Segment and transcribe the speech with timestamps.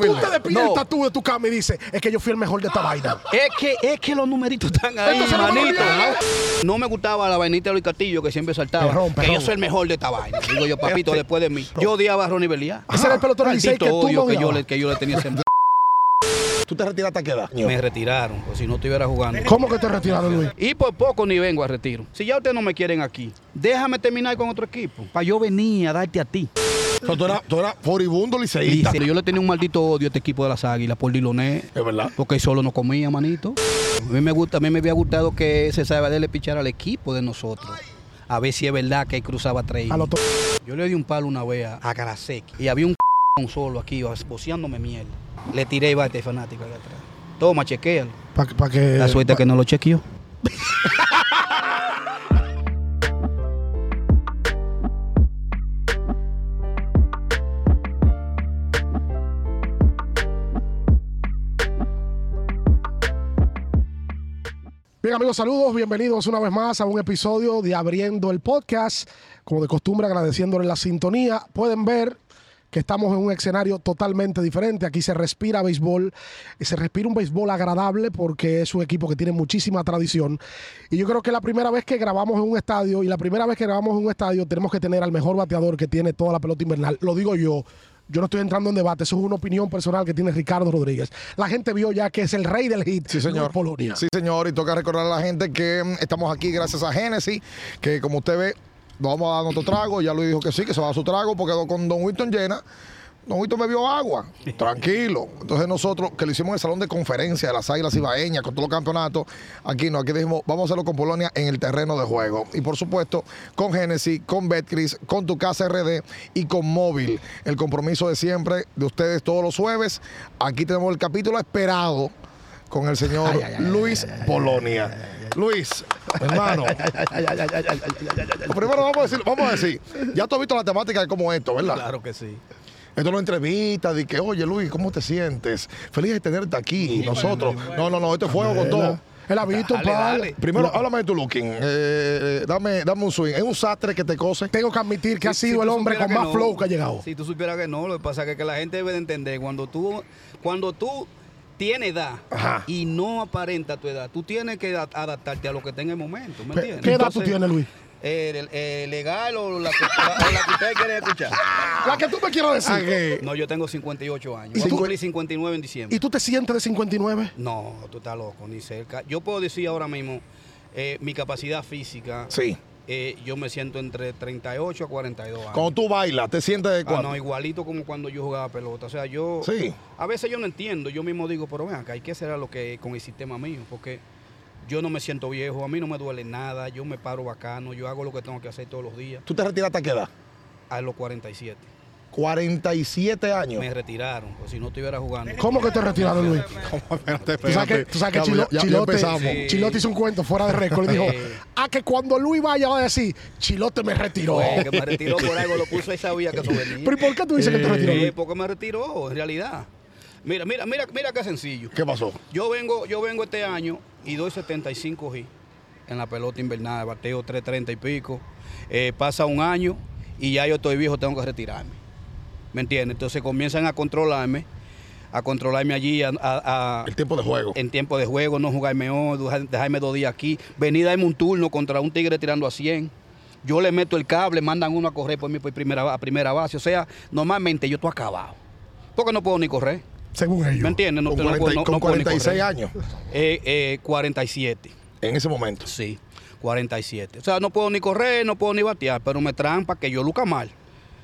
[0.00, 2.62] Tú te despiertas tú de tu cama y dices, es que yo fui el mejor
[2.62, 3.16] de esta vaina.
[3.32, 5.82] Es que, es que los numeritos están ahí, no manito.
[6.62, 8.86] No me gustaba la vainita de Luis Castillo que siempre saltaba.
[8.86, 10.38] Perrón, Que yo soy el mejor de esta vaina.
[10.52, 11.66] Digo yo, papito, después de mí.
[11.80, 12.84] Yo odiaba a Ronnie Beliá.
[12.94, 15.18] Ese era el Maldito que tú odio no que yo, le, que yo le tenía
[15.18, 15.32] ese...
[16.64, 17.50] ¿Tú te retiraste a qué edad?
[17.50, 19.40] Me retiraron, pues si no estuviera jugando.
[19.46, 20.50] ¿Cómo que te retiraron, Luis?
[20.58, 22.06] Y por poco ni vengo a retiro.
[22.12, 25.06] Si ya ustedes no me quieren aquí, déjame terminar con otro equipo.
[25.12, 26.48] Para yo venir a darte a ti.
[27.00, 28.92] Tú eras, tú eras furibundo liceísta.
[28.92, 31.64] Yo le tenía un maldito odio a este equipo de las águilas por Diloné.
[31.74, 32.10] Es verdad.
[32.16, 33.54] Porque él solo no comía, manito.
[34.08, 36.58] A mí me gusta, a mí me había gustado que se sabe de le pichar
[36.58, 37.70] al equipo de nosotros.
[38.28, 39.88] A ver si es verdad que él cruzaba tres.
[40.66, 42.94] Yo le di un palo una vez a, a Karasek y había un
[43.48, 45.06] solo aquí boceándome miel.
[45.54, 46.94] Le tiré y bate fanático allá atrás.
[47.38, 48.10] Toma, chequéalo.
[48.34, 50.00] pa- pa' que, La suerte que no lo chequeó.
[65.08, 65.74] Bien, amigos, saludos.
[65.74, 69.08] Bienvenidos una vez más a un episodio de Abriendo el Podcast.
[69.42, 71.46] Como de costumbre, agradeciéndole la sintonía.
[71.54, 72.18] Pueden ver
[72.70, 74.84] que estamos en un escenario totalmente diferente.
[74.84, 76.12] Aquí se respira béisbol.
[76.60, 80.38] Se respira un béisbol agradable porque es un equipo que tiene muchísima tradición.
[80.90, 83.46] Y yo creo que la primera vez que grabamos en un estadio, y la primera
[83.46, 86.34] vez que grabamos en un estadio, tenemos que tener al mejor bateador que tiene toda
[86.34, 86.98] la pelota invernal.
[87.00, 87.64] Lo digo yo.
[88.08, 91.10] Yo no estoy entrando en debate, eso es una opinión personal que tiene Ricardo Rodríguez.
[91.36, 93.06] La gente vio ya que es el rey del hit.
[93.08, 93.40] Sí, señor.
[93.40, 93.96] Luis Polonia.
[93.96, 94.48] Sí, señor.
[94.48, 97.42] Y toca recordar a la gente que mm, estamos aquí gracias a Genesis,
[97.80, 98.54] que como usted ve,
[98.98, 100.00] nos vamos a dar nuestro trago.
[100.00, 102.02] Ya Luis dijo que sí, que se va a dar su trago, porque con Don
[102.02, 102.62] Winston llena.
[103.36, 104.26] Winston bebió agua,
[104.56, 105.28] tranquilo.
[105.40, 108.54] Entonces nosotros, que lo hicimos en el salón de conferencia de las Águilas Ibaeñas, con
[108.54, 109.26] todos los campeonatos,
[109.64, 112.46] aquí no, aquí dijimos, vamos a hacerlo con Polonia en el terreno de juego.
[112.54, 116.02] Y por supuesto, con Genesis, con Betcris, con Tu Casa RD
[116.34, 117.20] y con Móvil.
[117.44, 120.00] El compromiso de siempre de ustedes todos los jueves.
[120.38, 122.10] Aquí tenemos el capítulo esperado
[122.68, 125.14] con el señor Luis Polonia.
[125.36, 125.84] Luis,
[126.20, 126.64] hermano.
[128.54, 129.80] Primero vamos a decir, vamos a decir,
[130.14, 131.74] ya tú has visto la temática de cómo esto, ¿verdad?
[131.74, 132.36] Claro que sí.
[132.98, 135.68] Esto no es entrevista de que, oye Luis, ¿cómo te sientes?
[135.92, 137.54] Feliz de tenerte aquí, nosotros.
[137.76, 139.00] No, no, no, esto es fuego con todo.
[139.28, 140.18] Él ha visto, Dale, pal.
[140.18, 140.34] dale.
[140.40, 141.44] Primero, háblame de tu looking.
[141.44, 143.34] Eh, eh, dame, dame un swing.
[143.34, 144.48] ¿Es un sastre que te cose?
[144.48, 146.64] Tengo que admitir que ha Si- sido si el hombre con más no, flow que
[146.64, 147.02] ha llegado.
[147.04, 149.38] Si tú supieras que no, lo que pasa es que la gente debe de entender
[149.38, 150.02] cuando tú,
[150.42, 151.06] cuando tú
[151.58, 152.64] tienes edad Ajá.
[152.66, 155.96] y no aparenta tu edad, tú tienes que adaptarte a lo que está en el
[155.98, 156.84] momento, ¿me ¿Qué, entiendes?
[156.84, 157.66] qué edad tú tienes, Luis?
[158.02, 161.32] Eh, eh, legal o la, que, o la que ustedes quieren escuchar.
[161.86, 163.18] La que tú me quieras decir.
[163.20, 164.56] Ah, No, yo tengo 58 años.
[164.56, 165.96] ¿Y Voy a cumplir 59 en diciembre.
[165.96, 167.32] ¿Y tú te sientes de 59?
[167.36, 169.02] No, tú estás loco, ni cerca.
[169.08, 170.20] Yo puedo decir ahora mismo,
[170.74, 172.56] eh, mi capacidad física, Sí.
[172.86, 175.52] eh, yo me siento entre 38 a 42 años.
[175.52, 177.08] Cuando tú bailas, ¿te sientes de Ah, cuándo?
[177.08, 178.86] no, igualito como cuando yo jugaba pelota.
[178.86, 179.40] O sea, yo.
[179.44, 179.74] Sí.
[179.96, 180.88] A veces yo no entiendo.
[180.88, 183.60] Yo mismo digo, pero ven acá, hay que hacer lo que con el sistema mío.
[183.68, 183.98] Porque
[184.68, 186.68] yo no me siento viejo, a mí no me duele nada.
[186.68, 189.22] Yo me paro bacano, yo hago lo que tengo que hacer todos los días.
[189.24, 190.08] ¿Tú te retiraste a qué edad?
[190.68, 191.56] A los 47.
[192.10, 193.60] 47 años.
[193.60, 195.32] Me retiraron, pues si no estuviera jugando.
[195.38, 196.42] ¿Cómo que te retiraron, Luis?
[196.90, 199.22] Espérate, Tú sabes que, tú sabes que Ya, Chilo- ya- ya Chilote, empezamos.
[199.22, 199.46] Sí.
[199.48, 201.06] Chilote hizo un cuento fuera de récord y dijo,
[201.56, 204.36] ah, que cuando Luis vaya va a decir, Chilote me retiró.
[204.36, 206.78] Pues, que me retiró por algo, lo puso y sabía que eso venía.
[206.84, 208.12] ¿Pero y por qué tú dices que te retiró, Luis?
[208.12, 209.66] porque me retiró, en realidad.
[210.24, 211.70] Mira, mira, mira, mira qué sencillo.
[211.70, 212.12] ¿Qué pasó?
[212.32, 215.24] Yo vengo, yo vengo este año y doy 75 G
[215.86, 218.20] en la pelota invernal, bateo 330 y pico.
[218.70, 219.76] Eh, pasa un año
[220.18, 221.70] y ya yo estoy viejo, tengo que retirarme.
[222.54, 222.94] ¿Me entiendes?
[222.94, 224.46] Entonces comienzan a controlarme,
[225.12, 227.52] a controlarme allí a- a- a- El tiempo de juego.
[227.54, 231.04] en tiempo de juego, no jugarme hoy, dejar- dejarme dos días aquí, venir a darme
[231.04, 232.90] un turno contra un tigre tirando a 100.
[233.44, 236.32] Yo le meto el cable, mandan uno a correr por mí por primera, a primera
[236.32, 236.56] base.
[236.56, 238.34] O sea, normalmente yo estoy acabado.
[238.96, 239.82] Porque no puedo ni correr.
[240.12, 240.62] Según ellos.
[240.62, 241.02] ¿Me entiendes?
[241.04, 242.56] No, con no 40 puedo- no- con no puedo ni 46 correr.
[242.56, 242.70] años.
[243.12, 244.70] Eh, eh, 47.
[245.00, 245.66] En ese momento.
[245.66, 245.98] Sí,
[246.40, 247.18] 47.
[247.18, 249.90] O sea, no puedo ni correr, no puedo ni batear, pero me traen para que
[249.90, 250.50] yo luca mal.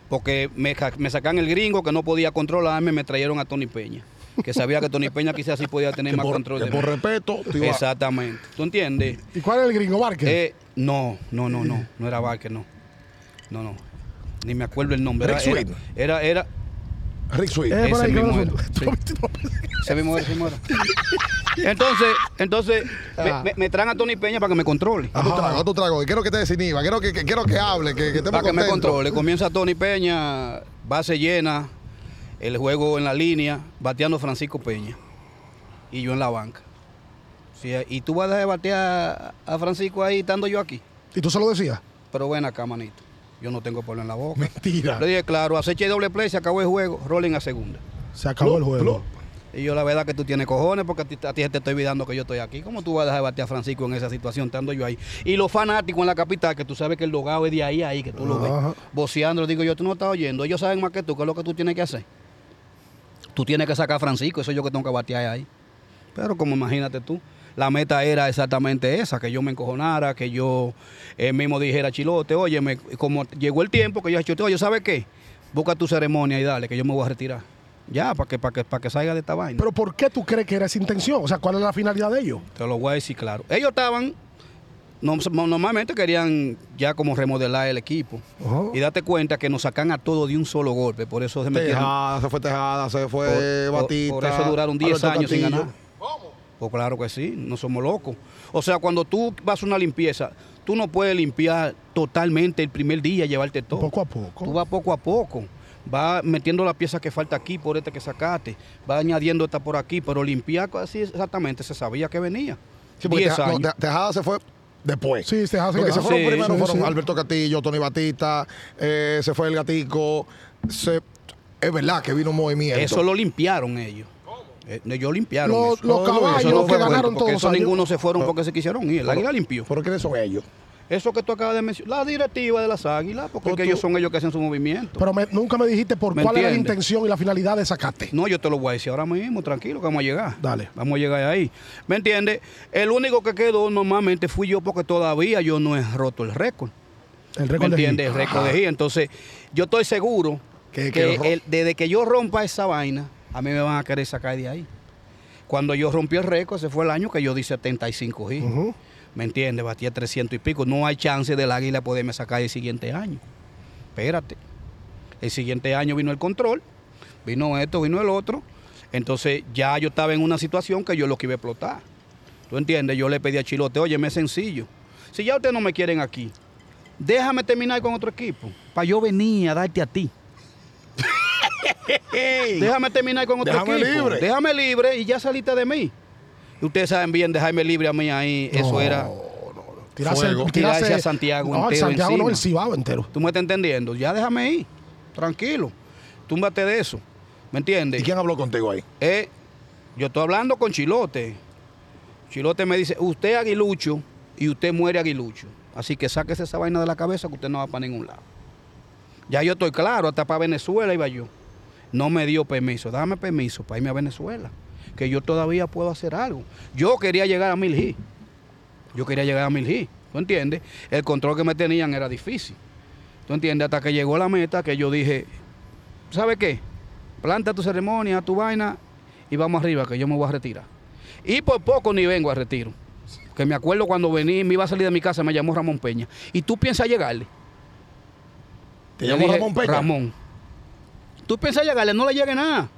[0.08, 3.66] Porque me, ca- me sacan el gringo que no podía controlarme, me trajeron a Tony
[3.66, 4.02] Peña.
[4.42, 6.70] Que sabía que Tony Peña quizás sí podía tener Que más por, control que de
[6.72, 6.90] por mí.
[6.92, 8.40] respeto, ibas- Exactamente.
[8.56, 9.18] ¿Tú entiendes?
[9.34, 10.28] ¿Y cuál es el gringo Barker?
[10.28, 11.86] Eh, no, no, no, no.
[11.98, 12.64] No era Barker, no.
[13.50, 13.76] No, no.
[14.44, 15.32] Ni me acuerdo el nombre.
[15.32, 15.62] Era, era,
[15.96, 16.46] era, era-
[17.36, 17.72] Rick Sweet.
[17.72, 18.40] Eh, ese ahí, ¿qué mismo
[19.82, 20.56] ese mismo era, ese mismo era.
[21.70, 22.08] Entonces,
[22.38, 22.84] entonces
[23.16, 23.42] me, Ah.
[23.44, 25.08] me- me traen a Tony Peña para que me controle.
[25.14, 26.02] A tu trago, a tu trago.
[26.04, 28.66] Quiero que te desinhiba, quiero que, que- quiero que hable, que, que Para que me
[28.66, 29.12] controle.
[29.12, 31.68] Comienza Tony Peña, base llena,
[32.40, 34.96] el juego en la línea, bateando Francisco Peña.
[35.92, 36.60] Y yo en la banca.
[37.62, 40.80] Sí, y tú vas a dejar de batear a Francisco ahí estando yo aquí.
[41.14, 41.78] ¿Y tú se lo decías?
[42.10, 43.03] Pero ven acá, manito.
[43.44, 44.40] Yo no tengo polo en la boca.
[44.40, 44.98] Mentira.
[44.98, 47.78] Le dije, claro, aceche doble play, se acabó el juego, rolling a segunda.
[48.14, 49.02] Se acabó el juego.
[49.52, 51.74] Y yo la verdad que tú tienes cojones porque a ti, a ti te estoy
[51.74, 52.62] olvidando que yo estoy aquí.
[52.62, 54.98] ¿Cómo tú vas a dejar de batear a Francisco en esa situación estando yo ahí?
[55.26, 57.82] Y los fanáticos en la capital, que tú sabes que el logado es de ahí
[57.82, 60.42] a ahí, que tú lo ves, voceando, digo yo, tú no estás oyendo.
[60.44, 62.02] Ellos saben más que tú, ¿qué es lo que tú tienes que hacer?
[63.34, 65.46] Tú tienes que sacar a Francisco, eso es yo que tengo que batear ahí.
[66.14, 67.20] Pero como imagínate tú,
[67.56, 70.72] la meta era exactamente esa, que yo me encojonara, que yo
[71.16, 72.60] eh, mismo dijera Chilote, oye,
[72.98, 75.06] como llegó el tiempo que yo dije, oye, ¿sabes qué?
[75.52, 77.40] Busca tu ceremonia y dale, que yo me voy a retirar.
[77.86, 79.58] Ya, para que, para que, para que salga de esta vaina.
[79.58, 81.20] Pero ¿por qué tú crees que era esa intención?
[81.22, 82.40] O sea, ¿cuál es la finalidad de ellos?
[82.56, 83.44] Te lo voy a decir claro.
[83.50, 84.14] Ellos estaban,
[85.02, 85.16] no-
[85.46, 88.20] normalmente querían ya como remodelar el equipo.
[88.44, 88.62] Ajá.
[88.72, 91.06] Y date cuenta que nos sacan a todos de un solo golpe.
[91.06, 91.76] Por eso se metieron.
[91.82, 94.14] Tejada, se fue Tejada, se fue Por- por- Batista.
[94.14, 95.66] por eso duraron 10 Alberto años sin ganar.
[96.58, 98.16] Pues claro que sí, no somos locos.
[98.52, 100.30] O sea, cuando tú vas a una limpieza,
[100.64, 103.80] tú no puedes limpiar totalmente el primer día y llevarte todo.
[103.80, 104.44] Poco a poco.
[104.44, 105.44] Tú vas poco a poco.
[105.86, 108.56] Vas metiendo la pieza que falta aquí por este que sacaste.
[108.86, 112.56] Vas añadiendo esta por aquí, pero limpiar así exactamente se sabía que venía.
[112.98, 113.74] Sí, porque 10 Teja- no, años.
[113.74, 114.38] Te- Tejada se fue
[114.84, 115.26] después.
[115.26, 116.08] Sí, Tejada se Porque se quedó.
[116.08, 116.82] fueron Sí, primero, sí, fueron sí.
[116.84, 118.46] Alberto Castillo, Tony Batista,
[118.78, 120.26] eh, se fue el gatico.
[120.70, 121.02] Se,
[121.60, 122.80] es verdad que vino un movimiento.
[122.80, 124.08] Eso lo limpiaron ellos.
[124.66, 125.86] Eh, ellos limpiaron Los, eso.
[125.86, 128.88] los No, caballos eso no que ganaron todos eso ninguno se fueron porque se quisieron
[128.90, 129.00] ir.
[129.02, 129.64] El águila limpió.
[129.68, 130.42] ¿Pero quiénes son ellos?
[130.88, 133.96] Eso que tú acabas de mencionar, la directiva de las águilas, porque tú- ellos son
[133.96, 134.98] ellos que hacen su movimiento.
[134.98, 137.64] Pero me- nunca me dijiste por ¿Me cuál era la intención y la finalidad de
[137.64, 138.10] sacarte.
[138.12, 140.36] No, yo te lo voy a decir ahora mismo, tranquilo, que vamos a llegar.
[140.42, 140.68] Dale.
[140.74, 141.50] Vamos a llegar ahí.
[141.86, 142.40] ¿Me entiendes?
[142.70, 146.70] El único que quedó normalmente fui yo porque todavía yo no he roto el récord.
[147.36, 148.06] El ¿Me récord de entiendes?
[148.08, 148.64] El récord de Gil.
[148.64, 149.08] Entonces,
[149.54, 150.38] yo estoy seguro
[150.70, 154.06] Que- que, el- desde que yo rompa esa vaina, a mí me van a querer
[154.06, 154.66] sacar de ahí.
[155.48, 158.44] Cuando yo rompí el récord, ese fue el año que yo di 75 Gil.
[158.44, 158.74] Ujú.
[159.14, 159.64] ¿Me entiendes?
[159.64, 160.64] Batía 300 y pico.
[160.64, 163.18] No hay chance del águila poderme sacar el siguiente año.
[163.90, 164.36] Espérate.
[165.20, 166.62] El siguiente año vino el control,
[167.26, 168.42] vino esto, vino el otro.
[168.92, 171.80] Entonces ya yo estaba en una situación que yo lo que iba a explotar.
[172.48, 172.96] ¿Tú entiendes?
[172.96, 174.66] Yo le pedí a Chilote, oye, me es sencillo.
[175.10, 176.30] Si ya ustedes no me quieren aquí,
[176.98, 178.50] déjame terminar con otro equipo.
[178.72, 180.08] Para yo venir a darte a ti.
[182.60, 183.90] Déjame terminar con otro Déjame equipo.
[184.08, 184.18] libre.
[184.20, 185.90] Déjame libre y ya saliste de mí.
[186.60, 189.08] Y ustedes saben bien, dejarme libre a mí ahí, eso No, era.
[189.94, 190.46] Tirarse, Fuego.
[190.50, 192.30] tirarse Tirarse a Santiago No, entero Santiago no, encima.
[192.30, 193.06] el Cibao entero.
[193.12, 193.94] ¿Tú me estás entendiendo?
[193.94, 194.66] Ya déjame ir.
[195.14, 195.70] Tranquilo.
[196.26, 196.98] Túmbate de eso.
[197.52, 198.00] ¿Me entiendes?
[198.00, 198.82] ¿Y quién habló contigo ahí?
[199.00, 199.28] Eh,
[199.96, 201.36] yo estoy hablando con Chilote.
[202.30, 204.00] Chilote me dice, usted es aguilucho
[204.36, 205.46] y usted muere aguilucho.
[205.76, 208.20] Así que sáquese esa vaina de la cabeza que usted no va para ningún lado.
[209.28, 211.26] Ya yo estoy claro, hasta para Venezuela iba yo.
[211.92, 214.50] No me dio permiso, dame permiso para irme a Venezuela,
[214.96, 216.42] que yo todavía puedo hacer algo.
[216.74, 217.94] Yo quería llegar a Mil G.
[218.94, 219.88] Yo quería llegar a Mil G.
[220.12, 220.60] ¿Tú entiendes?
[220.90, 222.56] El control que me tenían era difícil.
[223.26, 223.66] ¿Tú entiendes?
[223.66, 225.26] Hasta que llegó la meta que yo dije,
[226.10, 226.60] ¿sabe qué?
[227.22, 228.76] Planta tu ceremonia, tu vaina
[229.30, 230.64] y vamos arriba, que yo me voy a retirar.
[231.24, 232.72] Y por poco ni vengo a retiro.
[233.34, 235.78] Que me acuerdo cuando vení, me iba a salir de mi casa, me llamó Ramón
[235.78, 236.06] Peña.
[236.32, 237.26] ¿Y tú piensas llegarle?
[239.06, 239.72] ¿Te dije, Ramón Peña?
[239.72, 240.12] Ramón.
[241.26, 241.94] ¿Tú piensas llegarle?
[241.94, 242.68] No le llegue nada.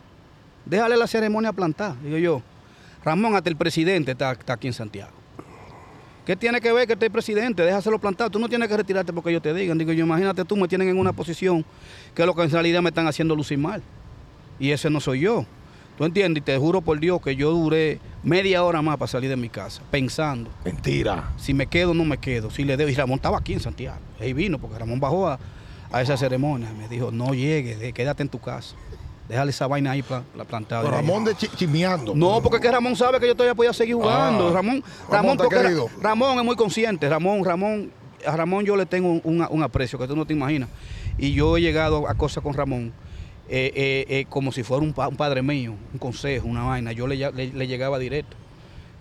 [0.64, 2.00] Déjale la ceremonia plantar.
[2.02, 2.43] Digo yo,
[3.05, 5.12] Ramón, hasta el presidente está, está aquí en Santiago.
[6.26, 7.62] ¿Qué tiene que ver que esté el presidente?
[7.62, 8.28] Déjaselo plantado.
[8.31, 9.78] Tú no tienes que retirarte porque ellos te digan.
[9.78, 11.64] Digo yo, imagínate tú, me tienen en una posición
[12.14, 13.81] que lo que en realidad me están haciendo lucir mal.
[14.58, 15.46] Y ese no soy yo.
[15.96, 16.40] ¿Tú entiendes?
[16.43, 19.49] Y te juro por Dios que yo duré media hora más para salir de mi
[19.49, 20.50] casa, pensando.
[20.64, 21.30] Mentira.
[21.37, 22.50] Si me quedo, no me quedo.
[22.50, 22.90] Si le debo.
[22.90, 23.99] Y Ramón estaba aquí en Santiago.
[24.21, 25.38] Ahí vino, porque Ramón bajó a,
[25.93, 26.69] a esa ceremonia.
[26.78, 28.75] Me dijo, no llegues, quédate en tu casa.
[29.28, 30.05] Déjale esa vaina ahí
[30.37, 30.83] la plantada.
[30.85, 32.14] Pero Ramón de chismeando.
[32.14, 34.49] No, porque es que Ramón sabe que yo todavía podía seguir jugando.
[34.49, 34.52] Ah.
[34.52, 37.09] Ramón, Ramón Ramón, porque Ra- es muy consciente.
[37.09, 37.90] Ramón, Ramón,
[38.25, 40.69] a Ramón yo le tengo un, un- un aprecio que tú no te imaginas.
[41.19, 42.93] Y yo he llegado a cosas con Ramón
[43.49, 46.93] eh, eh, eh, como si fuera un, pa- un padre mío, un consejo, una vaina.
[46.93, 48.37] Yo le, ll- le- le llegaba directo.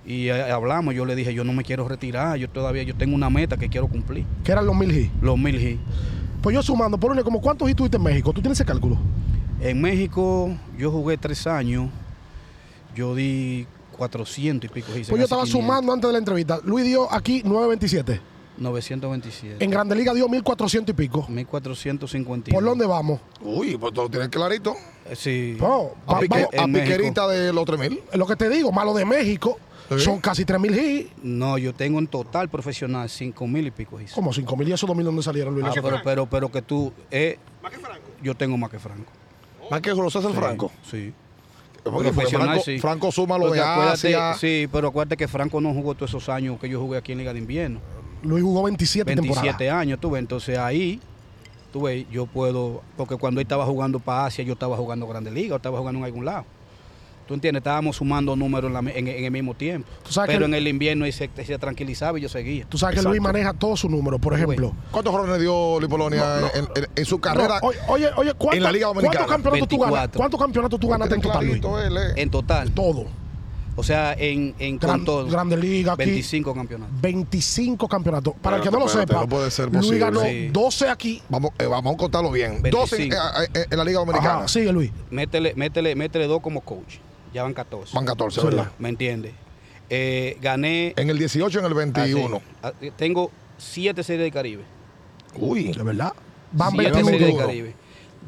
[0.08, 3.30] Y hablamos, yo le dije, yo no me quiero retirar, yo todavía yo tengo una
[3.30, 4.24] meta que quiero cumplir.
[4.44, 5.10] Que eran los mil G.
[5.22, 5.80] Los mil hits.
[6.46, 8.32] Pues yo sumando, por como ¿cuántos hits tuviste en México?
[8.32, 9.00] ¿Tú tienes ese cálculo?
[9.60, 11.90] En México yo jugué tres años,
[12.96, 13.66] yo di
[13.98, 15.10] 400 y pico hits.
[15.10, 16.60] Pues yo estaba sumando antes de la entrevista.
[16.64, 18.22] Luis dio aquí 927.
[18.60, 19.66] 927.
[19.66, 21.26] En Grande Liga dio 1400 y pico.
[21.28, 22.52] 1450.
[22.52, 23.20] ¿Por dónde vamos?
[23.42, 24.76] Uy, pues tú lo tienes clarito.
[25.10, 25.58] Eh, Sí.
[25.60, 26.96] No, A, va- pique- vamos- a México.
[26.96, 28.02] piquerita de los 3000.
[28.14, 29.58] lo que te digo, malo de México,
[29.90, 30.00] Sí.
[30.00, 31.12] son casi 3000 hits.
[31.24, 34.14] No, yo tengo en total profesional 5 mil y pico hits.
[34.14, 35.66] Como 5000 y esos 2000 donde salieron, Luis.
[35.68, 36.92] Ah, pero, pero, pero que tú.
[37.12, 37.38] Eh,
[38.24, 39.12] yo tengo más que Franco.
[39.70, 40.72] Más que José el Franco.
[40.90, 41.14] Sí.
[41.84, 42.80] Porque- porque Profesional, Franco, sí.
[42.80, 44.34] Franco suma lo de acuérdate- Asia.
[44.34, 47.20] Sí, pero acuérdate que Franco no jugó todos esos años que yo jugué aquí en
[47.20, 47.80] Liga de Invierno.
[48.24, 49.82] Luis jugó 27, 27 temporadas.
[49.82, 50.18] años tuve.
[50.18, 51.00] Entonces ahí
[51.72, 55.30] tú ves, yo puedo, porque cuando él estaba jugando para Asia, yo estaba jugando Grande
[55.30, 56.46] Liga, o estaba jugando en algún lado.
[57.28, 57.62] ¿Tú entiendes?
[57.62, 59.88] Estábamos sumando números en, la me- en- en el mismo tiempo.
[60.04, 62.66] Tú sabes Pero que- en el invierno él se, se tranquilizaba y yo seguía.
[62.70, 63.10] Tú sabes que Exacto.
[63.10, 64.74] Luis maneja todos sus números, por ejemplo.
[64.92, 67.60] ¿Cuántos jorrones dio Luis Polonia En, en- en su carrera?
[67.62, 69.26] No, oye, oye, oye, ¿cuánto- en la Liga Dominicana?
[69.26, 69.92] ¿cuántos campeonatos tú ganas?
[69.94, 70.18] 24.
[70.20, 71.62] ¿Cuántos campeonatos tú ganaste en total, Luis?
[71.86, 72.14] Él, eh.
[72.22, 72.72] En total.
[72.72, 73.06] Todo.
[73.78, 75.26] O sea, en, en Gran- todo.
[75.28, 76.06] Grande Liga aquí.
[76.06, 77.02] 25 campeonatos.
[77.02, 78.34] 25 campeonatos.
[78.42, 80.48] Para el que no lo sepa, no puede ser Luis ganó Sí.
[80.50, 81.22] 12 aquí.
[81.28, 82.62] Vamos, eh, vamos a contarlo bien.
[82.62, 82.78] 25.
[82.78, 83.16] 12 en, eh,
[83.54, 84.38] eh, en la Liga Dominicana.
[84.38, 84.92] Ajá, sigue Luis.
[85.10, 87.00] Métele, métele, métele dos como coach.
[87.36, 87.94] Ya van 14.
[87.94, 88.48] Van 14, Sí.
[88.48, 88.72] ¿verdad?
[88.80, 89.34] ¿Me entiendes?
[89.90, 90.94] Eh, gané.
[90.96, 92.42] En el 18 y en el 21.
[92.64, 92.88] Ah, sí.
[92.88, 94.64] Ah, Tengo siete series de Caribe.
[95.36, 95.74] Uy.
[95.74, 96.14] De verdad.
[96.54, 97.46] Van siete 21, series de duro.
[97.46, 97.74] Caribe.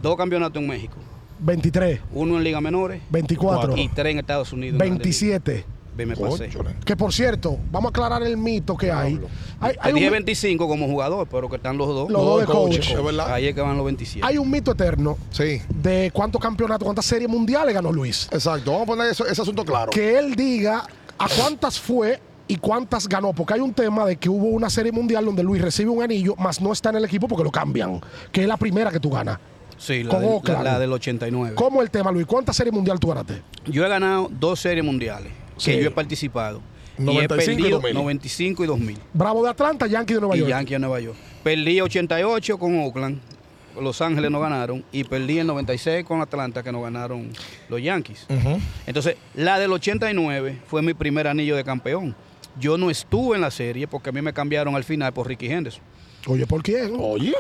[0.02, 0.98] Dos campeonatos en México.
[1.40, 4.74] 23, Uno en Liga Menores 24, y tres en Estados Unidos.
[4.74, 5.66] en Grandes 27.
[6.06, 6.50] Me pasé.
[6.86, 9.20] Que por cierto, vamos a aclarar el mito que hay.
[9.60, 12.10] Hay, un, 25 como jugador, pero que están los dos.
[12.10, 12.92] Los dos de coach.
[12.92, 13.34] Es verdad.
[13.34, 14.26] Ahí es que van los 27.
[14.26, 18.28] hay un mito eterno Sí, de cuántos campeonatos, cuántas series mundiales ganó Luis.
[18.32, 18.72] exacto.
[18.72, 19.90] Vamos a poner eso- ese asunto claro.
[19.92, 20.86] Que él diga
[21.18, 23.34] a cuántas fue y cuántas ganó.
[23.34, 26.36] Porque hay un tema de que hubo una serie mundial donde Luis recibe un anillo,
[26.38, 28.00] más no está en el equipo porque lo cambian.
[28.32, 29.40] Que es la primera que tú ganas.
[29.78, 30.64] Sí, la, Oakland.
[30.64, 31.54] la- la del 89.
[31.56, 32.26] ¿Cómo el tema, Luis?
[32.26, 33.42] ¿Cuántas series mundial tú ganaste?
[33.68, 35.72] Yo he ganado dos series mundiales Sí.
[35.72, 36.62] que yo he participado.
[36.98, 37.94] y he 95 y perdido 2000.
[37.94, 38.98] 95 y 2000.
[39.14, 40.50] Bravo de Atlanta, Yankee de Nueva y York.
[40.50, 41.18] Yankee en Nueva York.
[41.44, 43.20] Perdí 88 con Oakland,
[43.80, 47.30] Los Ángeles no ganaron, y perdí el 96 con Atlanta, que no ganaron
[47.70, 48.26] los Yankees.
[48.88, 52.16] Entonces, la del 89 fue mi primer anillo de campeón.
[52.60, 55.46] Yo no estuve en la serie porque a mí me cambiaron al final por Ricky
[55.48, 55.84] Henderson,
[56.26, 56.96] Oye, ¿por quién?
[57.00, 57.34] Oye.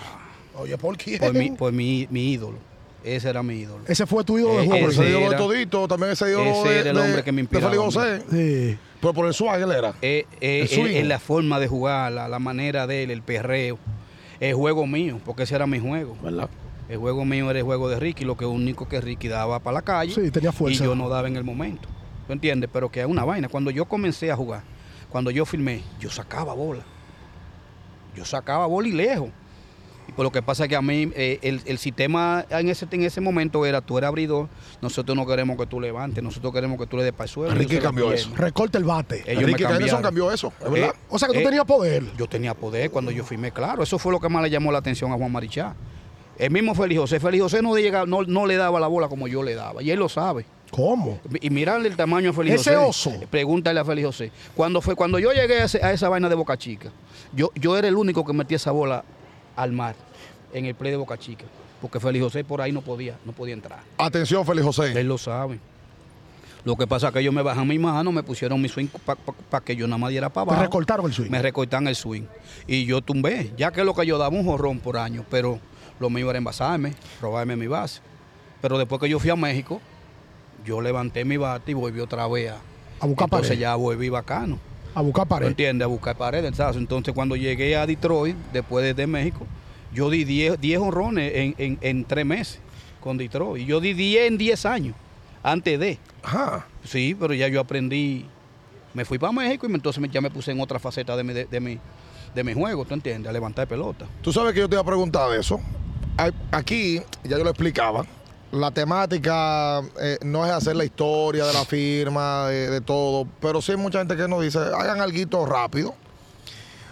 [0.55, 1.19] Oye, ¿por quién?
[1.19, 2.59] por mi, por mi, mi ídolo.
[3.15, 3.83] Ese era mi ídolo.
[3.87, 4.87] Ese fue tu ídolo de Eh, juego.
[4.89, 7.31] Ese Ese ídolo de todito, también ese ídolo ese de, era el de- hombre que
[7.31, 7.75] me de a mí.
[7.77, 8.21] José.
[8.29, 8.77] Sí.
[8.99, 9.93] Pero por el swag él era.
[10.01, 10.85] Eh, eh, El swing.
[10.85, 13.77] eh, eh, la forma de jugar, la, la manera de él, el perreo,
[14.39, 16.17] el juego mío, porque ese era mi juego.
[16.23, 16.49] ¿Verdad?
[16.89, 19.75] El juego mío era el juego de Ricky, lo que único que Ricky daba para
[19.75, 20.13] la calle.
[20.13, 20.83] Sí, tenía fuerza.
[20.83, 21.87] Y yo no daba en el momento.
[22.25, 22.69] ¿Tú entiendes?
[22.73, 23.47] Pero que es una vaina.
[23.49, 24.63] Cuando yo comencé a jugar,
[25.09, 26.83] cuando yo filmé, yo sacaba bola.
[28.15, 29.29] Yo sacaba bola y lejos.
[30.17, 33.03] Por lo que pasa es que a mí, eh, el, el sistema en ese, en
[33.03, 34.49] ese momento era, tú eres abridor,
[34.81, 37.53] nosotros no queremos que tú levantes, nosotros queremos que tú le des para el suelo.
[37.55, 38.31] La cambió eso.
[38.35, 39.23] Recorta el bate.
[39.25, 40.89] Ellos Ricky Henderson cambió eso, es verdad.
[40.95, 42.03] Eh, o sea que tú eh, tenías poder.
[42.17, 43.83] Yo tenía poder cuando yo firmé, claro.
[43.83, 45.75] Eso fue lo que más le llamó la atención a Juan Marichá.
[46.39, 47.19] El mismo Félix José.
[47.19, 49.81] Félix José no, llegaba, no, no le daba la bola como yo le daba.
[49.83, 50.45] Y él lo sabe.
[50.71, 51.19] ¿Cómo?
[51.41, 53.09] Y mirarle el tamaño a Félix Ese José.
[53.09, 53.19] oso.
[53.29, 54.31] Pregúntale a Félix José.
[54.55, 56.89] Cuando, fue, cuando yo llegué a, ese- a esa vaina de Boca Chica,
[57.33, 59.03] yo, yo era el único que metía esa bola
[59.55, 59.95] al mar
[60.53, 61.45] en el play de Boca Chica.
[61.81, 63.79] Porque Félix José por ahí no podía, no podía entrar.
[63.97, 64.99] Atención, Félix José.
[64.99, 65.59] Él lo sabe.
[66.65, 68.87] Lo que pasa es que ellos me bajan mi mano, me pusieron mi swing
[69.49, 70.61] para que yo nada más diera para abajo.
[70.61, 71.29] recortaron el swing.
[71.29, 72.23] Me recortan el swing.
[72.65, 75.59] Y yo tumbé, ya que lo que yo daba un jorrón por año, pero
[75.99, 78.01] lo mío era envasarme, robarme mi base.
[78.61, 79.79] Pero después que yo fui a México,
[80.65, 82.57] yo levanté mi bate y volví otra vez a.
[82.99, 83.59] A buscar Entonces pared.
[83.61, 84.57] ya volví bacano.
[84.95, 85.47] A buscar ¿Me pared.
[85.47, 85.85] entiendes?
[85.85, 86.55] A buscar paredes.
[86.55, 86.75] ¿sabes?
[86.75, 89.45] Entonces cuando llegué a Detroit, después de, de México,
[89.97, 92.59] yo di 10 10 honrones en, en, en tres meses
[93.01, 93.63] con Detroit.
[93.63, 94.95] Y yo di 10 en 10 años,
[95.41, 95.97] antes de.
[96.21, 96.67] Ajá.
[96.83, 98.25] Sí, pero ya yo aprendí.
[98.93, 101.45] Me fui para México y entonces ya me puse en otra faceta de mi, de,
[101.45, 101.79] de mi,
[102.33, 103.29] de mi juego, ¿tú entiendes?
[103.29, 104.05] A levantar pelota.
[104.21, 105.59] Tú sabes que yo te iba a preguntar de eso.
[106.51, 108.05] Aquí, ya yo lo explicaba,
[108.51, 113.61] la temática eh, no es hacer la historia de la firma, de, de todo, pero
[113.61, 115.93] sí hay mucha gente que nos dice, hagan algo rápido.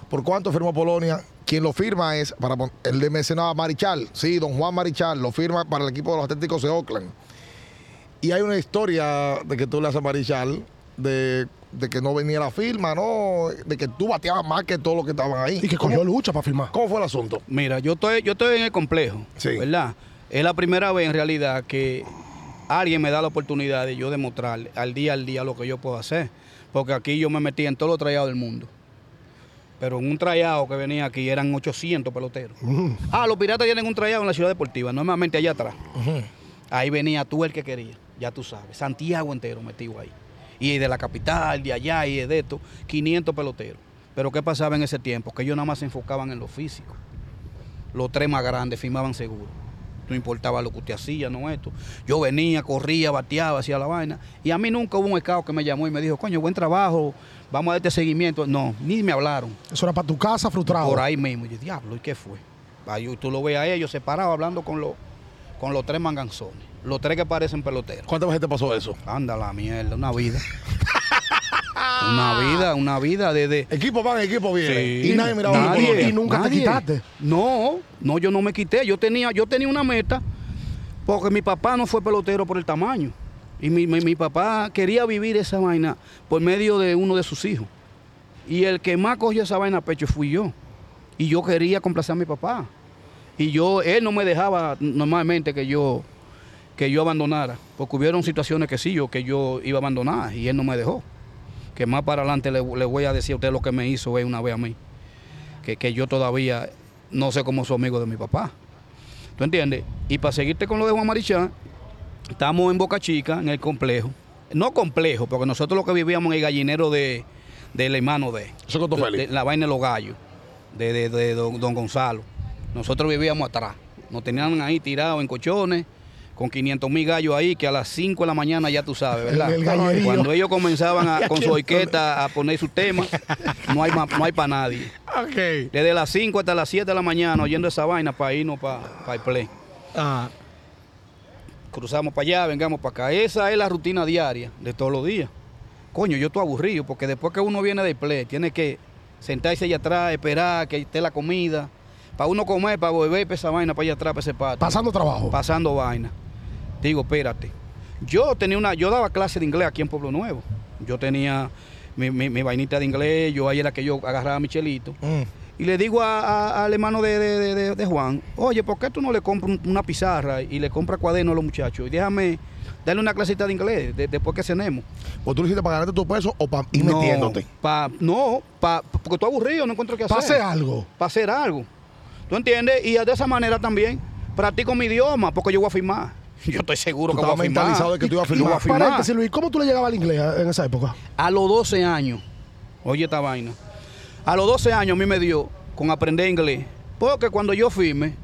[0.09, 1.24] ¿Por cuánto firmó Polonia?
[1.45, 5.63] Quien lo firma es, para él le mencionaba Marichal, sí, don Juan Marichal, lo firma
[5.65, 7.09] para el equipo de los Atléticos de Oakland.
[8.21, 10.65] Y hay una historia de que tú le haces a Marichal,
[10.97, 13.49] de, de que no venía la firma, ¿no?
[13.65, 15.59] De que tú bateabas más que todos los que estaban ahí.
[15.61, 16.71] Y que ¿Cómo- cogió lucha para firmar.
[16.71, 17.41] ¿Cómo fue el asunto?
[17.47, 19.49] Mira, yo estoy, yo estoy en el complejo, Sí.
[19.57, 19.93] ¿verdad?
[20.31, 22.03] Es la primera vez en realidad que
[22.69, 25.77] alguien me da la oportunidad de yo demostrar al día al día lo que yo
[25.77, 26.29] puedo hacer.
[26.73, 28.67] Porque aquí yo me metí en todos los trayados del mundo.
[29.79, 32.58] Pero en un trayado que venía aquí eran 800 peloteros.
[33.12, 35.75] Ah, los piratas tienen un trayado en la ciudad deportiva, normalmente allá atrás.
[36.70, 38.77] Ahí venía tú el que quería, ya tú sabes.
[38.77, 40.12] Santiago entero metido ahí.
[40.60, 43.77] Y de la capital, de allá y de esto, 500 peloteros.
[44.15, 45.32] Pero ¿qué pasaba en ese tiempo?
[45.34, 46.96] Que ellos nada más se enfocaban en lo físico.
[47.94, 49.48] Los tres más grandes firmaban seguro.
[50.08, 51.72] No importaba lo que usted hacía, no esto.
[52.05, 54.20] Yo venía, corría, bateaba, hacía la vaina.
[54.44, 56.53] Y a mí nunca hubo un scout que me llamó y me dijo, coño, buen
[56.53, 57.13] trabajo,
[57.55, 58.45] vamos a darte seguimiento.
[58.45, 59.55] No, ni me hablaron.
[59.71, 60.89] Eso era para tu casa frustrado.
[60.89, 61.45] Por ahí mismo.
[61.45, 62.38] Yo, diablo, ¿y qué fue?
[62.85, 64.91] Ahí tú lo ves a ellos separados hablando con, los
[65.59, 66.62] con los tres manganzones.
[66.83, 68.05] Los tres que parecen peloteros.
[68.05, 68.95] ¿Cuántas veces te pasó eso?
[69.05, 70.39] Anda la mierda, una vida.
[72.07, 73.67] Una vida, una vida desde...
[73.69, 74.75] Equipo van, equipo viene.
[74.75, 75.12] Sí.
[75.12, 76.09] Y nadie miraba Nadie.
[76.09, 77.01] Y nunca te quitaste.
[77.19, 78.85] No, no, yo no me quité.
[78.85, 80.21] Yo tenía, yo tenía una meta
[81.05, 83.12] porque mi papá no fue pelotero por el tamaño.
[83.62, 85.97] Y mi, mi- papá quería vivir esa vaina
[86.29, 87.67] por medio de uno de sus hijos.
[88.47, 90.51] Y el que más cogió esa vaina a pecho fui yo.
[91.17, 92.65] Y yo quería complacer a mi papá.
[93.38, 96.03] Y yo, él no me dejaba normalmente que yo,
[96.75, 97.57] que yo abandonara.
[97.77, 100.77] Porque hubieron situaciones que sí, yo, que yo iba a abandonar y él no me
[100.77, 101.01] dejó.
[101.74, 104.41] Que más para adelante le, voy a decir a usted lo que me hizo una
[104.41, 104.75] vez a mí
[105.65, 106.69] que, que yo todavía
[107.12, 108.51] no sé cómo soy amigo de mi papá.
[109.38, 109.83] ¿Tú entiendes?
[110.07, 111.51] Y para seguirte con lo de Juan Marichán,
[112.29, 114.12] estamos en Boca Chica, en el complejo.
[114.53, 117.24] No complejo, porque nosotros lo que vivíamos en el gallinero de,
[117.74, 118.51] del hermano de,
[118.98, 120.15] de- de la vaina de los gallos,
[120.77, 122.22] de, de- de don, don Gonzalo.
[122.74, 123.75] Nosotros vivíamos atrás.
[124.10, 125.86] Nos tenían ahí tirados en colchones,
[126.36, 129.24] con 500 mil gallos ahí, que a las 5 de la mañana ya tú sabes,
[129.25, 129.50] ¿verdad?
[129.53, 130.05] El- el gallerío.
[130.05, 133.08] Cuando ellos comenzaban a- con su orquesta a poner sus temas,
[133.74, 134.91] no hay, no hay para nadie.
[135.72, 138.82] Desde las 5 hasta las 7 de la mañana oyendo esa vaina para irnos para
[139.13, 139.50] el play.
[139.96, 140.29] Ah.
[141.75, 143.12] Cruzamos para allá, vengamos para acá.
[143.12, 145.29] Esa es la rutina diaria de todos los días.
[145.91, 148.79] Coño, yo estoy aburrido porque después que uno viene del play, tiene que
[149.20, 151.70] sentarse allá atrás, esperar que esté la comida.
[152.15, 154.58] Para uno comer, para beber, para esa vaina, para allá atrás, para ese patio.
[154.60, 155.29] Pasando trabajo.
[155.29, 156.12] Pasando vaina.
[156.82, 157.51] Digo, espérate.
[158.05, 160.41] Yo tenía una, yo daba clase de inglés aquí en Pueblo Nuevo.
[160.88, 161.50] Yo tenía
[161.98, 164.94] mi, mi- mi vainita de inglés, yo ahí era que yo agarraba a Michelito.
[165.01, 165.24] Mm.
[165.57, 169.01] Y le digo a- a- al hermano de, de- de- Juan, oye, ¿por qué tú
[169.01, 171.88] no le compras un- una pizarra y le compras cuaderno a los muchachos?
[171.88, 172.38] Y déjame
[172.85, 174.83] darle una clasita de inglés de- después que cenemos.
[175.24, 177.45] ¿Pues tú lo hiciste para ganarte tu peso o para ir no, metiéndote?
[177.62, 180.17] Pa, no, pa, porque estoy aburrido, no encuentro qué hacer.
[180.17, 180.85] Pase algo.
[180.97, 181.63] Para hacer algo.
[182.29, 182.85] ¿Tú entiendes?
[182.85, 184.00] Y de esa manera también
[184.35, 186.12] practico mi idioma porque yo voy a firmar.
[186.45, 187.63] Yo estoy seguro Tú que voy a firmar.
[187.63, 188.81] mentalizado de que tú ibas a Yo voy firmar.
[188.81, 189.15] a firmar.
[189.15, 190.93] Luis, ¿cómo tú le llegabas al inglés en esa época?
[191.17, 192.19] A los 12 años,
[192.83, 193.51] oye esta vaina,
[194.25, 196.65] a los 12 años a mí me dio con aprender inglés,
[197.00, 198.15] porque cuando yo firme,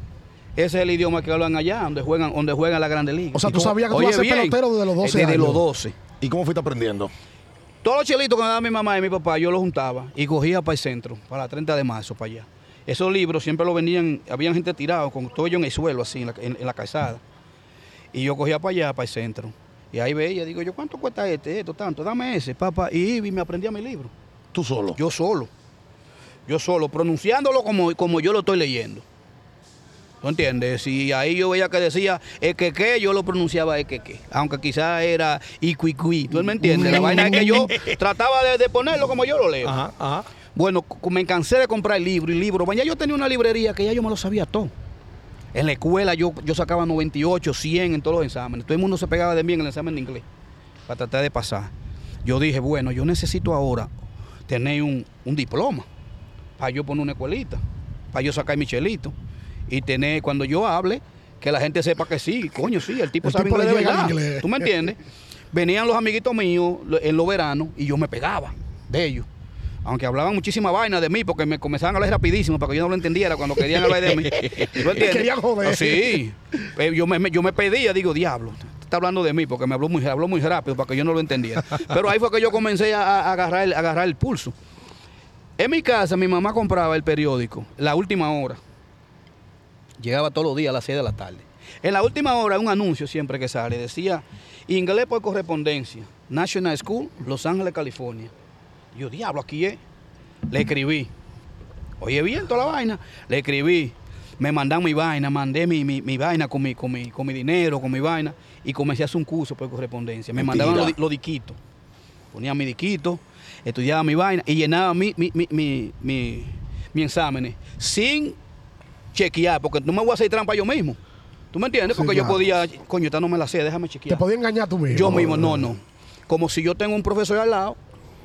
[0.55, 3.31] ese es el idioma que hablan allá, donde juegan, donde juegan la Grande Liga.
[3.33, 5.33] O sea, tú sabías que tú ibas a ser bien, pelotero desde los 12 Desde
[5.33, 5.45] años.
[5.45, 5.93] los 12.
[6.21, 7.09] ¿Y cómo fuiste aprendiendo?
[7.83, 10.25] Todos los chelitos que me daba mi mamá y mi papá, yo los juntaba y
[10.27, 12.45] cogía para el centro, para la 30 de marzo, para allá.
[12.85, 16.21] Esos libros siempre los vendían, había gente tirado con todo ello en el suelo, así,
[16.21, 17.17] en la, en- en la calzada.
[18.13, 19.51] Y yo cogía para allá, para el centro.
[19.93, 22.03] Y ahí veía, digo yo, ¿cuánto cuesta este, esto, tanto?
[22.03, 22.89] Dame ese, papá.
[22.91, 24.09] Y me aprendía mi libro.
[24.51, 24.95] Tú solo.
[24.95, 25.47] Yo solo.
[26.51, 29.01] Yo solo, pronunciándolo como, como yo lo estoy leyendo.
[30.21, 30.81] ¿Tú entiendes?
[30.81, 34.19] Si ahí yo veía que decía es que que, yo lo pronunciaba es que que.
[34.31, 36.27] Aunque quizás era icuicui.
[36.27, 36.91] ¿Tú me entiendes?
[36.91, 39.69] La vaina es que yo trataba de, de ponerlo como yo lo leo.
[39.69, 40.25] Ajá, ajá.
[40.53, 42.65] Bueno, me cansé de comprar libro y libro.
[42.65, 44.67] Bueno, ya yo tenía una librería que ya yo me lo sabía todo.
[45.53, 48.65] En la escuela yo, yo sacaba 98, 100 en todos los exámenes.
[48.65, 50.23] Todo el mundo se pegaba de mí en el examen de inglés
[50.85, 51.69] para tratar de pasar.
[52.25, 53.87] Yo dije, bueno, yo necesito ahora
[54.47, 55.85] tener un, un diploma
[56.61, 57.57] para yo poner una escuelita,
[58.13, 59.11] para yo sacar mi chelito
[59.67, 61.01] y tener, cuando yo hable,
[61.39, 63.79] que la gente sepa que sí, coño, sí, el tipo El sabe tipo inglés de
[63.79, 64.09] llega al verdad.
[64.11, 64.41] inglés.
[64.43, 64.95] ¿Tú me entiendes?
[65.51, 68.53] Venían los amiguitos míos en los veranos y yo me pegaba
[68.89, 69.25] de ellos.
[69.83, 72.83] Aunque hablaban muchísima vaina de mí, porque me comenzaban a hablar rapidísimo para que yo
[72.83, 74.23] no lo entendiera cuando querían hablar de mí.
[74.29, 75.09] ¿Tú entiendes?
[75.09, 75.69] Querían joder.
[75.69, 76.31] Ah, sí.
[76.77, 79.89] Pero yo me, yo me pedía, digo, diablo, está hablando de mí, porque me habló
[79.89, 81.63] muy, habló muy rápido para que yo no lo entendiera.
[81.87, 84.53] Pero ahí fue que yo comencé a, a agarrar, a agarrar el pulso.
[85.61, 88.55] En mi casa, mi mamá compraba el periódico, la última hora.
[90.01, 91.37] Llegaba todos los días a las 6 de la tarde.
[91.83, 94.23] En la última hora, un anuncio siempre que sale, decía,
[94.67, 98.27] inglés por correspondencia, National School, Los Ángeles, California.
[98.97, 99.77] Yo, diablo, aquí es.
[100.49, 101.07] Le escribí.
[101.99, 102.99] Oye, bien toda la vaina.
[103.29, 103.91] Le escribí.
[104.39, 107.33] Me mandan mi vaina, mandé mi, mi- mi vaina con mi, con, mi, con mi
[107.33, 110.33] dinero, con mi vaina, y comencé a hacer un curso por correspondencia.
[110.33, 110.65] Me Mentira.
[110.65, 111.55] mandaban los, los diquitos.
[112.33, 113.19] Ponía mi diquito,
[113.65, 116.45] estudiaba mi vaina y llenaba mi, mi, mi, mi, mi-
[116.93, 118.33] mi exámenes sin
[119.13, 120.95] chequear, porque no me voy a hacer trampa yo mismo.
[121.51, 121.97] ¿Tú me entiendes?
[121.97, 122.35] Sí, Porque yo claro.
[122.35, 124.17] podía, coño, esta no me la sé, déjame Te chequear.
[124.17, 124.97] podía engañar tú mismo.
[124.97, 125.75] Yo mismo, no, no.
[126.27, 127.75] Como si yo tengo un profesor al lado,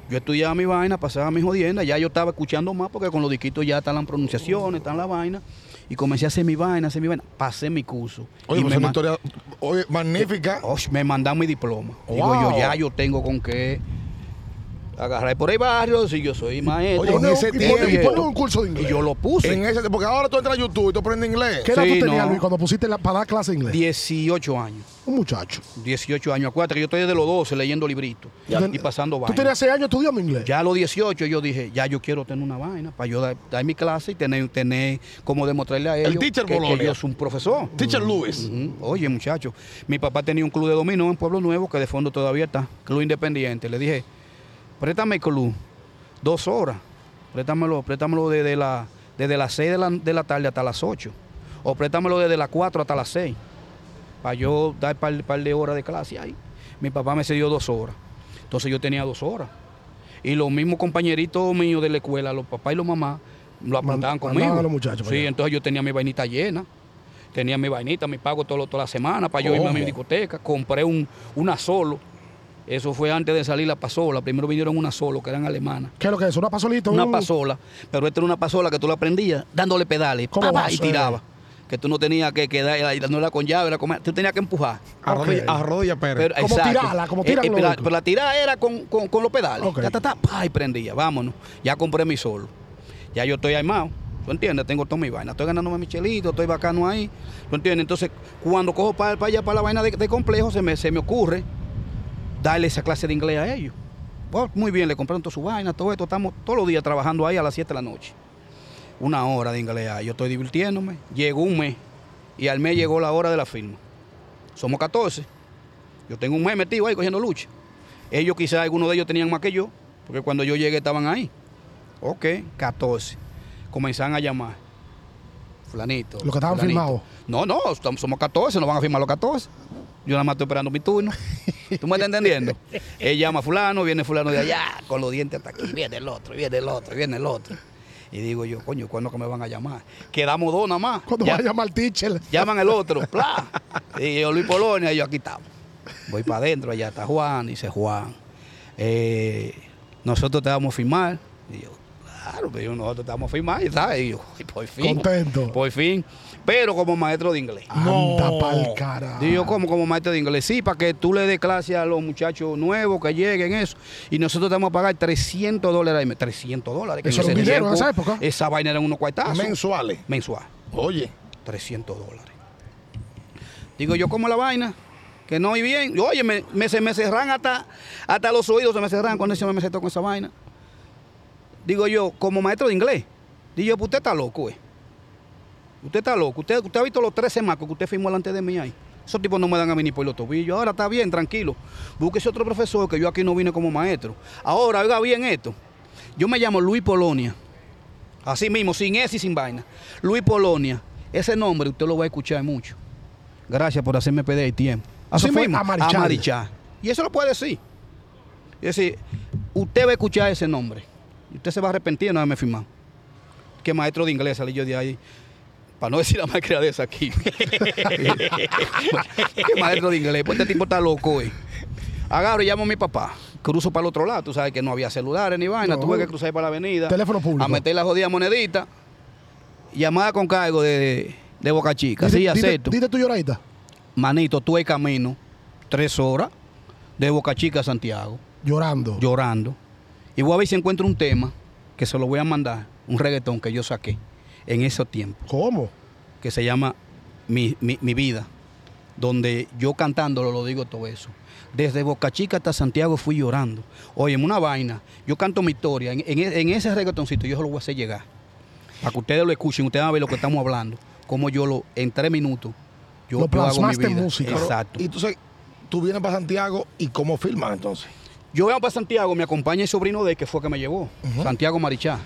[0.09, 3.31] yo estudiaba mi vaina, pasaba mis jodiendas, ya yo estaba escuchando más porque con los
[3.31, 5.43] diquitos ya están las pronunciaciones, están la vaina.
[5.89, 7.25] Y comencé a hacer mi vaina, a hacer mi vaina.
[7.37, 8.29] Pasé mi curso.
[8.47, 9.19] Oye, y pues una historia
[9.59, 10.61] oye, magnífica.
[10.63, 11.95] Osh, me mandan mi diploma.
[12.09, 12.51] Digo Wow.
[12.53, 13.81] yo, ya yo tengo con qué
[14.99, 17.03] agarrar por ahí barrio, si yo soy maestro.
[17.17, 17.59] Oye, en ese y y
[17.99, 18.89] tiempo- un curso de y inglés.
[18.89, 19.53] yo lo puse.
[19.53, 21.61] En ese, porque ahora tú entras a YouTube y tú aprendes inglés.
[21.65, 22.29] ¿Qué edad Sí, tú tenías, no.
[22.31, 23.73] Luis, cuando pusiste la, para dar clase de inglés?
[23.73, 24.85] 18 años.
[25.07, 25.61] Un muchacho.
[25.85, 26.49] 18 años.
[26.51, 29.37] Acuérdate que yo estoy desde los 12 leyendo libritos y pasando Tú vaina.
[29.37, 30.45] tenías 6 años estudiando inglés.
[30.45, 33.37] Ya a los 18 yo dije, ya yo quiero tener una vaina para yo dar,
[33.51, 37.11] dar mi clase y tener, tener como demostrarle a ellos teacher que, que yo soy
[37.11, 37.69] un profesor.
[37.77, 38.51] Teacher Lewis.
[38.51, 38.73] Ujú.
[38.81, 39.55] Oye, muchacho,
[39.87, 42.67] mi papá tenía un club de dominó en Pueblo Nuevo que de fondo todavía está,
[42.85, 43.69] club independiente.
[43.69, 44.05] Le dije,
[44.81, 45.53] préstame el club
[46.23, 46.77] dos horas.
[47.33, 48.87] Préstamelo, préstamelo desde, la,
[49.19, 51.11] desde las 6 de la, de la tarde hasta las 8.
[51.65, 53.35] O préstamelo desde las 4 hasta las 6.
[54.23, 56.35] Para yo dar un par, par de horas de clase ahí.
[56.81, 57.95] Mi papá me cedió dos horas.
[58.43, 59.49] Entonces yo tenía dos horas.
[60.23, 63.21] Y los mismos compañeritos míos de la escuela, los papás y los mamás,
[63.65, 64.59] lo apuntaban conmigo.
[64.59, 65.29] a los muchachos para Sí, allá.
[65.29, 66.65] entonces yo tenía mi vainita llena.
[67.33, 70.39] Tenía mi vainita, mi pago todo, toda la semana para yo irme a mi discoteca.
[70.39, 71.99] Compré un, una solo.
[72.67, 74.21] Eso fue antes de salir la pasola.
[74.23, 75.93] Primero vinieron una solo, que eran alemanas.
[75.99, 76.37] ¿Qué es lo que es?
[76.37, 76.91] ¿Una pasolita?
[76.91, 77.57] Una Un- pasola.
[77.91, 80.29] Pero esta era una pasola que tú la prendías dándole pedales.
[80.71, 81.23] Y tiraba.
[81.69, 84.39] Que tú no tenías que quedar ahí dándola con llave, era como- tú tenías que
[84.39, 84.79] empujar.
[85.03, 85.49] Arrodilla, Ok.
[85.49, 86.17] arrodilla Pérez.
[86.17, 86.71] Pero, Como exacto.
[86.81, 89.33] tirarla, como Eh, tiran eh, los pero, pero la tirada era con, con- con los
[89.33, 89.67] pedales.
[89.67, 89.81] Ok.
[89.83, 90.95] Ta, ta, ta, pa, y prendía.
[90.95, 91.35] Vámonos.
[91.65, 92.49] Ya compré mi solo.
[93.17, 93.91] Ya yo estoy armado.
[94.25, 94.67] ¿Tú entiendes?
[94.67, 95.33] Tengo toda mi vaina.
[95.33, 97.09] Estoy ganándome mi chelito, estoy bacano ahí.
[97.49, 97.83] ¿Tú entiendes?
[97.85, 98.11] Entonces,
[98.43, 101.45] cuando cojo para, allá, para la vaina de, de complejo, se me, se me ocurre
[102.47, 103.75] darle esa clase de inglés a ellos.
[104.31, 106.05] Bueno, muy bien, le compraron toda su vaina, todo esto.
[106.05, 108.13] Estamos todos los días trabajando ahí a las 7 de la noche.
[109.01, 110.07] Una hora de inglés ahí.
[110.07, 110.97] Yo estoy divirtiéndome.
[111.15, 111.77] Llegó un mes.
[112.39, 113.77] Y al mes llegó la hora de la firma.
[114.55, 115.25] Somos 14.
[116.09, 117.49] Yo tengo un mes metido ahí cogiendo lucha.
[118.11, 119.69] Ellos quizás algunos de ellos tenían más que yo,
[120.07, 121.29] porque cuando yo llegué estaban ahí.
[122.01, 123.17] Ok, 14.
[123.71, 124.55] Comenzaron a llamar.
[125.69, 126.19] Fulanito.
[126.19, 127.01] Los que estaban firmados.
[127.27, 127.59] No, no,
[127.97, 129.49] somos 14, no van a firmar los 14.
[130.07, 131.11] Yo nada más estoy esperando mi turno.
[131.81, 132.57] ¿Tú me estás entendiendo?
[132.99, 136.09] Él llama a fulano, viene fulano de allá, con los dientes hasta aquí, viene el
[136.09, 137.57] otro, viene el otro, viene el otro.
[138.13, 139.83] Y digo yo, coño, ¿cuándo que me van a llamar?
[140.13, 141.03] Quedamos dos nada más.
[141.03, 142.21] Cuando Ya- va a llamar al teacher.
[142.31, 143.47] llaman el otro, ¡plá!
[143.99, 145.49] Y yo, Luis Polonia, y yo aquí estamos.
[146.09, 148.15] Voy para adentro, allá está Juan, dice Juan.
[148.79, 149.53] eh,
[150.05, 151.19] nosotros te vamos a firmar.
[151.53, 151.71] Y yo,
[152.05, 154.01] claro, pero nosotros te vamos a firmar, y ¿sabes?
[154.03, 154.95] Y yo, y por fin.
[154.95, 155.53] Contento.
[155.53, 156.05] Por fin.
[156.47, 157.65] Pero como maestro de inglés.
[157.69, 158.39] Anda No.
[158.39, 159.19] pa'l cara.
[159.19, 161.85] Digo yo como como maestro de inglés, sí, para que tú le des clase a
[161.85, 163.77] los muchachos nuevos que lleguen, eso.
[164.11, 166.17] Y nosotros te vamos a pagar 300 dólares al mes.
[166.17, 167.03] 300 dólares.
[167.03, 168.17] que Eso era un dinero en esa época.
[168.21, 169.37] Esa vaina era unos cuartazos.
[169.37, 169.99] Mensuales.
[170.09, 170.45] Mensual.
[170.73, 171.11] Oye.
[171.45, 172.33] 300 dólares.
[173.79, 174.73] Digo yo, como la vaina?
[175.27, 175.99] Que no hay bien.
[175.99, 177.67] Oye, me, me, se me cerran hasta,
[178.07, 180.31] hasta los oídos, se me cerran cuando se me meto con esa vaina.
[181.67, 183.05] Digo yo, como maestro de inglés.
[183.57, 184.57] Digo yo, pues usted está loco, eh.
[185.83, 186.41] Usted está loco.
[186.41, 188.73] Usted, usted ha visto los 13 marcos que usted firmó delante de mí ahí.
[189.07, 190.59] Esos tipos no me dan a mí ni por los tobillos.
[190.59, 191.55] Ahora está bien, tranquilo.
[191.99, 194.17] Búsquese otro profesor que yo aquí no vine como maestro.
[194.43, 195.55] Ahora, oiga bien esto.
[196.17, 197.35] Yo me llamo Luis Polonia.
[198.25, 199.65] Así mismo, sin S y sin vaina.
[200.03, 200.83] Luis Polonia.
[201.13, 202.75] Ese nombre usted lo va a escuchar mucho.
[203.49, 204.89] Gracias por hacerme perder el tiempo.
[205.09, 205.97] Así fue mismo, Amarichal.
[205.97, 206.51] Amarichal.
[206.83, 207.59] Y eso lo puede decir.
[208.61, 208.99] Es decir,
[209.55, 210.85] usted va a escuchar ese nombre.
[211.33, 212.67] Y usted se va a arrepentir de no haberme firmado.
[213.63, 214.99] Que maestro de inglés salí yo de ahahí.
[215.79, 217.11] Para no decir la malcriadeza aquí.
[219.37, 220.23] que maestro de inglés.
[220.25, 221.31] Pues este tipo está loco, eh.
[222.09, 223.13] Agarro y llamo a mi papá.
[223.43, 224.23] Cruzo para el otro lado.
[224.23, 225.75] Tú sabes que no había celulares ni vaina.
[225.77, 225.81] No.
[225.81, 226.89] Tuve que cruzar para la avenida.
[226.89, 227.45] Teléfono público.
[227.45, 228.67] A meter la jodida monedita.
[229.75, 232.07] Llamada con cargo de, de Boca Chica.
[232.07, 232.71] Dite- Sí, dite- acepto.
[232.71, 233.39] Dite tu lloradita.
[233.95, 235.17] Manito, tú el camino.
[235.69, 236.31] Tres horas.
[236.99, 238.19] De Boca Chica a Santiago.
[238.43, 238.99] Llorando.
[239.01, 239.55] Llorando.
[240.17, 241.33] Y voy a ver si encuentro un tema
[241.77, 242.67] que se lo voy a mandar.
[242.89, 243.99] Un reggaetón que yo saqué
[244.47, 245.29] en esos tiempos.
[245.31, 245.69] ¿Cómo?
[246.23, 246.75] Que se llama
[247.29, 248.27] Mi, Mi- Mi Vida.
[248.97, 251.11] Donde yo cantándolo lo digo todo eso.
[251.55, 253.63] Desde Boca Chica hasta Santiago fui llorando.
[253.95, 254.81] Oye, en una vaina.
[255.07, 255.93] Yo canto mi historia.
[255.93, 258.03] En, en- en ese reggaetoncito yo se lo voy a hacer llegar.
[258.81, 259.67] Para que ustedes lo escuchen.
[259.67, 260.79] Ustedes van a ver lo que estamos hablando.
[261.07, 262.53] Como yo lo, en tres minutos,
[263.09, 264.03] yo, Lo yo hago mi plasmaste en vida.
[264.03, 264.31] música.
[264.33, 264.81] Exacto.
[264.83, 265.17] Y entonces,
[265.69, 267.87] tú vienes para Santiago y cómo filmas entonces.
[268.33, 270.89] Yo vengo para Santiago, me acompaña el sobrino de él, que fue que me llevó,
[271.23, 271.99] Santiago Marichá.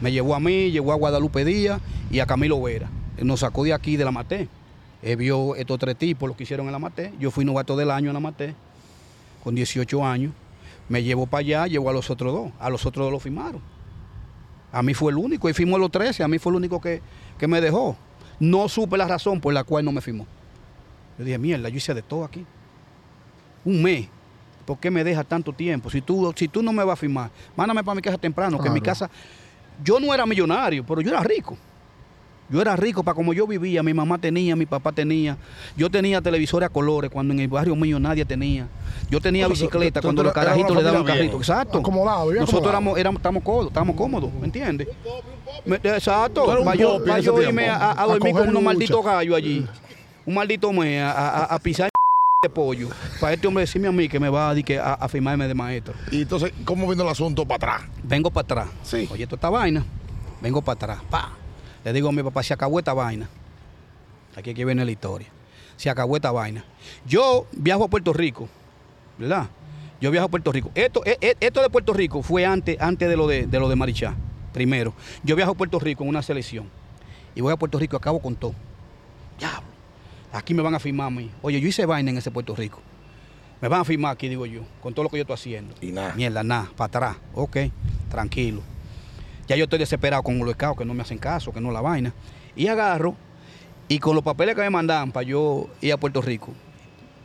[0.00, 1.80] Me llevó a mí, llevó a Guadalupe Díaz
[2.10, 2.88] y a Camilo Vera.
[3.20, 4.48] Nos sacó de aquí, de la Maté.
[5.02, 7.12] Él vio estos tres tipos, lo que hicieron en la Maté.
[7.18, 8.54] Yo fui novato del año en la Maté,
[9.42, 10.32] con 18 años.
[10.88, 12.52] Me llevó para allá, llevó a los otros dos.
[12.58, 13.60] A los otros dos lo firmaron.
[14.72, 17.00] A mí fue el único, y firmó los 13, a mí fue el único que,
[17.38, 17.96] que me dejó.
[18.38, 20.26] No supe la razón por la cual no me firmó.
[21.18, 22.44] Yo dije, mierda, yo hice de todo aquí.
[23.64, 24.08] Un mes.
[24.64, 25.88] ¿Por qué me deja tanto tiempo?
[25.90, 28.68] Si tú, si tú no me vas a firmar, mándame para mi casa temprano, que
[28.68, 29.10] en mi casa.
[29.84, 31.56] Yo no era millonario, pero yo era rico.
[32.50, 35.36] Yo era rico para como yo vivía, mi mamá tenía, mi papá tenía.
[35.76, 38.66] Yo tenía televisores a colores cuando en el barrio mío nadie tenía.
[39.10, 41.36] Yo tenía bicicleta tú- cuando tú los carajitos le daban carrito.
[41.36, 41.78] Exacto.
[41.78, 42.70] Acomodado, Nosotros acomodado.
[42.70, 44.88] éramos, éramos, estamos cómodos, estamos cómodos, ¿me entiendes?
[45.66, 46.46] Me- Exacto.
[46.64, 46.74] Para
[47.20, 49.66] yo, irme a, a dormir con unos malditos gallos allí.
[50.24, 51.90] Un maldito mes a, a- a pisar
[52.40, 52.88] de pollo.
[53.20, 55.54] Para este hombre decirme a mí que me va a, que a, a firmarme de
[55.54, 55.92] maestro.
[56.12, 57.90] Y entonces, ¿cómo vino el asunto para atrás?
[58.04, 58.68] Vengo para atrás.
[58.84, 59.08] Sí.
[59.10, 59.84] Oye, toda esta vaina.
[60.40, 60.98] Vengo para atrás.
[61.10, 61.32] Pa.
[61.84, 63.28] Le digo a mi papá, se acabó esta vaina.
[64.36, 65.26] Aquí que viene la historia.
[65.76, 66.64] Se acabó esta vaina.
[67.04, 68.48] Yo viajo a Puerto Rico,
[69.18, 69.48] ¿verdad?
[70.00, 70.70] Yo viajo a Puerto Rico.
[70.76, 73.68] Esto, e- e- esto de Puerto Rico fue antes, antes de lo de, de lo
[73.68, 74.14] de Marichá.
[74.52, 74.94] Primero.
[75.24, 76.70] Yo viajo a Puerto Rico en una selección.
[77.34, 78.54] Y voy a Puerto Rico, acabo con todo.
[79.40, 79.67] Diablo.
[80.38, 81.30] Aquí me van a firmar a mí.
[81.42, 82.80] Oye, yo hice vaina en ese Puerto Rico.
[83.60, 85.74] Me van a firmar aquí, digo yo, con todo lo que yo estoy haciendo.
[85.80, 86.14] Y nada.
[86.14, 87.16] Mierda, nada, para atrás.
[87.34, 87.56] Ok,
[88.08, 88.62] tranquilo.
[89.48, 91.80] Ya yo estoy desesperado con los escados que no me hacen caso, que no la
[91.80, 92.14] vaina.
[92.54, 93.16] Y agarro,
[93.88, 96.52] y con los papeles que me mandaban para yo ir a Puerto Rico,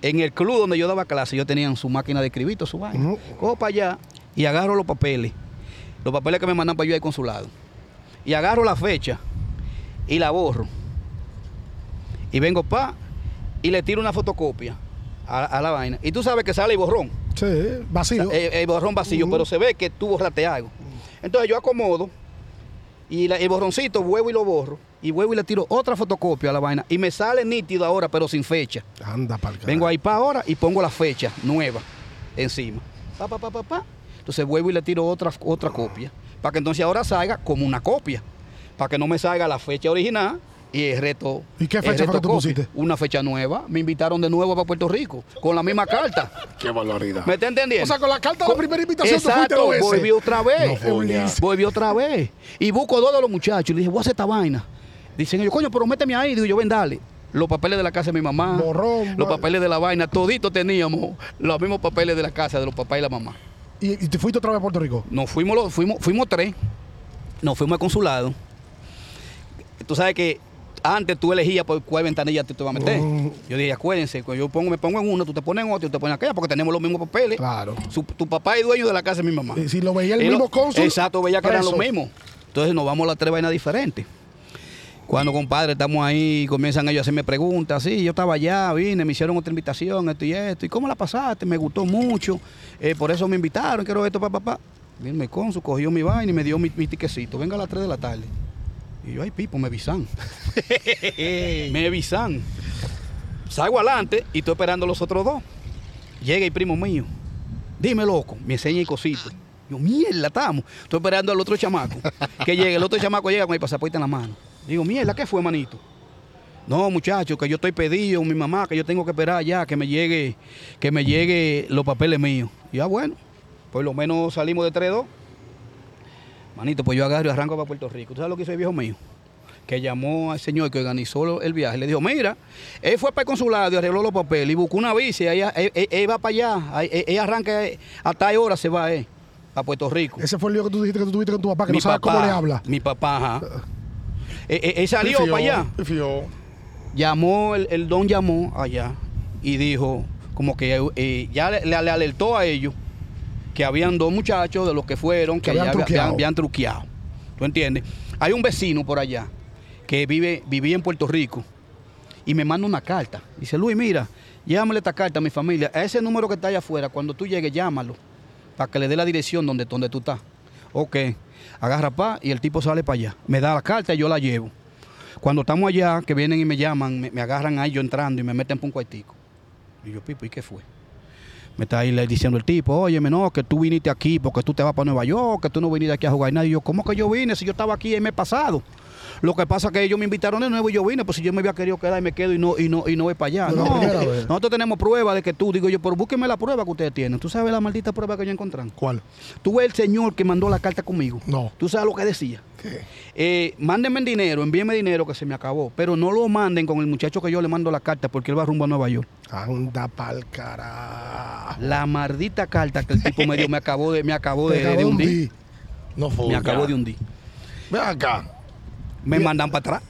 [0.02, 2.80] en el club donde yo daba clase, yo tenía su máquina de escribir, toda su
[2.80, 3.16] vaina.
[3.40, 3.98] Cojo para allá
[4.36, 5.34] y agarro los papeles,
[6.04, 7.46] los papeles que me mandan para yo ir al consulado.
[8.26, 9.20] Y agarro la fecha
[10.08, 10.66] y la borro.
[12.32, 12.96] Y vengo pa
[13.64, 14.76] y le tiro una fotocopia
[15.28, 15.98] a, a la vaina.
[16.04, 17.10] Y tú sabes que sale el borrón.
[17.34, 17.46] Sí,
[17.90, 18.30] vacío.
[18.32, 20.70] El borrón vacío, pero se ve que tú borraste algo.
[21.24, 22.10] Entonces yo acomodo
[23.10, 24.78] y la- el borroncito vuelvo y lo borro.
[25.02, 26.86] Y vuelvo y le tiro otra fotocopia a la vaina.
[26.88, 28.84] Y me sale nítido ahora, pero sin fecha.
[29.04, 31.82] Anda para Vengo ahí para ahora y pongo la fecha nueva
[32.38, 32.80] encima.
[33.18, 33.84] Pa, pa, pa, pa, pa.
[34.20, 36.12] Entonces vuelvo y le tiro otra, otra copia.
[36.42, 38.24] Para que entonces ahora salga como una copia.
[38.78, 40.40] Para que no me salga la fecha original
[40.74, 41.44] y el reto.
[41.60, 42.68] ¿Y qué fecha fue que tú pusiste?
[42.74, 43.64] Una fecha nueva.
[43.68, 45.24] Me invitaron de nuevo para Puerto Rico.
[45.40, 46.32] Con la misma carta.
[46.60, 47.26] Qué barbaridad.
[47.28, 47.84] ¿Me está entendiendo?
[47.84, 50.84] O sea, con la carta de la primera invitación tú fuiste Exacto, volví otra vez.
[50.84, 52.32] No, volví otra vez.
[52.58, 53.70] Y busco dos de los muchachos.
[53.70, 54.66] Y le dije, voy a hacer esta vaina.
[55.16, 56.34] Dicen ellos, coño, pero méteme ahí.
[56.34, 57.00] Digo yo, ven, dale.
[57.32, 58.58] Los papeles de la casa de mi mamá.
[58.58, 60.08] Borrón, Los papeles de la vaina.
[60.08, 63.36] Toditos teníamos los mismos papeles de la casa de los papás y la mamá.
[63.80, 65.04] ¿Y, y te fuiste otra vez a Puerto Rico?
[65.12, 66.56] Nos fuimos, los, fuimos, fuimos tres.
[67.44, 68.34] Nos fuimos al consulado.
[69.86, 70.40] Tú sabes que
[70.84, 73.00] antes tú elegías por cuál ventanilla tú te vas a meter.
[73.00, 73.32] Mm.
[73.50, 75.88] Yo dije, acuérdense, cuando yo pongo, me pongo en uno, tú te pones en otro,
[75.88, 77.38] tú te pones en aquella, porque tenemos los mismos papeles.
[77.38, 77.76] Claro.
[77.90, 79.56] Su- tu papá es dueño de la casa de mi mamá.
[79.58, 80.84] Y si lo veía el mismo lo- cónsul.
[80.84, 82.10] Exacto, veía que eran los mismos.
[82.48, 84.06] Entonces nos vamos a las tres vainas diferentes.
[85.08, 87.84] Cuando, compadre, estamos ahí, comienzan ellos a hacerme preguntas.
[87.84, 90.66] Sí, yo estaba allá, vine, me hicieron otra invitación, esto y esto.
[90.66, 91.46] ¿Y cómo la pasaste?
[91.46, 92.40] Me gustó mucho.
[92.80, 94.60] eh, por eso me invitaron, quiero esto, papá, papá.
[95.00, 97.38] Vino mi cónsul, cogió mi vaina y me dio mi, mi tiquecito.
[97.38, 98.24] Venga a las 3 de la tarde.
[99.06, 100.08] Y yo, ay, Pipo, me avisan.
[101.18, 102.42] me avisan.
[103.50, 105.44] Salgo adelante y estoy esperando a los otros dos.
[106.24, 107.06] Llega el primo mío.
[107.80, 108.38] Dime, loco.
[108.46, 109.30] Me enseña el cosito.
[109.70, 110.64] Yo, mierda, estamos.
[110.84, 111.96] Estoy esperando al otro chamaco.
[112.46, 112.76] Que llegue.
[112.76, 114.36] El otro chamaco llega con el pasaporte en la mano.
[114.68, 115.80] Digo, mierda, ¿qué fue, manito?
[116.66, 119.76] No, muchacho, que yo estoy pedido, mi mamá, que yo tengo que esperar ya, que
[119.76, 120.38] me llegue,
[120.80, 122.50] que me llegue los papeles míos.
[122.72, 123.16] Y ya bueno,
[123.72, 125.06] por lo menos salimos de 3-2.
[126.56, 128.14] Manito, pues yo agarro y arranco para Puerto Rico.
[128.14, 128.96] ¿Tú sabes lo que hizo el viejo mío?
[129.66, 131.78] Que llamó al señor que organizó el viaje.
[131.78, 132.36] Le dijo, mira,
[132.82, 135.26] él fue para el consulado y arregló los papeles y buscó una bici.
[135.26, 136.82] Él, él- él va para allá.
[136.84, 139.08] Él, él arranca eh, a tal hora se va él,
[139.56, 140.20] a Puerto Rico.
[140.22, 141.78] Ese fue el lío que tú dijiste que tú tuviste con tu papá, que mi
[141.78, 142.62] no sabes papá, cómo le habla.
[142.68, 143.42] Mi papá, ajá.
[144.50, 145.66] Él, él- él salió para allá
[146.96, 148.92] llamó, el, el don llamó allá
[149.42, 152.74] y dijo, como que eh, ya le alertó a ellos
[153.54, 156.14] que habían dos muchachos de los que fueron que, Que habían allá truqueado.
[156.14, 156.84] habían truqueado.
[157.38, 157.84] ¿Tú entiendes?
[158.20, 159.28] Hay un vecino por allá
[159.88, 161.44] que vive, vivía en Puerto Rico
[162.26, 163.22] y me manda una carta.
[163.38, 164.08] Dice, Luis, mira,
[164.46, 165.70] llámale esta carta a mi familia.
[165.74, 167.96] A ese número que está allá afuera, cuando tú llegues, llámalo
[168.58, 170.20] para que le dé la dirección donde, donde tú estás.
[170.72, 170.96] Ok,
[171.60, 173.16] agarra pa y el tipo sale para allá.
[173.28, 174.50] Me da la carta y yo la llevo.
[175.20, 178.24] Cuando estamos allá, que vienen y me llaman, me, me agarran ahí yo entrando y
[178.24, 179.14] me meten por un cuartico.
[179.86, 180.62] Y yo, Pipo, ¿y qué fue?
[181.58, 184.64] Me está ahí diciendo el tipo, óyeme, no, que tú viniste aquí porque tú te
[184.64, 186.46] vas para Nueva York, que tú no viniste aquí a jugar nada.
[186.46, 188.64] Y yo, ¿cómo que yo vine si yo estaba aquí el mes pasado?
[189.24, 191.24] Lo que pasa es que ellos me invitaron de nuevo y yo vine, pues si
[191.24, 193.14] yo me había querido quedar y me quedo y no, y no, y no voy
[193.14, 193.48] para allá.
[193.56, 193.64] No,
[194.28, 197.22] nosotros tenemos prueba de que tú, digo yo, pero búsqueme la prueba que ustedes tienen.
[197.22, 198.62] ¿Tú sabes la maldita prueba que yo encontré?
[198.76, 199.02] ¿Cuál?
[199.42, 201.22] Tú ves el señor que mandó la carta conmigo.
[201.26, 201.54] No.
[201.58, 202.42] ¿Tú sabes lo que decía?
[202.62, 202.82] ¿Qué?
[203.16, 205.72] Eh, mándenme el dinero, envíenme dinero que se me acabó.
[205.74, 208.38] Pero no lo manden con el muchacho que yo le mando la carta porque él
[208.38, 209.08] va rumbo a Nueva York.
[209.32, 211.62] Anda pa'l carajo.
[211.62, 214.64] La maldita carta que el tipo me dio me acabó de, me acabó Te de,
[214.64, 215.32] de acabó de hundir.
[215.96, 216.28] No fue.
[216.28, 216.98] Me acabó de hundir.
[217.72, 218.33] Ven acá.
[219.04, 219.84] Me mandan para atrás.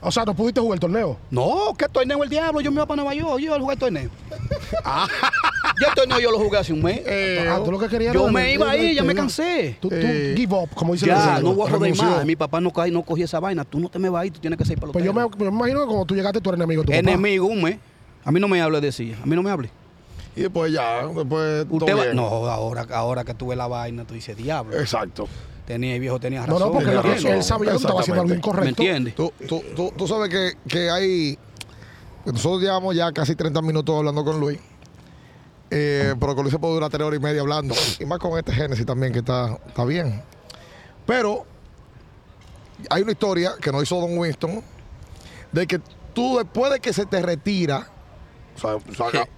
[0.00, 1.16] O sea, no pudiste jugar el torneo.
[1.30, 2.60] No, ¿qué torneo el diablo?
[2.60, 4.10] Yo me iba para Nueva York, yo iba a jugar el torneo.
[5.80, 7.02] yo el torneo yo lo jugué hace un mes.
[7.48, 9.76] Ah, tú lo que querías yo me iba ahí, ya me cansé.
[9.80, 12.24] Tú, tú Eh, give up, como dice Ya, no voy a joder más.
[12.24, 13.64] Mi papá no, cae, no cogía esa vaina.
[13.64, 15.30] Tú no te me vas ahí, tú tienes que ser para Pues yo me, yo
[15.36, 16.98] me imagino que cuando tú llegaste tú eres enemigo de tu papá.
[17.00, 17.78] Enemigo, un mes.
[18.24, 19.16] A mí no me hable, decía.
[19.22, 19.70] A mí no me hable.
[20.36, 21.66] Y después ya, después.
[21.66, 22.16] todo Usted va- bien.
[22.16, 24.78] No, ahora, ahora que tuve la vaina, tú dices, diablo.
[24.78, 25.26] Exacto.
[25.68, 26.60] Tenía, el viejo tenía No, razón.
[26.60, 27.30] no, porque Tienes él, razón.
[27.32, 28.64] él sabía que tú estabas haciendo algo Exactamente.
[28.64, 28.82] ¿Me incorrecto.
[28.82, 29.14] entiendes?
[29.14, 31.38] Tú, tú, tú, tú sabes que, que hay.
[32.24, 34.58] Nosotros llevamos ya casi 30 minutos hablando con Luis.
[35.70, 37.74] Eh, pero con Luis se puede durar tres horas y media hablando.
[38.00, 40.22] Y más con este Génesis también, que está, está bien.
[41.04, 41.44] Pero
[42.88, 44.62] hay una historia que nos hizo Don Winston
[45.52, 45.80] de que
[46.14, 47.88] tú, después de que se te retira,
[48.56, 49.28] o sea, o sea,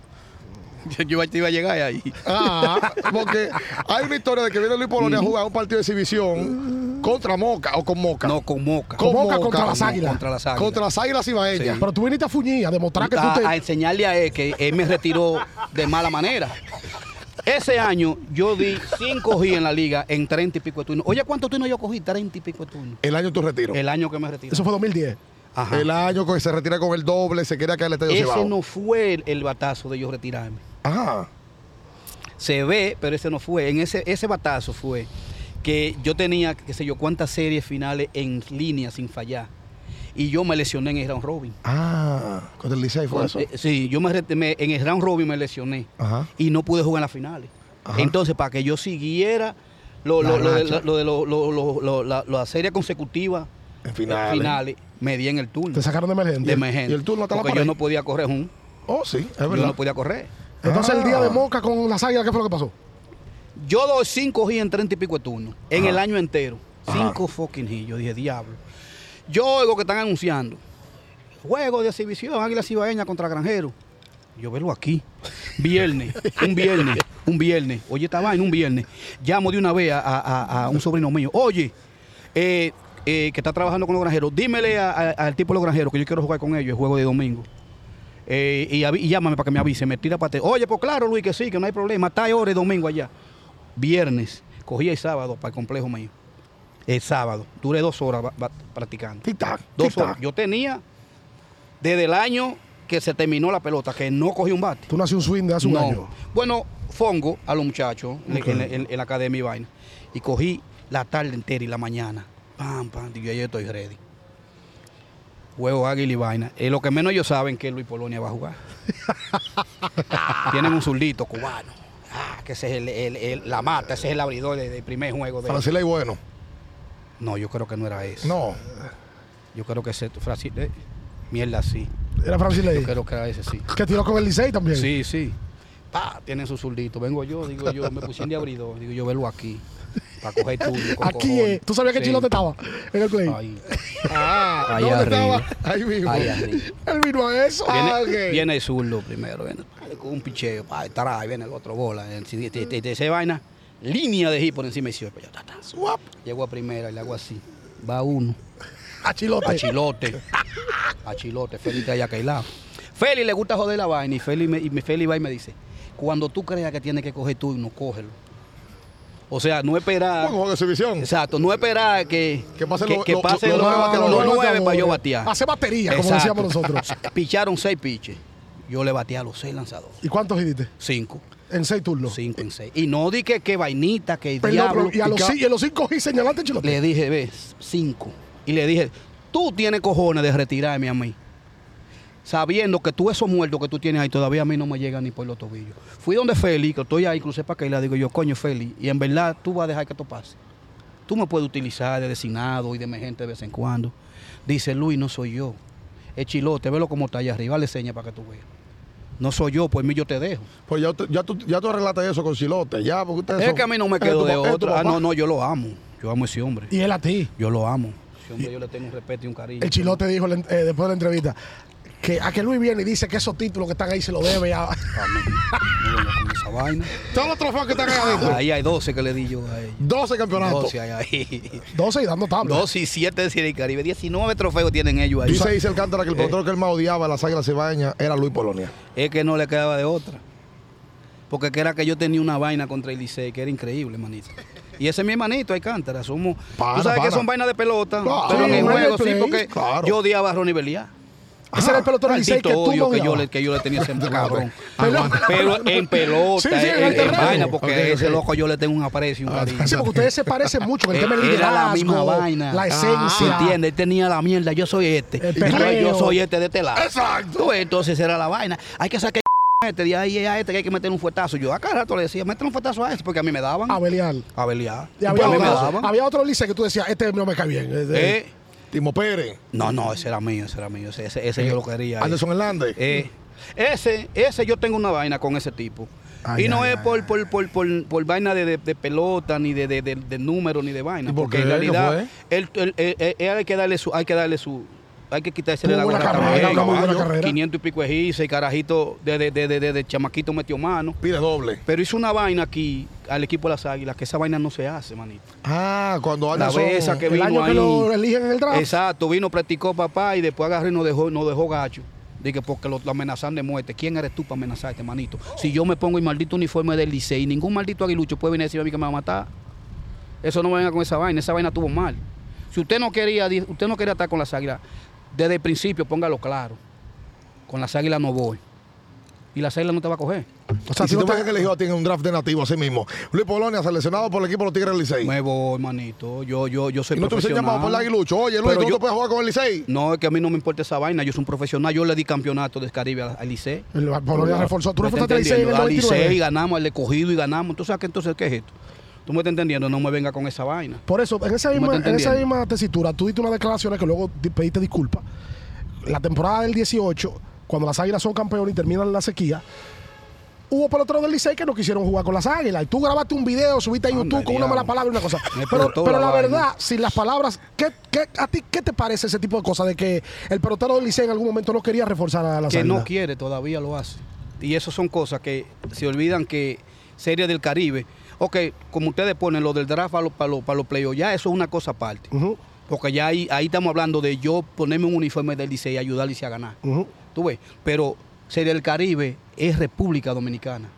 [1.06, 2.02] Yo iba a llegar ahí.
[2.26, 3.48] Ah, porque
[3.88, 7.36] hay una historia de que viene Luis Polonia a jugar un partido de exhibición contra
[7.36, 8.28] Moca o con Moca.
[8.28, 8.96] No, con Moca.
[8.96, 10.10] Con Moca contra las Águilas.
[10.10, 10.60] Contra las Águilas.
[10.62, 11.74] Contra las Águilas Ibaeñas.
[11.74, 11.80] Sí.
[11.80, 13.46] Pero tú viniste a Fuñí a demostrar que tú te.
[13.46, 15.38] a enseñarle a él que él me retiró
[15.72, 16.48] de mala manera.
[17.44, 21.06] Ese año yo di 5 G en la liga en 30 y pico de turnos.
[21.08, 22.00] Oye, ¿cuántos turnos yo cogí?
[22.00, 22.98] 30 y pico de turnos.
[23.02, 23.74] El año de tu retiro.
[23.74, 24.52] El año que me retiré.
[24.52, 25.16] Eso fue 2010.
[25.54, 25.80] Ajá.
[25.80, 28.44] El año que se retira con el doble, se quería caer el estadio Ese Cibao.
[28.44, 30.58] no fue el, el batazo de yo retirarme.
[30.82, 31.28] Ajá.
[32.36, 33.68] Se ve, pero ese no fue.
[33.68, 35.06] En ese, ese batazo fue
[35.62, 39.46] que yo tenía, qué sé yo, cuántas series finales en línea sin fallar.
[40.14, 41.52] Y yo me lesioné en el round robin.
[41.64, 43.38] Ah, con el Licey fue eso.
[43.38, 45.86] Eh, sí, yo me, me- en el round robin me lesioné.
[45.98, 46.26] Ajá.
[46.38, 47.50] y no pude jugar en las finales.
[47.84, 48.00] Ajá.
[48.00, 49.54] Entonces, para que yo siguiera
[50.04, 53.46] lo, lo, lo de, lo de la, la serie consecutiva
[53.84, 54.32] En finales.
[54.38, 56.46] finales, me di en el turno Te sacaron de emergente.
[56.46, 56.90] de emergencia.
[56.90, 58.50] ¿Y el turno hasta la Porque yo no podía correr un,
[58.86, 59.66] Oh, sí, es yo verdad.
[59.66, 60.26] no podía correr.
[60.62, 61.22] Entonces el día Ah.
[61.22, 62.70] de Moca con las águilas, ¿qué fue lo que pasó?
[63.66, 66.56] Yo doy cinco hits en treinta y pico de turnos, en el año entero.
[66.86, 66.98] Ajá.
[66.98, 67.88] Cinco fucking hits.
[67.88, 68.52] Yo dije, diablo.
[69.28, 70.56] Yo oigo que están anunciando.
[71.42, 73.72] Juego de exhibición, Águila Cibaeña contra Granjero.
[74.38, 75.02] Yo verlo aquí.
[75.58, 77.82] Viernes, un viernes, un viernes.
[77.90, 78.86] Oye, esta vaina, un viernes.
[79.24, 81.30] Llamo de una vez a, a- a un sobrino mío.
[81.34, 81.70] Oye,
[82.34, 82.72] eh,
[83.06, 86.04] eh, que está trabajando con los granjeros, dímele al tipo de los granjeros que yo
[86.06, 87.42] quiero jugar con ellos el juego de domingo.
[88.32, 91.20] Eh, y, y llámame para que me avise, me tira para Oye, pues claro, Luis,
[91.22, 92.06] que sí, que no hay problema.
[92.06, 93.10] Está ahora el domingo allá.
[93.74, 96.10] Viernes, cogí el sábado para el complejo mío.
[96.86, 97.44] El sábado.
[97.60, 98.22] Duré dos horas
[98.72, 99.22] practicando.
[99.24, 100.02] Tic-tac, Dos tic-tac.
[100.02, 100.16] horas.
[100.20, 100.80] Yo tenía,
[101.80, 104.86] desde el año que se terminó la pelota, que no cogí un bate.
[104.88, 105.80] Tú nací un swing de hace un No.
[105.80, 106.08] año.
[106.32, 109.68] Bueno, fongo a los muchachos en- en, en- en la academia y vaina.
[110.14, 112.26] Y cogí la tarde entera y la mañana.
[112.56, 113.12] Pam, pam.
[113.12, 113.96] Digo, ya yo estoy ready.
[115.60, 116.52] Juego águila y vaina.
[116.56, 118.54] Eh, lo que menos ellos saben que Luis Polonia va a jugar.
[120.52, 121.72] Tienen un zurdito cubano.
[122.12, 124.82] Ah, que ese es el, el- el- la mata, ese es el abridor de- del
[124.82, 125.42] primer juego.
[125.42, 125.48] De...
[125.48, 126.16] Francila y bueno.
[127.20, 128.26] No, yo creo que no era ese.
[128.26, 128.54] No.
[129.54, 130.10] Yo creo que ese.
[130.10, 130.70] Francis- eh,
[131.30, 131.86] mierda, sí.
[132.24, 133.60] Era Francis Yo creo que era ese, sí.
[133.76, 134.76] Que tiró con el Licey también.
[134.76, 135.32] Sí, sí.
[135.92, 136.98] Pa, tienen su zurdito.
[137.00, 138.78] Vengo yo, digo yo, me pusieron de abridor.
[138.78, 139.60] Digo yo, verlo aquí.
[140.22, 140.96] Para coger turno.
[140.96, 142.06] con Aquí, eh, ¿tú sabías que Sí.
[142.06, 142.54] Chilote estaba
[142.92, 143.28] en el play?
[143.34, 143.58] Ahí.
[144.10, 145.36] Ah, Ahí ¿dónde arriba.
[145.36, 145.72] estaba?
[145.74, 146.10] Ahí mismo.
[146.10, 146.58] Ahí arriba.
[146.86, 147.64] Él vino a eso.
[147.72, 149.62] Viene, Ah, viene el zurdo primero, viene
[149.98, 152.06] con un picheo, pa, estará, ahí viene el otro bola.
[152.14, 153.40] eh, te- te- te- Se vaina,
[153.82, 156.00] línea de hit por encima y yo, yo, ta, ta, Suap.
[156.24, 157.40] Llego a primera y le hago así.
[157.88, 158.34] Va uno.
[159.04, 159.46] A Chilote.
[159.46, 160.20] A Chilote.
[161.06, 161.58] A Chilote.
[161.58, 162.44] Félix está allá aquel lado.
[162.94, 165.30] Félix le gusta joder la vaina y Félix, me, y me- Félix va y me
[165.30, 165.54] dice,
[165.96, 168.08] cuando tú creas que tienes que coger turno, cógelo.
[169.32, 170.30] O sea, no esperar...
[170.30, 170.98] De exhibición.
[170.98, 175.28] Exacto, no esperar que, Que pasen que, que pasen los nueve para yo batear.
[175.28, 176.14] Hace batería, como Exacto.
[176.16, 176.88] decíamos nosotros.
[177.14, 178.16] Picharon seis piches.
[178.68, 179.96] Yo le bateé a los seis lanzadores.
[180.02, 180.68] ¿Y cuántos hiciste?
[180.78, 181.20] Cinco.
[181.50, 182.14] En seis turnos.
[182.14, 182.72] Cinco en seis.
[182.74, 184.84] Y no di que, que vainita, que Perdón, diablo.
[184.86, 186.66] pero y, a los, y en los cinco hits señalaste Chilote.
[186.66, 188.10] Le dije, ves, cinco.
[188.46, 188.90] Y le dije,
[189.32, 191.14] tú tienes cojones de retirarme a mí.
[192.22, 195.04] Sabiendo que tú esos muertos que tú tienes ahí todavía a mí no me llegan
[195.04, 195.74] ni por los tobillos.
[195.98, 198.72] Fui donde Félix, que estoy ahí, crucé para acá y le digo yo, coño Félix,
[198.80, 200.36] y en verdad tú vas a dejar que esto pase.
[201.06, 203.90] Tú me puedes utilizar de designado y de emergente de vez en cuando.
[204.46, 205.54] Dice Luis, no soy yo.
[206.14, 208.44] Es chilote, velo como está allá arriba, le seña para que tú veas.
[209.18, 210.42] No soy yo, pues mí yo te dejo.
[210.66, 212.82] Pues ya, ya, tú, ya tú arreglaste eso con Chilote.
[212.82, 214.80] Ya, porque ustedes Es son- que a mí no me quedo de otra.
[214.80, 215.68] Ah, no, no, yo lo amo.
[216.02, 216.68] Yo amo a ese hombre.
[216.70, 217.28] Y él a ti.
[217.38, 217.92] Yo lo amo.
[218.24, 219.60] Ese hombre yo le tengo un respeto y un cariño.
[219.62, 221.36] El Chilote dijo eh, después de la entrevista
[222.00, 224.22] que a que Luis viene y dice que esos títulos que están ahí se lo
[224.22, 224.64] debe a.
[224.64, 225.24] Amén.
[225.84, 226.84] No venga con esa vaina.
[227.14, 228.34] Todos los trofeos que están ahí adentro.
[228.34, 229.74] Ahí hay 12 que le di yo a ellos.
[229.78, 230.62] 12 campeonatos.
[230.62, 231.62] 12 hay ahí.
[231.76, 232.56] 12 y dando tabla.
[232.56, 233.82] 12 y 7 de Serie Caribe.
[233.82, 235.32] 19 trofeos tienen ellos ahí.
[235.32, 237.94] Dice dice el cántara que el pelotero que él más odiaba de las águilas cibaeñas
[237.98, 238.70] era Luis Polonia.
[238.96, 240.18] Es que no le quedaba de otra.
[241.28, 244.28] Porque que era que yo tenía una vaina contra el Licey que era increíble, manito.
[244.80, 246.02] Y ese es mi hermanito, Alcántara.
[246.02, 246.36] Somos.
[246.56, 247.08] Pana, tú sabes pana.
[247.10, 248.02] que son vainas de pelota.
[248.02, 248.26] Claro.
[248.30, 249.86] pero en el juego sí, porque claro.
[249.86, 250.88] yo odiaba a Ronnie Beliá.
[251.56, 253.42] Ese era el pelotero del Licey que Maldito tú odio no que yo, le, que
[253.42, 254.52] yo le tenía ese cabrón.
[255.26, 257.18] Pero en pelota, Sí, sí, en en, terreno.
[257.22, 259.66] vaina, porque ese loco yo le tengo un aprecio y un cariño.
[259.66, 262.52] Sí, porque ustedes se parecen mucho en el tema del Era la misma vaina.
[262.52, 263.38] la Ah, esencia.
[263.40, 263.70] ¿Entiendes?
[263.70, 265.20] Él tenía la mierda, yo soy este.
[265.82, 266.82] Yo- soy este de este lado.
[266.82, 267.52] Exacto.
[267.52, 268.58] Entonces era la vaina.
[268.78, 269.22] Hay que sacar
[269.66, 271.36] este de ahí a este que hay que meter un fuetazo.
[271.36, 273.70] Yo acá rato le decía, métele un fuetazo a este porque a mí me daban.
[273.70, 274.22] A Belial.
[274.36, 274.88] A pelear.
[275.00, 275.84] Y a había, mí me otro, daban.
[275.84, 277.70] había otro Licey que tú decías, este no me cae bien.
[277.76, 278.26] Este- Eh,
[278.70, 279.36] Timo Pérez.
[279.52, 280.90] no, no, ese era mío, ese era mío.
[280.90, 282.00] Ese, ese, ese yo lo quería.
[282.02, 282.74] Anderson Hernández.
[282.78, 283.10] Eh,
[283.56, 285.88] ese, ese yo tengo una vaina con ese tipo.
[286.22, 288.74] Ay, y no ay, es ay, por, por, por, por, por vaina de, de- de
[288.74, 291.10] pelota, ni de, de, número, ni de vaina.
[291.10, 291.42] ¿Y por porque qué?
[291.44, 292.74] en ¿Qué realidad él-
[293.18, 294.64] él hay que darle su, hay que darle su,
[295.10, 296.52] hay que quitarse Tuvo la buena carrera, también.
[296.52, 296.98] una muy buena caballo.
[297.08, 297.26] carrera.
[297.26, 300.94] 500 y pico de giza y carajito de, de, de, de- de chamaquito metió mano.
[301.00, 301.58] Pide doble.
[301.66, 304.68] Pero hizo una vaina aquí al equipo de las águilas, que esa vaina no se
[304.68, 305.22] hace, manito.
[305.44, 307.56] Ah, cuando La vez esa que El vino año que ahí.
[307.56, 308.58] lo eligen en el draft.
[308.60, 311.82] Exacto, vino, practicó papá y después agarró y nos dejó, nos dejó gacho.
[312.22, 313.72] Dije, porque lo, lo amenazan de muerte.
[313.74, 315.18] ¿Quién eres tú para amenazar a este manito?
[315.38, 318.46] Si yo me pongo el maldito uniforme del Licey, ningún maldito aguilucho puede venir a
[318.46, 319.26] decirme a mí que me va a matar.
[320.22, 321.96] Eso no me venga con esa vaina, esa vaina estuvo mal.
[322.52, 324.60] Si usted no quería, usted no quería estar con las águilas,
[325.16, 326.56] desde el principio póngalo claro.
[327.46, 328.38] Con las águilas no voy.
[329.32, 330.24] Y las águilas no te va a coger.
[330.68, 332.42] O sea, si tú ves te- que eligió a ti en un draft de nativo
[332.42, 332.84] así mismo.
[333.12, 335.06] Luis Polonia seleccionado por el equipo de los Tigres del Licey.
[335.06, 336.24] Me voy, manito.
[336.24, 338.18] Yo, yo, yo soy Y no te llamado por el aguilucho.
[338.18, 339.64] Oye, Luis, Pero tú no yo- te puedes jugar con el Licey.
[339.68, 341.04] No, es que a mí no me importa esa vaina.
[341.04, 341.72] Yo soy un profesional.
[341.72, 343.64] Yo le di campeonato de Caribe al al Licey.
[344.04, 344.74] Polonia reforzó.
[344.74, 345.54] Tú ¿Me reforzaste estás el Licey?
[345.54, 346.02] Al 99.
[346.04, 347.50] Licey ganamos, al de cogido y ganamos.
[347.50, 348.52] Entonces, ¿qué entonces qué es esto?
[349.10, 350.78] Tú me estás entendiendo, no me venga con esa vaina.
[350.86, 352.36] Por eso, en esa, ¿Tú me misma, estás en esa entendiendo?
[352.36, 355.02] misma tesitura, tú diste unas declaraciones que luego di- pediste disculpas.
[355.86, 357.12] La temporada del 18,
[357.48, 359.42] cuando las águilas son campeones y terminan la sequía,
[360.48, 362.62] hubo peloteros del Licey que no quisieron jugar con las águilas.
[362.62, 365.00] Y tú grabaste un video, subiste a Anda, YouTube con una mala palabra y una
[365.00, 365.18] cosa.
[365.50, 369.36] Pero, la verdad, sin las palabras, ¿qué, qué- a ti qué te parece ese tipo
[369.38, 369.66] de cosas?
[369.66, 372.60] De que el pelotero del Licey en algún momento no quería reforzar a las Que
[372.60, 372.78] águilas.
[372.78, 373.96] no quiere, todavía lo hace.
[374.40, 376.58] Y eso son cosas que se olvidan que
[376.96, 377.86] Serie del Caribe,
[378.20, 378.36] ok,
[378.70, 380.12] como ustedes ponen lo del draft para los,
[380.44, 382.08] para los playoffs, ya eso es una cosa aparte.
[382.68, 386.02] Porque ya ahí, ahí estamos hablando de yo ponerme un uniforme del Licey y ayudar
[386.04, 386.54] al Licey a ganar.
[387.12, 387.96] Tú ves, pero
[388.28, 390.68] Serie del Caribe es República Dominicana.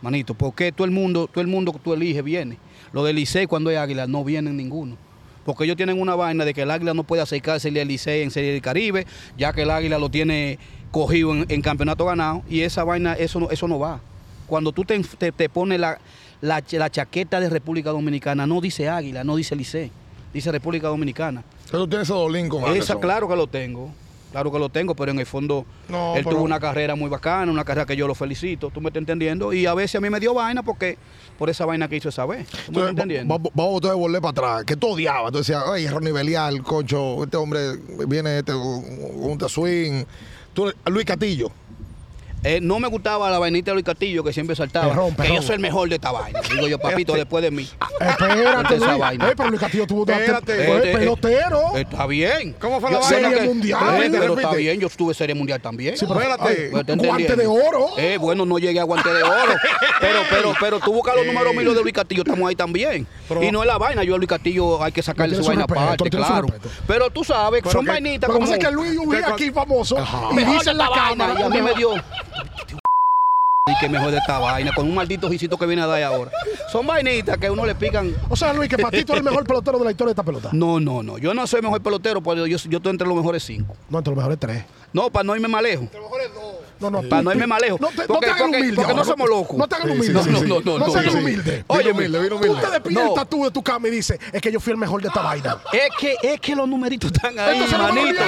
[0.00, 2.58] Manito, porque todo el mundo, todo el mundo que tú eliges viene.
[2.92, 4.96] Lo del Licey cuando hay águila no vienen ninguno.
[5.44, 8.30] Porque ellos tienen una vaina de que el águila no puede acercarse al Licey en
[8.32, 9.06] Serie del Caribe,
[9.38, 10.58] ya que el águila lo tiene
[10.90, 14.00] cogido en, en campeonato ganado, y esa vaina, eso no, eso no va.
[14.46, 15.98] Cuando tú te, te- te pones la,
[16.42, 19.90] la, la chaqueta de República Dominicana, no dice águila, no dice Licey,
[20.34, 21.42] dice República Dominicana.
[21.70, 23.90] Pero tú tienes ese dolín con Esa, claro que lo tengo.
[24.32, 27.10] Claro que lo tengo, pero en el fondo No, él pero- tuvo una carrera muy
[27.10, 30.00] bacana, una carrera que yo lo felicito, tú me estás entendiendo, y a veces a
[30.00, 30.96] mí me dio vaina porque
[31.38, 33.34] por esa vaina que hizo esa vez, tú me estás entendiendo.
[33.34, 34.64] va- va- vamos entonces a volver para atrás.
[34.64, 35.32] Que tú odiabas.
[35.32, 37.76] Tú decías, ay, Ronnie Belial, concho, este hombre
[38.08, 40.04] viene este, un, swing.
[40.54, 41.50] Tú, Luis Castillo.
[42.44, 45.42] Eh, no me gustaba la vainita de Luis Castillo que siempre saltaba, Perrón, que yo
[45.42, 46.40] soy el mejor de esta vaina.
[46.50, 47.68] Digo yo, papito, después de mí.
[48.00, 49.28] Espérate, Esa vaina.
[49.28, 51.76] Eh, pero Luis Castillo tuvo fue Eh, eh, pelotero.
[51.76, 52.54] Está bien.
[52.60, 53.28] ¿Cómo fue Yo- la vaina?
[53.28, 54.02] Serie que- mundial.
[54.02, 55.96] Eh, pero está bien, yo estuve serie mundial también.
[55.96, 56.48] Sí, pero- Espérate.
[56.66, 57.86] ay, ¿Me estás guante de oro.
[57.96, 59.54] Eh, bueno, no llegué a guante de oro.
[60.00, 63.06] pero, pero, pero tú buscas los números milos de Luis Castillo, estamos ahí también.
[63.28, 65.62] Pero- y no es la vaina, yo a Luis Castillo hay que sacarle su vaina
[65.64, 66.48] aparte, claro.
[66.88, 68.46] Pero tú sabes, Pero son vainitas Lo que como.
[68.50, 69.96] pasa es que Luis aquí famoso
[70.32, 71.34] y dice en la cámara.
[71.38, 71.90] y a mí me dio.
[73.68, 76.32] Y que mejor de esta vaina, con un maldito jicito que viene a dar ahora.
[76.70, 78.12] Son vainitas que a uno le pican.
[78.28, 80.12] O sea, Luis, que para ti tú eres el mejor pelotero de la historia de
[80.12, 80.50] esta pelota.
[80.52, 81.18] No, no, no.
[81.18, 83.76] Yo no soy el mejor pelotero, pero yo, yo estoy entre los mejores cinco.
[83.88, 84.64] No, entre los mejores tres.
[84.92, 85.88] No, para no irme más lejos.
[86.82, 87.80] No, no, Para no irme más lejos.
[87.80, 88.76] No te, no Porque- te hagan porque- humilde.
[88.76, 89.56] porque no somos locos.
[89.56, 90.12] No te hagan humilde.
[90.12, 91.12] No, no, no, No no, te no.
[91.12, 91.52] humilde.
[91.52, 92.60] Vino Oye, humilde, vino Tú humilde.
[92.66, 93.26] te despiertas No.
[93.26, 95.58] tú de tu cama y dices, es que yo fui el mejor de esta vaina.
[95.72, 98.22] Es que, es que los numeritos están ahí, Entonces no manito.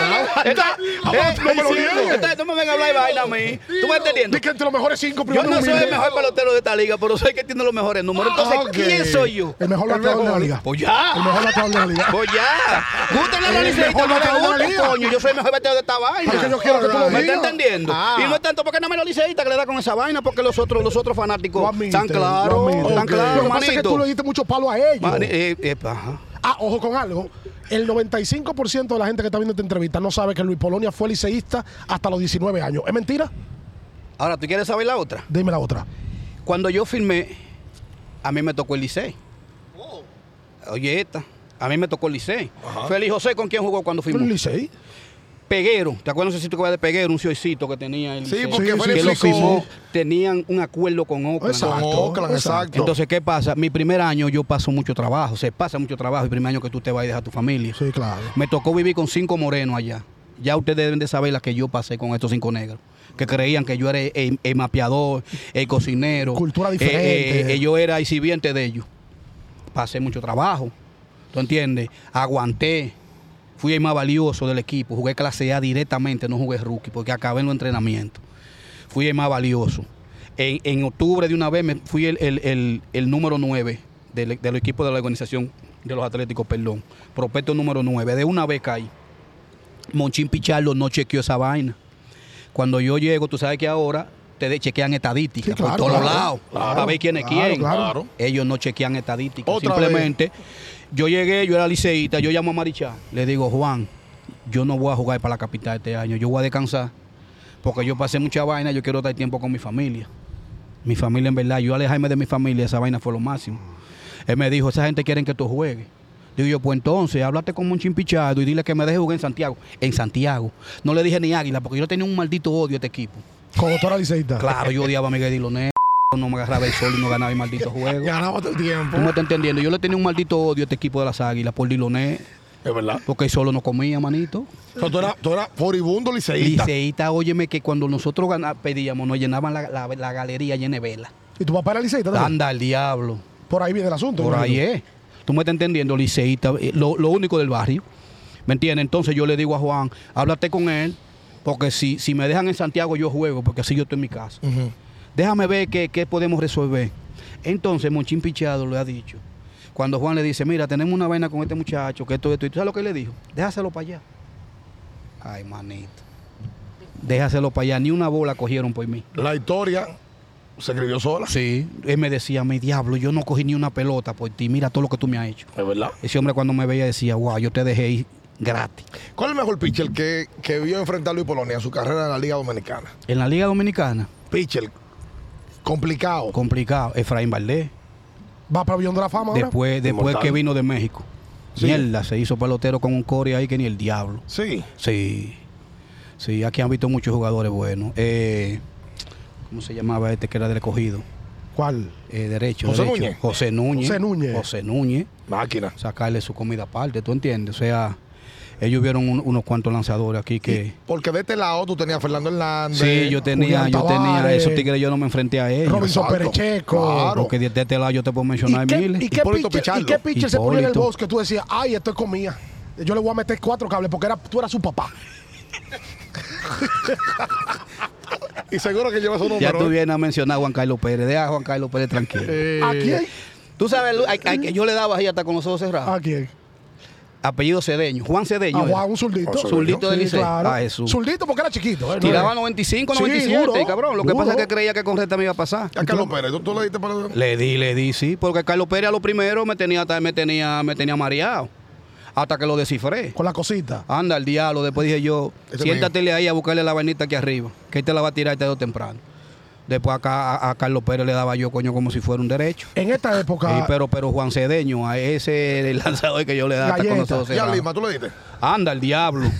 [0.44, 3.59] Entonces, eh, no me entonces me vengas a hablar de vaina a mí.
[3.80, 4.34] ¿Tú me entendiendo?
[4.36, 5.84] Di que entre los mejores cinco Yo primero no soy humilde.
[5.84, 8.32] el mejor pelotero de esta liga, pero sé que tiene los mejores números.
[8.36, 8.70] Entonces, ok.
[8.72, 9.55] ¿quién soy yo?
[9.59, 10.61] El mejor bateador de la liga.
[10.62, 11.12] Pues ya.
[11.16, 12.09] El mejor bateador de la liga.
[12.11, 12.86] Pues ya.
[13.18, 15.11] Gústenle a El los liceístas, no gusta, coño.
[15.11, 16.32] Yo soy el mejor bateador de esta vaina.
[16.48, 17.36] Yo quiero que tú lo ¿Me está digas.
[17.36, 17.92] entendiendo?
[17.94, 18.16] Ah.
[18.18, 20.20] Y no es tanto porque no me los liceístas que le da con esa vaina,
[20.22, 23.49] porque los otros, los otros Lo fanáticos admite, están lo claros, están claros, Lo que
[23.49, 25.01] pasa es que tú le diste mucho palo a ellos.
[25.01, 26.20] Mani- eh, eh, ajá.
[26.42, 27.28] Ah, ojo con algo.
[27.70, 30.92] El 95% de la gente que está viendo esta entrevista no sabe que Luis Polonia
[30.92, 32.82] fue liceísta hasta los 19 años.
[32.86, 33.30] ¿Es mentira?
[34.18, 35.24] Ahora, ¿tú quieres saber la otra?
[35.28, 35.86] Dime la otra.
[36.45, 37.28] Cuando yo firmé,
[38.22, 39.14] a mí me tocó el Licey.
[40.70, 41.24] Oye, esta.
[41.59, 42.51] A mí me tocó el Licey.
[42.88, 44.30] Félix José, ¿con quién jugó cuando ¿Fue el firmó?
[44.30, 44.70] Licey?
[45.49, 45.97] Peguero.
[46.03, 47.12] ¿Te acuerdas ese sitio que va de Peguero?
[47.12, 49.64] Un cioicito que tenía el Sí, porque Sí, Félix que firmó.
[49.92, 51.55] Tenían un acuerdo con Oakland.
[51.55, 51.80] Exacto.
[51.80, 52.78] Con Oakland, exacto.
[52.78, 53.55] Entonces, ¿qué pasa?
[53.55, 55.36] Mi primer año yo paso mucho trabajo.
[55.36, 57.30] Se pasa mucho trabajo el primer año que tú te vas y dejas a tu
[57.30, 57.74] familia.
[57.78, 58.22] Sí, claro.
[58.36, 60.03] Me tocó vivir con cinco morenos allá.
[60.42, 62.78] Ya ustedes deben de saber la que yo pasé con estos cinco negros.
[63.16, 65.22] Que creían que yo era el, el mapeador,
[65.53, 66.34] el cocinero.
[66.34, 67.40] Cultura eh, diferente.
[67.40, 68.84] eh, eh, yo era el sirviente de ellos.
[69.72, 70.70] Pasé mucho trabajo.
[71.32, 71.88] ¿Tú entiendes?
[72.12, 72.92] Aguanté.
[73.57, 74.96] Fui el más valioso del equipo.
[74.96, 78.22] Jugué clase A directamente, no jugué rookie, porque acabé en los entrenamientos.
[78.88, 79.84] Fui el más valioso.
[80.36, 83.78] En, en octubre de una vez me fui el, el- el- el número 9
[84.12, 85.52] del, del equipo de la organización
[85.84, 86.82] de los Atléticos, perdón.
[87.14, 88.16] Prospecto número 9.
[88.16, 88.88] De una vez caí.
[89.92, 91.76] Monchín Pichardo no chequeó esa vaina.
[92.52, 96.05] Cuando yo llego, tú sabes que ahora te chequean estadísticas Sí, claro, por todos claro.
[96.07, 96.40] lados.
[96.50, 97.61] Claro, para ver quién es claro, quién.
[97.61, 98.07] claro.
[98.18, 99.61] Ellos no chequean estadísticas.
[99.61, 100.32] Simplemente,
[100.95, 102.95] yo llegué, yo era liceísta, yo llamo a Marichá.
[103.12, 103.88] Le digo, Juan,
[104.51, 106.90] yo no voy a jugar para la capital este año, yo voy a descansar,
[107.62, 110.09] porque yo pasé mucha vaina, yo quiero estar tiempo con mi familia.
[110.84, 113.59] Mi familia, en verdad, yo alejarme de mi familia, esa vaina fue lo máximo.
[114.26, 115.86] Él me dijo, esa gente quiere que tú juegues.
[116.36, 119.20] Digo yo, pues entonces, háblate con un chimpichado y dile que me deje jugar en
[119.20, 119.57] Santiago.
[119.80, 120.51] En Santiago.
[120.82, 123.14] No le dije ni Águila, porque yo tenía un maldito odio a este equipo.
[123.57, 124.38] Como tú eras liceísta.
[124.38, 125.70] Claro, yo odiaba a Miguel Diloné,
[126.12, 128.05] no me agarraba el sol y no ganaba el maldito juego.
[128.05, 128.96] Ganaba todo el tiempo.
[128.96, 129.61] ¿Tú me estás entendiendo?
[129.62, 132.20] Yo le tenía un maldito odio a este equipo de las Águilas por Diloné,
[132.64, 133.00] Es verdad.
[133.05, 134.44] porque solo no comía, manito.
[134.76, 136.64] O sea, tú eras, tú eras furibundo liceísta.
[136.64, 140.80] Liceísta, óyeme que cuando nosotros gana- pedíamos, nos llenaban la, la- la galería llena de
[140.80, 141.11] vela.
[141.38, 142.24] ¿Y tu papá era liceísta?
[142.24, 143.18] Anda al diablo.
[143.48, 144.22] Por ahí viene el asunto.
[144.22, 144.82] Por ahí es.
[145.24, 147.82] Tú me estás entendiendo, liceísta, eh, lo, lo único del barrio.
[148.46, 148.82] ¿Me entiendes?
[148.84, 150.94] Entonces yo le digo a Juan, háblate con él,
[151.42, 154.09] porque si, si me dejan en Santiago yo juego, porque así yo estoy en mi
[154.09, 154.38] casa.
[154.42, 154.70] Ujú.
[155.17, 156.91] Déjame ver qué, qué podemos resolver.
[157.45, 159.19] Entonces Monchín Pichado le ha dicho,
[159.73, 162.51] cuando Juan le dice, mira, tenemos una vaina con este muchacho, que esto, esto, y
[162.51, 164.01] tú sabes lo que le dijo, déjaselo para allá.
[165.21, 165.89] Ay, manito.
[167.03, 169.03] Déjaselo para allá, ni una bola cogieron por mí.
[169.15, 169.87] La historia
[170.59, 171.27] se escribió sola.
[171.27, 174.71] Sí, él me decía, mi diablo, yo no cogí ni una pelota por ti, mira
[174.71, 175.47] todo lo que tú me has hecho.
[175.57, 175.91] Es verdad.
[176.03, 178.07] Ese hombre cuando me veía decía, wow, yo te dejé ir
[178.39, 178.87] gratis.
[179.15, 182.05] ¿Cuál es el mejor pitcher que, que vio enfrentar a Luis Polonia en su carrera
[182.05, 182.91] en la Liga Dominicana?
[183.07, 184.71] En la Liga Dominicana, Pitcher
[185.65, 186.31] complicado.
[186.31, 187.69] complicado, Efraín Valdés.
[188.55, 189.47] Va para Avión de la Fama ahora.
[189.47, 191.03] Después, después que vino de México.
[191.55, 191.67] Sí.
[191.67, 194.21] Mierda, se hizo pelotero con un core ahí que ni el diablo.
[194.27, 194.62] Sí.
[194.77, 195.35] Sí,
[196.19, 197.93] sí, aquí han visto muchos jugadores buenos.
[197.97, 198.61] Eh,
[199.49, 201.01] ¿Cómo se llamaba este que era del escogido?
[201.55, 201.91] ¿Cuál?
[202.11, 202.67] Eh, derecho.
[202.67, 203.01] José derecho.
[203.01, 203.19] Núñez.
[203.21, 203.89] José Núñez.
[203.89, 204.37] José Núñez.
[204.37, 205.07] José Núñez.
[205.29, 205.73] Máquina.
[205.77, 207.55] Sacarle su comida aparte, ¿tú entiendes?
[207.55, 207.97] O sea,
[208.61, 210.72] ellos vieron un- unos cuantos lanzadores aquí que...
[210.86, 212.78] Porque de este lado tú tenías a Fernando Hernández.
[212.78, 215.70] Sí, yo tenía, yo tenía esos tigres, yo no me enfrenté a ellos.
[215.72, 216.07] Robinson.
[216.09, 216.94] Perecheco.
[216.94, 217.22] Claro.
[217.22, 219.02] Porque de, este lado yo te puedo mencionar ¿Y qué, miles.
[219.02, 221.07] y qué pitcher, y qué pitcher se ponía en el bosque?
[221.07, 222.38] Tú decías, ay, esto es comida.
[222.78, 224.90] Yo le voy a meter cuatro cables porque era, tú eras su papá.
[228.50, 229.40] Y seguro que lleva su número.
[229.40, 231.07] Ya tú vienes a mencionar a Juan Carlos Pérez.
[231.09, 232.24] Deja a Juan Carlos Pérez tranquilo.
[232.28, 233.07] Eh, ¿A quién?
[233.57, 235.88] Tú sabes, hay que- yo le daba ahí hasta con los ojos cerrados.
[235.88, 236.28] ¿A quién?
[237.25, 238.05] Apellido Cedeño.
[238.05, 238.59] Juan Cedeño.
[238.59, 238.70] A era.
[238.72, 239.33] Juan, un zurdito.
[239.35, 240.20] Ah, Zurdito de Sí, Licey.
[240.20, 240.49] claro.
[240.51, 240.91] Ah, Jesús.
[240.91, 241.87] Zurdito porque era chiquito.
[241.93, 241.97] ¿eh?
[241.97, 243.97] No Tiraba era- 95, Sí, 97, duro, cabrón.
[243.97, 245.70] Lo que pasa es que creía que con recta me iba a pasar.
[245.75, 248.16] A Carlos Pérez, ¿tú, tú le diste para Le di, le di, sí.
[248.18, 251.49] Porque Carlos Pérez a lo primero me tenía, me tenía, me tenía mareado.
[252.14, 253.12] Hasta que lo descifré.
[253.14, 253.85] Con la cosita.
[253.89, 254.62] Anda el diablo.
[254.62, 257.51] Después dije yo, Este siéntatele ahí a buscarle la vainita aquí arriba.
[257.70, 259.01] Que él te la va a tirar tarde o temprano.
[259.67, 262.69] Después acá a, a Carlos Pérez le daba yo, coño, como si fuera un derecho.
[262.75, 263.49] En esta época.
[263.49, 267.31] Sí, pero, pero Juan Cedeño, a ese el lanzador que yo le daba con ojos
[267.31, 267.47] Y a.
[267.47, 268.11] Lima, ¿tú le diste?
[268.41, 269.31] Anda el diablo.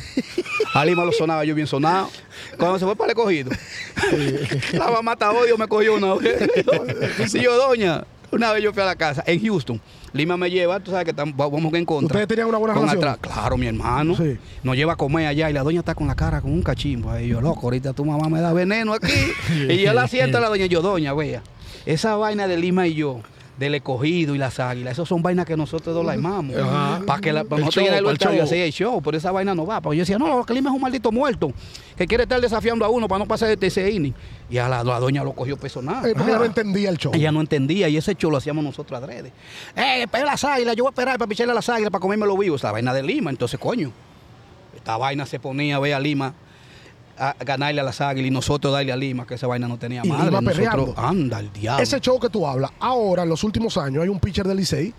[0.75, 2.09] A Lima lo sonaba yo bien sonado.
[2.59, 3.51] Cuando se fue para el cogido.
[4.73, 6.15] la mamá mata odio me cogió una.
[7.35, 8.05] Y yo, doña,
[8.35, 9.81] una vez yo fui a la casa en Houston.
[10.13, 12.07] Lima me lleva, tú sabes que tam- vamos en contra.
[12.07, 13.17] ¿Ustedes tenían una buena relación?
[13.21, 14.17] Claro, mi hermano.
[14.17, 14.37] Sí.
[14.63, 17.11] Nos lleva a comer allá y la doña está con la cara con un cachimbo.
[17.11, 19.13] Ahí yo, loco, ahorita tu mamá me da veneno aquí.
[19.69, 21.43] y yo la siento a la doña, yo, doña, vea,
[21.87, 23.21] esa vaina de Lima y yo,
[23.59, 26.57] del escogido y las águilas, esas son vainas que nosotros dos la armamos.
[26.57, 27.01] Ajá.
[27.07, 28.43] Para que la, para El nosotros show, el show.
[28.43, 29.81] así el show, pero esa vaina no va.
[29.81, 31.53] Porque yo decía, no, que Lima es un maldito muerto,
[31.97, 34.15] que quiere estar desafiando a uno para no pasar de ese inning.
[34.51, 36.05] Y a la, la doña lo cogió personal.
[36.07, 37.13] Eh, porque ella no entendía el show.
[37.15, 39.33] Ella no entendía y ese show lo hacíamos nosotros adrede.
[39.77, 40.77] ¡Eh, las águilas!
[40.77, 42.61] Yo voy a esperar para picharle a las águilas para comerme los vivos.
[42.61, 43.93] Esa vaina de Lima, entonces, coño.
[44.75, 46.35] Esta vaina se ponía a ver a Lima
[47.19, 50.03] a ganarle a las águilas y nosotros darle a Lima, que esa vaina no tenía
[50.05, 50.27] Y madre.
[50.27, 51.83] Lima nosotros, anda el diablo.
[51.83, 54.93] Ese show que tú hablas, ahora en los últimos años hay un pitcher del Licey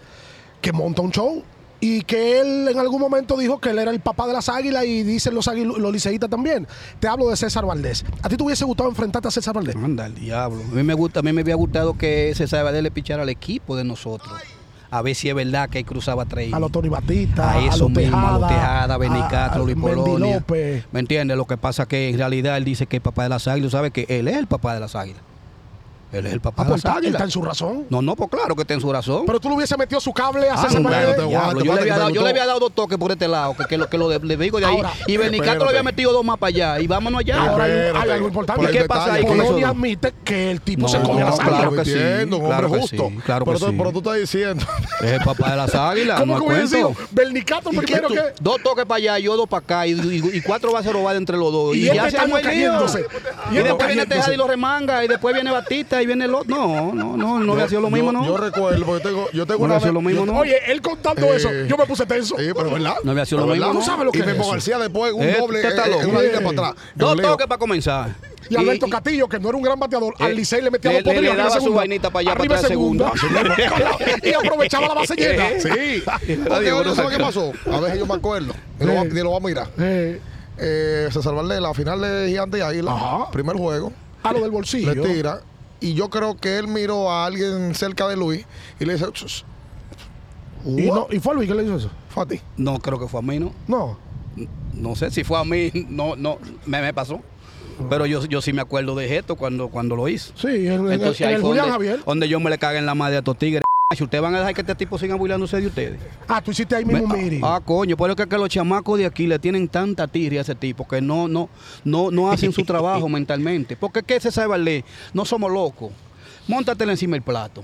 [0.61, 1.43] que monta un show
[1.79, 4.85] y que él en algún momento dijo que él era el papá de las águilas
[4.85, 6.67] y dicen los, los liceístas también.
[6.99, 8.05] Te hablo de César Valdés.
[8.23, 9.75] ¿A ti te hubiese gustado enfrentarte a César Valdés?
[9.75, 10.63] Anda el diablo.
[10.63, 13.29] A mí me gusta, a mí me había gustado que ese sabe le pichara al
[13.29, 14.31] equipo de nosotros.
[14.97, 16.53] A ver si es verdad que él cruzaba tres.
[16.53, 19.77] A los Tony Batista, a eso los mismo, a los Tejada, Tejada, Benicastro, a Luis
[19.77, 20.35] Polonia.
[20.35, 20.85] López.
[20.93, 21.35] ¿Me entiendes?
[21.35, 23.45] Lo que pasa es que en realidad él dice que es el papá de las
[23.47, 23.73] águilas.
[23.73, 25.21] ¿Sabe que él es el papá de las águilas?
[26.17, 27.85] Él es el papá Ah, pues está, en su razón.
[27.89, 29.23] No, no, pues claro que está en su razón.
[29.25, 32.07] Pero tú le hubiese metido su cable a te diablo, aguanta, yo, le había dado,
[32.09, 32.29] me yo le gustó.
[32.29, 34.59] había dado dos toques por este lado, que, que lo que lo de- le digo
[34.59, 34.75] de ahí.
[34.75, 36.79] Ahora, y Benicastro le había metido dos más para allá.
[36.79, 37.41] Y vámonos allá.
[37.49, 38.61] Ahora hay, un- hay Espérate, algo importante.
[38.61, 39.25] por ¿Y qué pasa ahí?
[39.25, 42.81] Polonia admite que el tipo No, se a las claro que sí, un claro hombre
[42.81, 43.11] justo.
[43.25, 43.75] claro pero, que sí.
[43.77, 44.65] pero tú estás diciendo.
[45.01, 46.19] Es el papá de las águilas.
[46.19, 46.95] ¿Cómo que es hubiese sido?
[47.11, 48.21] Bernicato ¿Y qué primero que...
[48.41, 51.75] Dos toques para allá, yo dos para acá, y, cuatro bases robadas entre los dos.
[51.75, 53.05] Y este ya se cayéndose.
[53.51, 54.05] Y este después viene.
[54.05, 56.55] Tejada y lo remanga, y después viene Batista ahí viene el otro.
[56.55, 58.25] No, no, no, no había sido lo Yo- mismo, ¿no?
[58.25, 60.39] Yo recuerdo, porque tengo, yo tengo No una había sido lo vez- mismo, yo- ¿no?
[60.39, 62.35] Oye, él contando Eh, eso, yo me puse tenso.
[62.37, 62.95] Sí, pero verdad.
[63.03, 63.73] No había sido lo mismo.
[63.73, 63.79] ¿no?
[63.79, 64.49] ¿Tú sabes lo que y Memo?
[64.51, 65.65] García después un Eh, doble eh,
[66.05, 66.41] una línea Eh.
[66.43, 66.85] para atrás.
[66.95, 68.15] Dos toques para comenzar.
[68.47, 70.91] Y Alberto Y- Castillo, que no era un gran bateador, al Eh, Licey le metía
[70.93, 73.11] los poderes le- daba su vainita para allá, para arriba atrás segunda,
[74.23, 75.45] y aprovechaba la base llena.
[75.59, 76.03] Sí.
[76.95, 77.51] ¿sabes qué pasó?
[77.71, 78.53] A veces yo me acuerdo.
[78.79, 78.95] Lo, Eh.
[79.23, 79.67] vamos a mirar.
[79.79, 80.19] Eh,
[80.57, 83.29] Eh, César Valdés, la final de Gigante y Águila, Ajá.
[83.29, 83.91] primer juego,
[84.23, 84.93] a lo del bolsillo.
[84.95, 85.41] le tira.
[85.79, 88.45] Y yo creo que él miró a alguien cerca de Luis
[88.79, 89.43] y le dice, "Ch,
[90.65, 91.89] Y, no, y fue a Luis que le hizo eso.
[92.09, 92.39] Fati.
[92.57, 93.51] No creo que fue a mí, ¿no?
[93.67, 93.97] No.
[94.73, 97.21] No sé si fue a mí, no, no, me, me pasó.
[97.89, 100.31] Pero yo, yo sí me acuerdo de esto cuando, cuando lo hizo.
[100.37, 102.05] Sí, en, en Entonces en ahí el fue Julián donde, Javier.
[102.05, 103.63] donde yo me le cagué en la madre a estos tigres.
[103.93, 105.99] Si ustedes van a dejar que este tipo siga burlándose de ustedes.
[106.27, 107.39] Ah, tú hiciste ahí mismo un miri.
[107.43, 110.41] Ah, coño, por eso que, que los chamacos de aquí le tienen tanta tirria a
[110.41, 111.49] ese tipo que no, no,
[111.83, 113.75] no, no hacen su trabajo mentalmente.
[113.77, 114.83] Porque que se sabe valer,
[115.13, 115.91] no somos locos.
[116.47, 117.63] Móntatele encima del plato.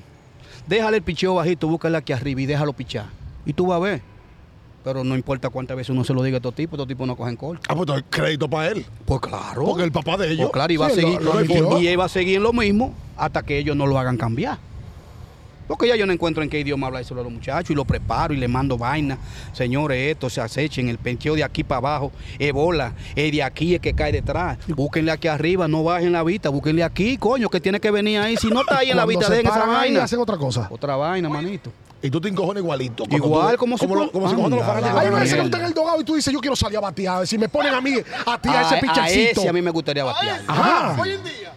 [0.67, 3.07] Déjale el picheo bajito, búscale aquí arriba y déjalo pichar.
[3.43, 4.01] Y tú vas a ver.
[4.83, 7.15] Pero no importa cuántas veces uno se lo diga a estos tipos, estos tipos no
[7.15, 7.63] cogen corte.
[7.67, 8.85] Ah, pues entonces, crédito para él.
[9.05, 9.65] Pues claro.
[9.65, 10.41] Porque el papá de ellos.
[10.41, 11.21] Pues claro, y va Sí, a seguir.
[11.23, 11.79] lo- lo admitió.
[11.79, 14.17] y, y él va a seguir en lo mismo hasta que ellos no lo hagan
[14.17, 14.59] cambiar.
[15.71, 17.85] Porque ya yo no encuentro en qué idioma habla eso a los muchachos y lo
[17.85, 19.17] preparo y le mando vaina.
[19.53, 23.73] Señores, esto se acechen, el pencheo de aquí para abajo, es bola, es de aquí
[23.75, 24.57] es que cae detrás.
[24.67, 28.35] Búsquenle aquí arriba, no bajen la vista, búsquenle aquí, coño, que tiene que venir ahí.
[28.35, 30.03] Si no está ahí en la vista, se den esa vaina.
[30.03, 30.67] hacen otra cosa.
[30.69, 31.71] Otra vaina, manito.
[32.01, 33.03] Y tú te encojones igualito.
[33.09, 35.65] Igual, tú- como si como, como si cojones los fanáticos a veces que tú en
[35.65, 37.27] el dogado y tú dices, yo quiero salir a batear.
[37.27, 37.93] Si me ponen a mí,
[38.25, 39.41] a tirar ese a, a pichecito.
[39.41, 40.41] ese a mí me gustaría batear.
[40.47, 40.95] Ajá.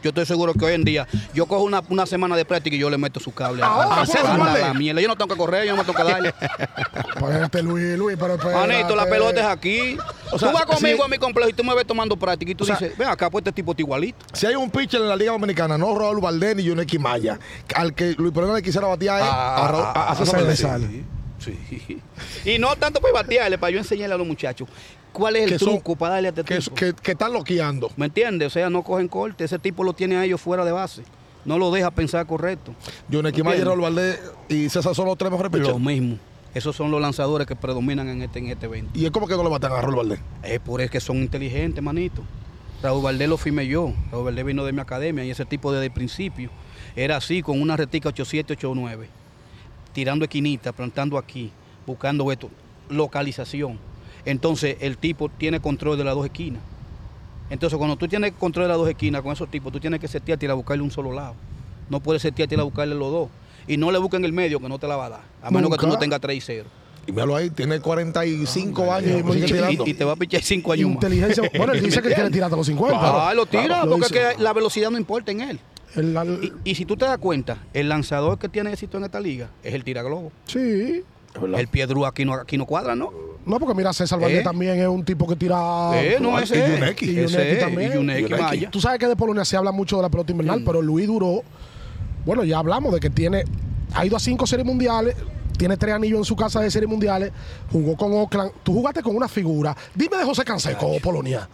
[0.03, 2.79] Yo estoy seguro que hoy en día yo cojo una, una semana de práctica y
[2.79, 5.01] yo le meto su cable a- Ahora, a, a, la mierda.
[5.01, 6.35] Yo no tengo que correr, yo no me tengo que darle.
[7.15, 8.67] Espérate, Luis, Luis, pero espérate.
[8.69, 9.97] Manito, la pelota es aquí.
[10.31, 11.03] O sea, tú vas conmigo sí.
[11.05, 13.09] a mi complejo y tú me ves tomando práctica y tú O sea, dices, ven
[13.09, 14.19] acá, pues este tipo está igualito.
[14.33, 17.39] Si hay un pitcher en la Liga Dominicana, no Raúl Valdés ni Yuneki Maya,
[17.75, 20.57] al que Luis Pereira le quisiera batear es a, Raúl, a, a César se le
[20.57, 21.05] sale.
[21.39, 22.01] Sí.
[22.55, 24.69] Y no tanto para batearle, para yo enseñarle a los muchachos
[25.13, 26.75] cuál es el Que son- truco para darle a este Que, tipo.
[26.75, 27.91] que, que están loqueando.
[27.97, 28.47] ¿Me entiendes?
[28.49, 29.45] O sea, no cogen corte.
[29.45, 31.03] Ese tipo lo tiene a ellos fuera de base.
[31.45, 32.75] No lo deja pensar correcto.
[33.11, 33.65] Maya, Entiendo.
[33.65, 34.19] Raúl Valdés
[34.49, 35.79] y César son los tres mejores Lo pitchers.
[35.81, 36.19] mismo.
[36.55, 38.91] Esos son los lanzadores que predominan en este, en este evento.
[38.99, 40.21] Y es como que no le matan a Raúl Valdés.
[40.43, 42.23] Es por eso que son inteligentes, manito.
[42.83, 43.93] Raúl Valdés lo firmé yo.
[44.11, 46.49] Raúl Valdés vino de mi academia y ese tipo desde el principio
[46.97, 49.09] era así, con una retica 8789,
[49.95, 51.51] tirando esquinita, plantando aquí,
[51.87, 52.51] buscando esto,
[52.91, 53.79] localización.
[54.27, 56.63] Entonces el tipo tiene control de las dos esquinas.
[57.51, 60.09] Entonces cuando tú tienes control de las dos esquinas con esos tipos, tú tienes que
[60.09, 61.35] setearte y ir a buscarle un solo lado.
[61.89, 63.29] No puedes setearte y ir a buscarle los dos.
[63.67, 65.21] Y no le busquen el medio que no te la va a dar.
[65.43, 66.69] A menos que tú no tengas 3 y 0.
[67.07, 69.23] Y míralo ahí, tiene 45 Ah, años.
[69.31, 69.47] chiquito.
[69.47, 69.85] tirando.
[69.87, 70.95] Y, y te va a pichar 5 años más.
[70.95, 71.51] Inteligencia.
[71.57, 73.29] Bueno, él dice que quiere tirarte a los 50.
[73.29, 75.61] Ah, lo tira, Claro, lo porque es que la velocidad no importa en él.
[75.97, 79.21] El- Y, y si tú te das cuenta, el lanzador que tiene éxito en esta
[79.21, 80.33] liga es el tiraglobo.
[80.47, 81.03] sí.
[81.57, 83.11] El piedrú aquí no, aquí no cuadra, ¿no?
[83.45, 84.45] No, porque mira, César Valdés ¿Eh?
[84.45, 85.91] también es un tipo que tira.
[86.01, 86.71] eh, no, y ese es.
[86.79, 87.07] Yuneki.
[87.07, 87.91] Y Yuneki también.
[87.91, 88.41] Y Yuneki, Yuneki.
[88.43, 88.71] vaya.
[88.71, 91.43] Tú sabes que de Polonia se habla mucho de la pelota invernal, pero Luis duró.
[92.25, 93.43] Bueno, ya hablamos de que tiene.
[93.95, 95.17] Ha ido a cinco series mundiales.
[95.59, 97.33] Tiene tres anillos en su casa de series mundiales.
[97.73, 98.53] Jugó con Oakland.
[98.63, 99.77] Tú jugaste con una figura.
[99.93, 101.49] Dime de José Canseco, Polonia.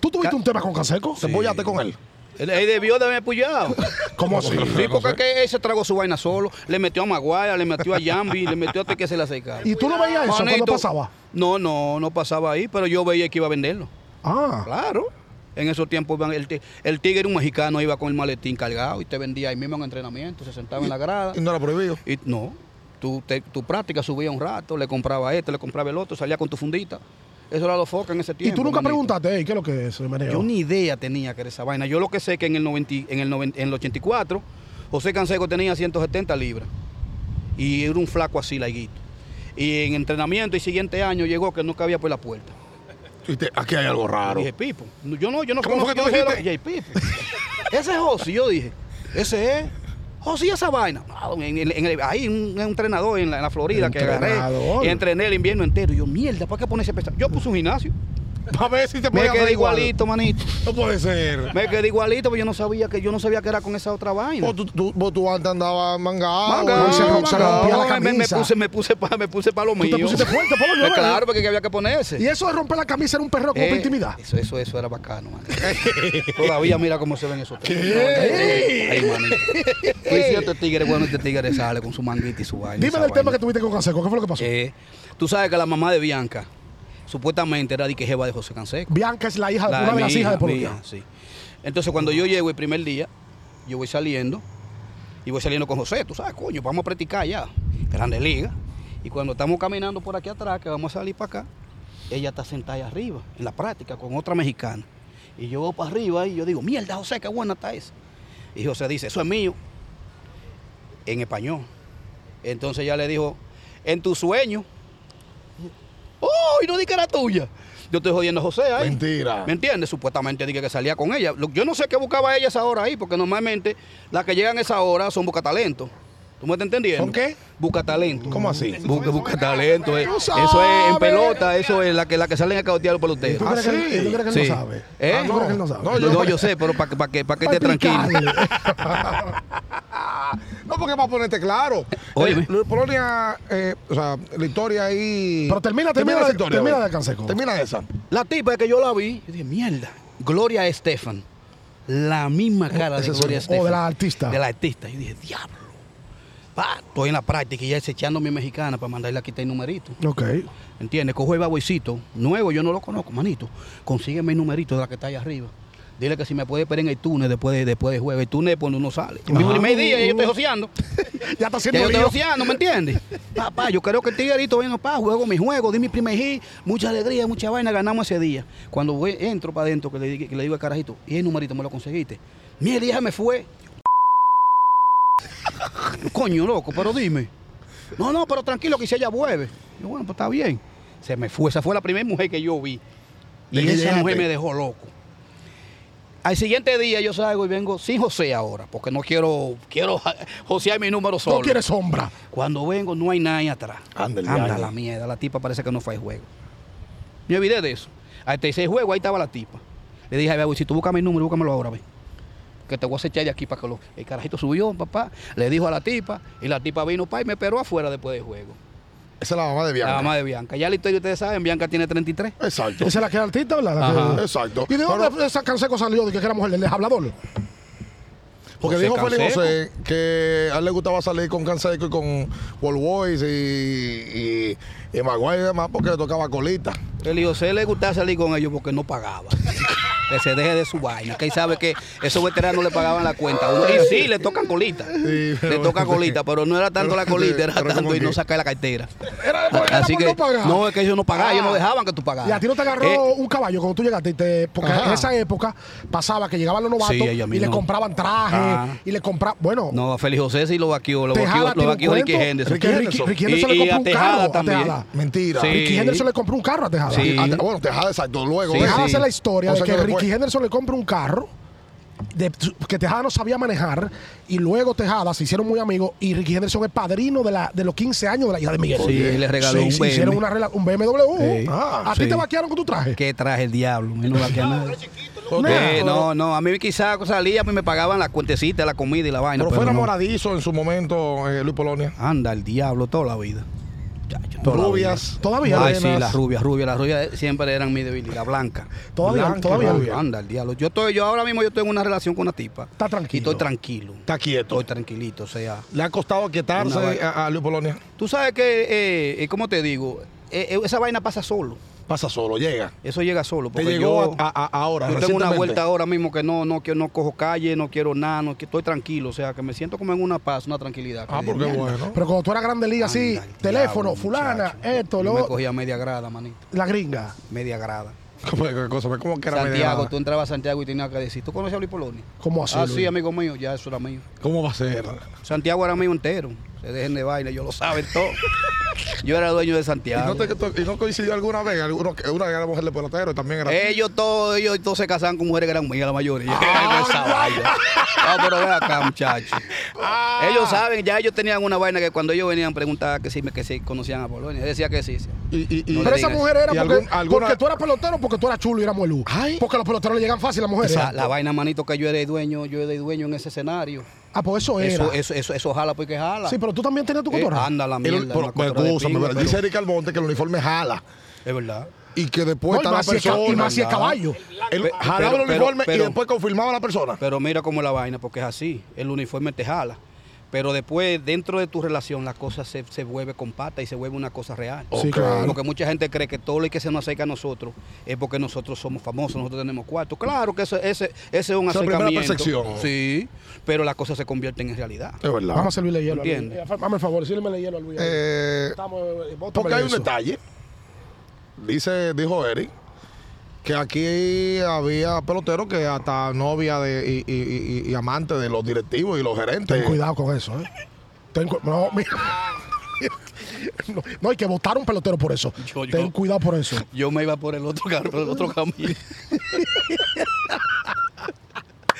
[0.00, 1.14] ¿Tú tuviste Ca- un tema con Canseco?
[1.14, 1.94] ¿Se apoyaste con él?
[2.38, 3.74] Él, él debió de haberme apoyado.
[4.16, 4.50] ¿Cómo así?
[4.76, 6.50] Sí, porque que él se tragó su vaina solo.
[6.68, 9.62] Le metió a Maguire, le metió a Yambi, le metió hasta que se le acercara.
[9.64, 11.10] ¿Y tú no veías eso cuando Manito, pasaba?
[11.32, 13.88] No, no, no pasaba ahí, pero yo veía que iba a venderlo.
[14.24, 14.62] Ah.
[14.64, 15.06] Claro.
[15.54, 19.06] En esos tiempos el, el tigre era un mexicano, iba con el maletín cargado y
[19.06, 21.32] te vendía ahí mismo en entrenamiento, se sentaba en la grada.
[21.34, 21.98] Y no era prohibido.
[22.04, 22.52] Y no,
[23.00, 26.36] tu, te- tu práctica subía un rato, le compraba este, le compraba el otro, salía
[26.36, 26.98] con tu fundita.
[27.50, 28.56] Eso era lo foca en ese ¿Y tiempo.
[28.56, 28.88] tú nunca manito.
[28.88, 30.32] preguntaste, "Ey, qué es lo que es, meneo?
[30.32, 31.86] Yo ni idea tenía que era esa vaina.
[31.86, 33.74] Yo lo que sé es que en el, 90 y- en el, 90 en el
[33.74, 34.42] 84,
[34.90, 36.68] José Canseco tenía 170 libras.
[37.56, 38.92] Y era un flaco así, laiguito.
[39.56, 42.52] Y en entrenamiento y siguiente año llegó que no cabía por la puerta.
[43.28, 44.40] Y te- aquí hay algo raro.
[44.40, 44.84] Dije, Pipo.
[45.04, 46.36] Yo no, yo no ¿Cómo fue que tú dijiste?
[46.36, 46.86] lo- Jay Pipo.
[47.72, 48.32] Ese es José.
[48.32, 48.72] Yo dije,
[49.14, 49.64] ese es.
[50.26, 51.02] José, ¿y esa vaina.
[51.08, 54.34] No, en el- en el- ahí un, entrenador en la, en la Florida que agarré.
[54.84, 55.92] Y entrené el invierno entero.
[55.94, 57.16] Y yo, mierda, ¿para qué ponerse pesado?
[57.16, 57.92] Yo puse un gimnasio.
[58.58, 59.74] A ver si te Me puede hacer quedé igual.
[59.78, 60.44] igualito, manito.
[60.64, 61.52] No puede ser.
[61.54, 63.92] Me quedé igualito, pero yo no sabía que yo no sabía que era con esa
[63.92, 64.46] otra vaina.
[64.46, 66.48] Vos tú, tú- vos tú antes andabas mangado.
[66.64, 67.02] Mangao, no, se
[67.38, 69.98] rompía la Me- me, puse, me puse para me puse pa lo Tú te mío.
[70.00, 70.90] pusiste fuerte, Eh.
[70.94, 72.18] Claro, porque había que ponerse.
[72.20, 74.20] Y eso de romper la camisa era un perreo como Eh, para intimidad.
[74.20, 75.40] Eso, eso, eso era bacano, man.
[76.36, 77.84] Todavía mira cómo se ven esos tigres.
[77.84, 78.88] ¿Qué?
[78.92, 79.36] Ay, manito.
[80.06, 82.84] Si este tigre, bueno, este tigre sale con su manguita y su vaina.
[82.84, 84.44] Dime del tema que tuviste con Canseco, ¿qué fue lo que pasó?
[84.44, 84.72] Eh,
[85.16, 86.44] tú sabes que la mamá de Bianca,
[87.06, 88.92] supuestamente era de que jeva de José Canseco.
[88.92, 90.78] Bianca es la hija, La una de las hijas de Polonia.
[90.82, 91.02] sí.
[91.62, 93.08] Entonces, cuando yo llego el primer día,
[93.66, 94.40] yo voy saliendo
[95.24, 97.46] Y voy saliendo con José, tú sabes, coño, vamos a practicar ya.
[97.90, 98.52] Grande Liga.
[99.02, 101.46] Y cuando estamos caminando por aquí atrás, que vamos a salir para acá,
[102.10, 104.84] ella está sentada ahí arriba, en la práctica, con otra mexicana.
[105.36, 107.92] Y yo voy para arriba y yo digo, mierda, José, qué buena está esa.
[108.54, 109.52] Y José dice, eso es mío.
[111.06, 111.60] En español.
[112.44, 113.36] Entonces ella le dijo,
[113.84, 114.64] en tu sueño.
[116.20, 116.58] ¡Oh!
[116.62, 117.48] Y no di que era tuya.
[117.90, 118.88] Yo estoy jodiendo a José ahí.
[118.90, 119.44] Mentira.
[119.46, 119.88] ¿Me entiendes?
[119.88, 121.34] Supuestamente dije que salía con ella.
[121.52, 123.76] Yo no sé qué buscaba ella esa hora ahí, porque normalmente
[124.10, 125.88] las que llegan a esa hora son buscatalento.
[126.40, 127.04] ¿Tú me estás entendiendo?
[127.04, 127.34] ¿Son qué?
[127.58, 128.28] Busca talento.
[128.28, 128.76] ¿Cómo así?
[128.84, 129.96] Busca, busca talento.
[129.96, 130.06] eh.
[130.16, 133.06] Eso es en pelota, eso es la que, la que salen a cautear los ¿Tú
[133.06, 133.42] peloteros.
[133.48, 134.82] Ah, que, tú crees que él no sabe?
[134.98, 135.22] ¿Eh?
[135.26, 135.82] ¿Tú crees que él no sabe?
[135.84, 138.32] No, No, yo- sé, pero para que, pa que, pa que esté Para tranquilo.
[140.66, 141.86] No, porque para ponerte claro.
[142.16, 145.46] Eh, Polonia, eh, o sea, la historia ahí.
[145.48, 147.24] Pero termina, termina esa de- historia, termina de Canseco.
[147.24, 147.82] Termina esa.
[148.10, 149.88] La tipa que yo la vi, yo dije, mierda.
[150.18, 151.22] Gloria Estefan.
[151.86, 153.60] La misma cara de es Gloria Estefan.
[153.60, 154.28] o de la artista.
[154.30, 154.88] De la artista.
[154.88, 155.54] Yo dije, diablo.
[156.56, 159.42] Pa, estoy en la práctica y ya echando a mi mexicana para mandarle a quitar
[159.42, 159.92] el numerito.
[160.06, 160.22] Ok.
[160.80, 161.14] ¿Entiendes?
[161.14, 163.46] Cojo el baboicito, nuevo, yo no lo conozco, manito.
[163.84, 165.48] Consígueme el numerito de la que está ahí arriba.
[166.00, 168.18] Dile que si me puede esperar en el túnel después de, después de juego.
[168.20, 169.20] El túnel es cuando uno sale.
[169.28, 170.70] Mi primer día ya yo estoy joseando.
[171.40, 173.00] Ya está Ya haciendo yo estoy joseando, ¿me entiendes?
[173.34, 176.42] Papá, yo creo que el tiguerito venga, papá, juego mi juego, di mi primer hit,
[176.64, 178.46] mucha alegría, mucha vaina, ganamos ese día.
[178.70, 181.54] Cuando voy, entro para adentro, que le, que le digo al carajito, y el numerito
[181.54, 182.20] me lo conseguiste.
[182.60, 183.44] Mierda, ya me fue.
[186.12, 187.28] Coño, loco, pero dime.
[187.98, 189.48] No, no, pero tranquilo que si ella vuelve.
[189.80, 190.60] Yo, bueno, pues está bien.
[191.00, 192.80] Se me fue, esa fue la primera mujer que yo vi.
[193.50, 194.86] Y ¿De qué esa mujer me dejó loco.
[196.24, 200.02] Al siguiente día yo salgo y vengo sin José ahora, porque no quiero, quiero
[200.48, 201.36] josear mi número solo.
[201.36, 202.10] No quiere sombra.
[202.32, 203.78] Cuando vengo no hay nadie atrás.
[203.94, 204.60] Ándale, Anda ándale.
[204.60, 206.24] la mierda, la tipa parece que no fue al juego.
[207.28, 207.88] Me olvidé de eso.
[208.24, 209.60] Al tercer juego ahí estaba la tipa.
[210.10, 211.80] Le dije, a ver, si tú buscas mi número, búscamelo ahora, ve.
[212.68, 213.78] Que te voy a echar de aquí para que lo...
[213.96, 217.24] El carajito subió, papá, le dijo a la tipa, y la tipa vino, pa, y
[217.24, 218.54] me esperó afuera después del juego.
[219.18, 219.92] Esa es la mamá de Bianca.
[219.92, 220.56] La mamá de Bianca.
[220.56, 222.34] Ya la historia ustedes saben, Bianca tiene 33.
[222.40, 222.84] Exacto.
[222.84, 223.82] Esa es la que era artista, ¿verdad?
[223.82, 224.22] Ajá.
[224.22, 224.66] Exacto.
[224.68, 226.04] ¿Y de Pero- dónde esa Canseco salió?
[226.04, 226.50] ¿De que era mujer?
[226.50, 227.12] ¿Del hablador?
[228.60, 229.40] Porque José dijo Félix Canseco.
[229.40, 232.28] José que a él le gustaba salir con Canseco y con
[232.62, 234.58] Wall Boys y, y,
[234.98, 236.72] y Maguire y demás porque le tocaba colita.
[237.04, 239.28] El José le gustaba salir con ellos porque no pagaba.
[240.10, 241.16] que se deje de su vaina.
[241.16, 243.46] Que él sabe que esos veteranos le pagaban la cuenta.
[243.68, 244.84] Y sí, le tocan colita.
[244.84, 248.12] Sí, le toca colita, pero no era tanto pero- la colita, era tanto y no
[248.12, 248.88] sacar la cartera.
[249.24, 250.46] Era, era Así por que no pagar.
[250.46, 251.54] no, es que ellos no pagaban, ellos no Ah.
[251.54, 252.28] dejaban que tú pagaras.
[252.28, 254.10] Y a ti no te agarró Eh, un caballo cuando tú llegaste.
[254.10, 254.86] y te- porque Ajá.
[254.86, 255.54] en esa época
[255.90, 257.50] pasaba que llegaban los novatos Sí, y le no.
[257.52, 258.66] compraban trajes Ah.
[258.84, 259.36] y le compraban.
[259.40, 262.54] Bueno, no, a Félix José sí lo vaqueó, lo vaqueó, lo vaqueó Ricky Henderson.
[262.54, 264.62] Ricky, Ricky, Ricky Henderson Y- le y compró a un Tejada carro a también.
[264.62, 264.85] Tejada.
[264.92, 265.40] Mentira.
[265.40, 265.46] Sí.
[265.48, 266.90] Ricky Henderson le compró un carro a Tejada.
[266.92, 267.16] Sí.
[267.18, 268.24] Ah, bueno, Tejada, exacto.
[268.24, 268.52] Luego.
[268.52, 268.62] Sí, ¿eh?
[268.62, 268.92] Tejada sí.
[268.94, 270.04] hace la historia de que Ricky después.
[270.12, 271.28] Henderson le compra un carro.
[272.14, 272.30] de-
[272.68, 273.90] que Tejada no sabía manejar
[274.28, 277.64] y luego Tejada se hicieron muy amigos y Ricky Henderson es padrino de, la, de
[277.64, 278.82] los 15 años de la hija de Miguel.
[278.86, 279.88] Sí, él le regaló un se BM.
[279.92, 281.16] hicieron una un BMW.
[281.18, 281.46] Sí.
[281.48, 282.02] Ah, ¿A Sí.
[282.02, 282.94] ti te vaquearon con tu traje?
[282.94, 283.94] ¿Qué traje el diablo?
[283.94, 284.18] A mí no.
[285.40, 289.08] No, Eh, no, no, a mí quizás salía, pues me pagaban la cuentecita, la comida
[289.08, 289.42] y la vaina.
[289.44, 289.70] Pero fue no.
[289.70, 291.94] enamoradizo en su momento, eh, Luis Polonia.
[291.98, 293.42] Anda, el diablo toda la vida.
[294.08, 295.18] Chacho, toda la Rubias.
[295.20, 295.64] Todavía.
[295.64, 298.68] Ay, sí, las rubias, rubias, las rubias siempre eran mi debilidad, blanca.
[298.94, 299.98] Todavía, Blanca, todavía.
[299.98, 300.52] Anda, el diablo.
[300.54, 302.64] Yo estoy, yo ahora mismo yo tengo una relación con una tipa.
[302.70, 303.10] Está tranquilo.
[303.12, 303.94] Y estoy tranquilo.
[303.94, 304.60] Está quieto.
[304.60, 305.60] Estoy tranquilito, o sea.
[305.72, 307.10] Le ha costado vaina.
[307.10, 307.78] a, a Luis Polonia.
[307.96, 310.02] Tú sabes que, eh, eh, ¿cómo te digo?
[310.30, 311.56] Eh, eh, esa vaina pasa solo.
[311.86, 312.72] Pasa solo, llega.
[312.82, 313.48] Eso llega solo.
[313.48, 314.90] Te porque llegó yo, a, a- a- ahora.
[314.90, 317.94] yo tengo una vuelta ahora mismo que no, no, que no cojo calle, no quiero
[317.94, 319.10] nada, no, que estoy tranquilo.
[319.10, 321.06] O sea, que me siento como en una paz, una tranquilidad.
[321.08, 321.60] Ah, que porque mierda.
[321.62, 321.90] bueno.
[321.94, 324.68] Pero cuando tú eras grande liga así, Anda, teléfono, diablo, fulana, muchacho.
[324.68, 326.36] esto, Yo me lo cogía media grada, manito.
[326.52, 327.14] la gringa.
[327.30, 327.92] Media grada.
[328.30, 328.88] ¿Cómo, qué cosa?
[328.98, 331.54] ¿Cómo que era media Santiago, tú entrabas a Santiago y tenías que decir, ¿tú conoces
[331.54, 332.02] a Luis Polonia?
[332.18, 332.56] ¿Cómo así?
[332.58, 332.74] Ah, Luis?
[332.74, 334.00] sí, amigo mío, ya eso era mío.
[334.22, 334.84] ¿Cómo va a ser?
[335.22, 336.30] Santiago era mío entero.
[336.60, 338.08] Se dejen de baile, ellos lo saben todo.
[339.04, 340.14] Yo era dueño de ¿Y Santiago.
[340.14, 341.60] no, te, y no coincidió alguna vez?
[341.62, 343.52] Alguno, que una era mujer de pelotero y también era.
[343.52, 346.32] Ellos todos, ellos todos se casaban con mujeres que eran mías, la mayoría.
[346.38, 347.52] Ah, Esa vaina.
[348.06, 349.30] No, pero ven acá, muchachos.
[349.80, 350.28] Ah.
[350.30, 353.32] Ellos saben, ya ellos tenían una vaina que cuando ellos venían preguntaban que si, me-
[353.32, 354.42] que si conocían a Polonia.
[354.44, 354.98] Decía que sí.
[354.98, 355.08] sí.
[355.30, 357.58] Y, y, y- No Pero esa mujer era ¿Y porque, algún- alguna- porque tú eras
[357.58, 359.04] pelotero, porque tú eras chulo y eras muelú.
[359.40, 360.76] Porque los peloteros le llegan fácil a las mujeres.
[360.76, 363.28] La, la vaina, manito, que yo era el dueño, yo era el dueño en ese
[363.30, 363.82] escenario.
[364.18, 364.72] Ah, pues eso era.
[364.72, 366.30] Eso, eso, eso, eso jala porque jala.
[366.30, 367.44] Sí, pero tú también tenías tu Eh, cotorra.
[367.46, 367.98] anda la el- mierda.
[368.18, 370.82] una pero pero pero- dice Eric Almonte que el uniforme jala.
[371.24, 371.68] Es verdad.
[371.94, 373.26] Y que después No, y está la persona.
[373.32, 374.14] y más si es caballo.
[374.50, 376.96] El- jalaba pero- el uniforme pero- y después confirmaba a la persona.
[377.00, 378.62] Pero mira cómo es la vaina, porque es así.
[378.76, 379.76] El uniforme te jala.
[380.36, 383.96] Pero después, dentro de tu relación, la cosa se, se vuelve compacta y se vuelve
[383.96, 384.66] una cosa real.
[384.70, 384.94] Sí, Ok.
[384.96, 385.26] claro.
[385.28, 387.54] Porque mucha gente cree que todo lo que se nos acerca a nosotros
[387.86, 389.96] es porque nosotros somos famosos, nosotros tenemos cuarto.
[389.96, 392.08] Claro que ese, ese, ese es un Esa es la primera acercamiento.
[392.08, 392.46] percepción.
[392.60, 393.08] Sí,
[393.46, 394.92] pero las cosas se convierten en realidad.
[395.02, 395.36] Es verdad.
[395.36, 396.02] Vamos a servirle hielo.
[396.02, 396.14] a Luis.
[396.18, 396.42] Entiende.
[396.42, 397.78] Eh, Dame el favor, sírveme hielo a Luis.
[397.80, 400.18] Eh, Estamos, eh, bótamele porque hay un detalle.
[401.46, 402.50] Dice, dijo Eric,
[403.46, 408.44] que aquí había peloteros que hasta novia de, y, y- y- y amante de los
[408.44, 409.46] directivos y los gerentes.
[409.56, 410.50] Ten cuidado con eso, ¿eh?
[411.12, 411.90] Ten cu- no, mira.
[413.68, 415.32] No, no, hay que votar un pelotero por eso.
[415.46, 416.56] Yo- yo- Ten cuidado por eso.
[416.72, 418.54] Yo me iba por el otro carro, por el otro camino.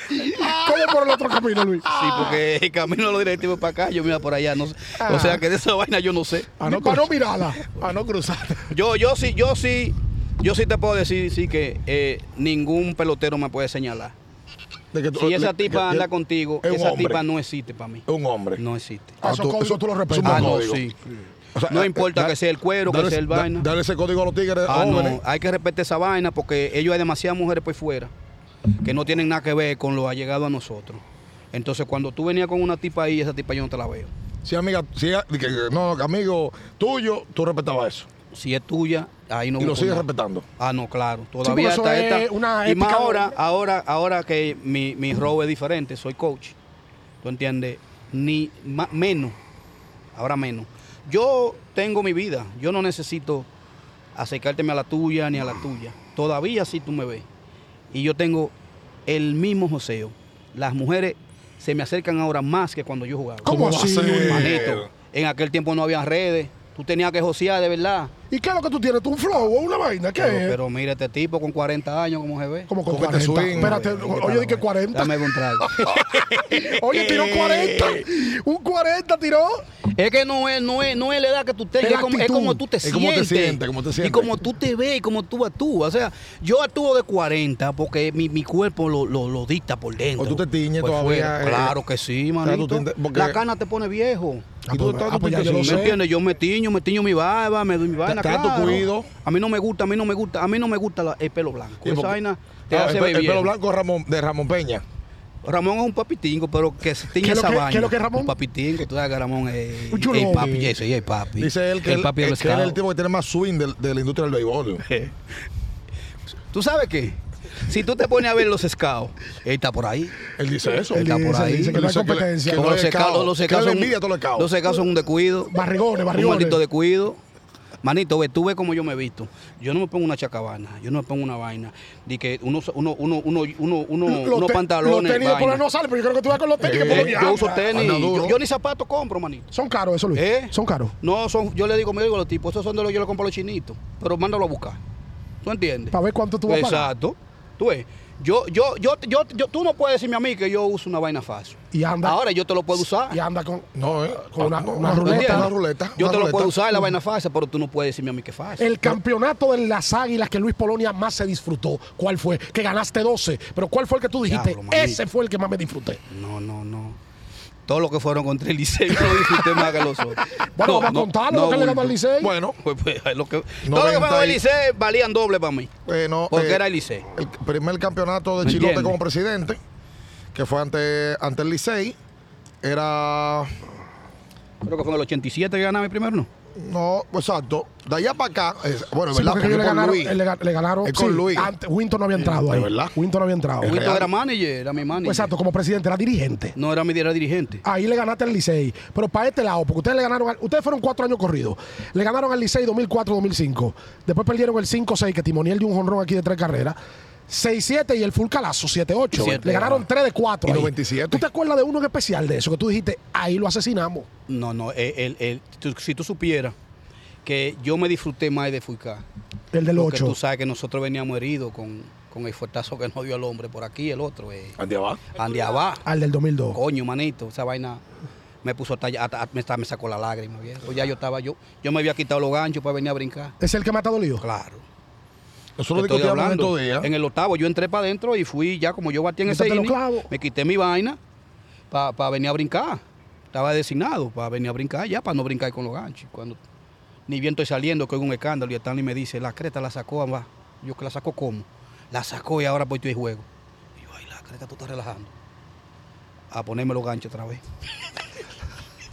[0.09, 1.83] ¿Cómo por el otro camino, Luis?
[1.83, 4.55] Sí, porque el camino de los directivos para acá, yo me iba por allá.
[4.55, 4.75] No sé.
[5.11, 6.45] O sea que de esa vaina yo no sé.
[6.59, 7.53] Ah, no, para no mirarla.
[7.81, 8.37] A no cruzar.
[8.75, 9.93] Yo, yo sí, yo sí,
[10.41, 14.11] yo sí te puedo decir sí que eh, ningún pelotero me puede señalar.
[14.93, 17.07] De que tú- Si esa tipa que- anda contigo, es esa hombre.
[17.07, 18.01] tipa no existe para mí.
[18.05, 18.57] Es un hombre.
[18.57, 19.13] No existe.
[19.21, 20.23] Ah, esos códigos tú los respetas.
[20.25, 20.93] Ah, no, sí.
[21.53, 23.59] O sea, No eh, importa da- que sea el cuero, que sea el vaina.
[23.63, 25.13] Dale ese código a los tigres Ah, jóvenes.
[25.13, 28.07] no, hay que respetar esa vaina porque ellos hay demasiadas mujeres por fuera
[28.85, 30.99] que no tienen nada que ver con lo allegado a nosotros.
[31.51, 34.07] Entonces, cuando tú venías con una tipa ahí, esa tipa yo no te la veo.
[34.43, 35.07] Si amiga, si,
[35.39, 38.05] que- no, amigo tuyo, tú respetabas eso.
[38.37, 40.43] Si es tuya, ahí no y lo sigues respetando.
[40.59, 41.25] Ah, no, claro.
[41.31, 42.33] Todavía está es esta.
[42.35, 46.49] una y más ahora, ahora, ahora que mi, mi rol es diferente, soy coach.
[47.23, 47.79] ¿Tú entiendes?
[48.13, 49.31] Ni ma- menos.
[50.15, 50.67] Ahora menos.
[51.09, 52.45] Yo tengo mi vida.
[52.61, 53.43] Yo no necesito
[54.15, 55.91] acercárteme a la tuya ni a la tuya.
[56.15, 57.23] Todavía sí tú me ves.
[57.93, 58.51] Y yo tengo
[59.07, 60.11] el mismo joseo.
[60.55, 61.15] Las mujeres
[61.57, 63.41] se me acercan ahora más que cuando yo jugaba.
[63.43, 63.95] ¿Cómo va a así?
[64.29, 66.49] Manito, en aquel tiempo no había redes.
[66.77, 68.07] Tú tenías que josear de verdad.
[68.29, 69.01] ¿Y qué es lo que tú tienes?
[69.01, 70.11] ¿Tú un flow o una vaina?
[70.11, 70.47] ¿Qué Pero, es?
[70.49, 72.65] pero mira este tipo con 40 años, ¿cómo se ve?
[72.67, 73.41] Como con Con este 40.
[73.41, 73.57] swing.
[73.57, 74.99] Espérate, Eh, oye, di que 40.
[74.99, 75.65] Dame un trago.
[76.81, 77.85] Oye, tiró 40.
[78.45, 79.47] Un 40 tiró.
[79.95, 82.01] es que no es, no es, no es la edad que tú tengas, Es es,
[82.01, 83.01] como, es como tú te Es sientes.
[83.03, 84.11] como te sientes, como te Y sientes.
[84.11, 85.95] como tú te ves y como tú actúas.
[85.95, 86.11] O sea,
[86.41, 90.25] yo actúo de 40 porque mi, mi cuerpo lo, lo, lo dicta por dentro.
[90.25, 91.09] O tú te tiñes Por todavía,
[91.39, 91.43] fuera.
[91.43, 92.83] eh, claro que sí, manito.
[92.83, 94.35] te- porque- La cana te pone viejo.
[94.69, 95.73] Ah, Y tú pues, estás- ah, pues ya yo lo sí, sé.
[95.75, 96.09] ¿Me entiendes?
[96.09, 98.63] Yo me tiño, me tiño mi barba, me doy mi vaina, claro.
[98.63, 99.05] cuido.
[99.23, 101.03] A mí no me gusta, a mí no me gusta, a mí no me gusta
[101.03, 101.75] la- el pelo blanco.
[101.83, 102.37] Sí, Esa porque- vaina
[102.67, 104.81] te Ah, hace el, pe- el pelo blanco de Ramón, de Ramón Peña.
[105.45, 107.71] Ramón es un papitingo, pero que se tiñe ¿Qué es lo esa que- vaina.
[107.71, 108.21] qué es lo que es Ramón?
[108.21, 110.19] Un papitingo, tú sabes que Ramón es Un chulo.
[110.19, 111.41] el papi, ese, sí, el papi.
[111.41, 113.09] Dice él que, el él, papi de que los él es el tipo que tiene
[113.09, 114.77] más swing de, de la industria del béisbol.
[116.51, 117.13] ¿Tú sabes qué?
[117.69, 119.11] Si tú te pones a ver los scouts,
[119.45, 120.09] él está por ahí.
[120.37, 120.95] Él dice eso.
[120.95, 121.53] Él está por dice, ahí.
[121.57, 122.51] dice que no hay que competencia.
[122.53, 123.25] que no los scouts.
[123.25, 125.47] los Que le son, los scouts son un descuido.
[125.51, 126.39] Barrigones, Un barrigones.
[126.39, 127.15] maldito descuido.
[127.83, 129.27] Manito, ve, tú ves como yo me he visto.
[129.61, 131.71] Yo no me pongo una chacabana, yo no me pongo una vaina.
[132.05, 135.03] De que uno, uno, uno, uno, uno, unos pantalones.
[135.03, 135.57] Los tenis vaina.
[135.57, 137.07] no salen, pero yo creo que tú vas con los tenis Eh, que por lo
[137.07, 137.87] yo que uso tenis.
[137.87, 139.53] Yo, yo ni zapatos compro, manito.
[139.53, 140.19] Son caros eso, Luis.
[140.19, 140.47] ¿Eh?
[140.49, 140.89] Son caros.
[141.01, 142.99] No, son, yo le digo, me digo a los tipos, esos son de los yo
[142.99, 144.73] le compro a los chinitos, pero mándalo a buscar.
[145.43, 145.91] ¿Tú entiendes?
[145.91, 146.81] Para ver cuánto tú vas a pagar.
[146.95, 147.15] Exacto.
[147.57, 147.85] Tú ves.
[148.23, 150.97] Yo, yo, yo, yo, yo, tú no puedes decirme a mí que yo uso una
[150.97, 151.55] vaina fácil.
[151.71, 153.15] Y anda- Ahora yo te lo puedo usar.
[153.15, 153.61] Y anda con.
[153.75, 154.13] No, ¿eh?
[154.31, 155.37] Con una- No, una no, ruleta.
[155.37, 155.91] Una ruleta.
[155.97, 158.13] Yo una te lo puedo usar la vaina fácil, pero tú no puedes decirme a
[158.13, 158.65] mí que es fácil.
[158.65, 162.39] El campeonato de las águilas que Luis Polonia más se disfrutó, ¿cuál fue?
[162.39, 163.39] Que ganaste 12.
[163.53, 164.49] Pero ¿cuál fue el que tú dijiste?
[164.55, 164.71] Diablo.
[164.71, 165.99] Ese fue el que más me disfruté.
[166.19, 166.91] No, no, no.
[167.67, 170.15] Todos los que fueron contra el Licey no disfruté más que los otros.
[170.55, 171.91] Bueno, No, vamos a no, contarlo no, lo que le ganó al bulto.
[172.07, 172.23] Licey.
[172.23, 175.39] Bueno, Pues, pues, lo que, todos los que 90 fueron al y- Licey valían doble
[175.39, 175.69] para mí.
[175.85, 177.03] bueno, Porque eh, era el Licey.
[177.17, 179.57] El primer campeonato de ¿Me Chilote como presidente,
[180.33, 181.93] que fue ante, ante el Licey,
[182.63, 183.43] era.
[184.65, 186.25] Creo que fue en el 87 que ganaba primero, ¿no?
[186.57, 187.67] No, exacto.
[187.87, 189.31] De allá para acá, es- bueno, Sí, ¿verdad?
[189.33, 190.05] porque Porque ellos le ganaron, Luis.
[190.13, 190.87] le, ga- le ganaron.
[190.87, 191.37] Es con sí, Luis.
[191.37, 192.57] antes- Winton no había entrado ahí.
[192.59, 192.89] ¿De verdad?
[192.95, 193.61] Winton no había entrado.
[193.61, 193.95] Winton real.
[193.95, 195.05] era manager, era mi manager.
[195.05, 196.53] Pues exacto, como presidente, era dirigente.
[196.55, 197.61] No era mi era dirigente.
[197.63, 198.73] Ahí le ganaste al Licey.
[198.93, 201.55] Pero para este lado, porque ustedes le ganaron, al- ustedes fueron cuatro años corridos.
[201.93, 203.73] Le ganaron al Licey 2004-2005.
[204.05, 206.75] Después perdieron el 5-6, que Timoniel dio un jonrón aquí de tres carreras.
[207.29, 209.23] 6-7 y el full calazo, 7-8.
[209.23, 209.87] Siete, Le ganaron ajá.
[209.87, 210.49] 3 de 4.
[210.49, 210.59] Y ahí.
[210.59, 211.09] 97.
[211.09, 212.51] ¿Tú te acuerdas de uno en especial de eso?
[212.51, 214.05] Que tú dijiste, ahí lo asesinamos.
[214.27, 216.53] No, no, el, el- el- tú- si tú supieras
[217.25, 218.99] que yo me disfruté más de Fuicá.
[219.51, 220.05] El del Porque 8.
[220.05, 221.81] tú sabes que nosotros veníamos heridos con,
[222.13, 224.97] con el fuertazo que nos dio el hombre por aquí, el otro, eh, Ande abajo.
[225.17, 225.73] Andy Abá.
[225.83, 226.55] Al del 2002.
[226.55, 227.79] Coño, manito, esa vaina
[228.43, 230.71] me puso hasta, allá- hasta- me, me sacó la lágrima, viejo.
[230.71, 233.33] Ya yo estaba, yo, yo me había quitado los ganchos para venir a brincar.
[233.41, 234.17] ¿Es el que más te ha dolido?
[234.19, 234.55] Claro.
[235.57, 236.55] Te estoy discutíamos hablando.
[236.55, 236.85] días.
[236.85, 239.47] En el octavo yo entré para adentro y fui ya como yo batí en ese
[239.47, 239.73] inning,
[240.09, 240.97] me quité mi vaina
[241.71, 242.79] para venir a brincar.
[243.25, 246.07] Estaba designado para venir a brincar ya, para no brincar con los ganchos.
[246.11, 246.37] Cuando
[247.07, 249.71] ni bien estoy saliendo, que hay un escándalo y Stanley me dice, la creta la
[249.71, 250.27] sacó, va.
[250.63, 251.43] Yo que la sacó cómo?
[251.91, 253.21] La sacó y ahora voy estoy en juego.
[253.79, 255.07] Y yo, ay, la creta tú estás relajando.
[256.29, 257.39] A ponerme los ganchos otra vez.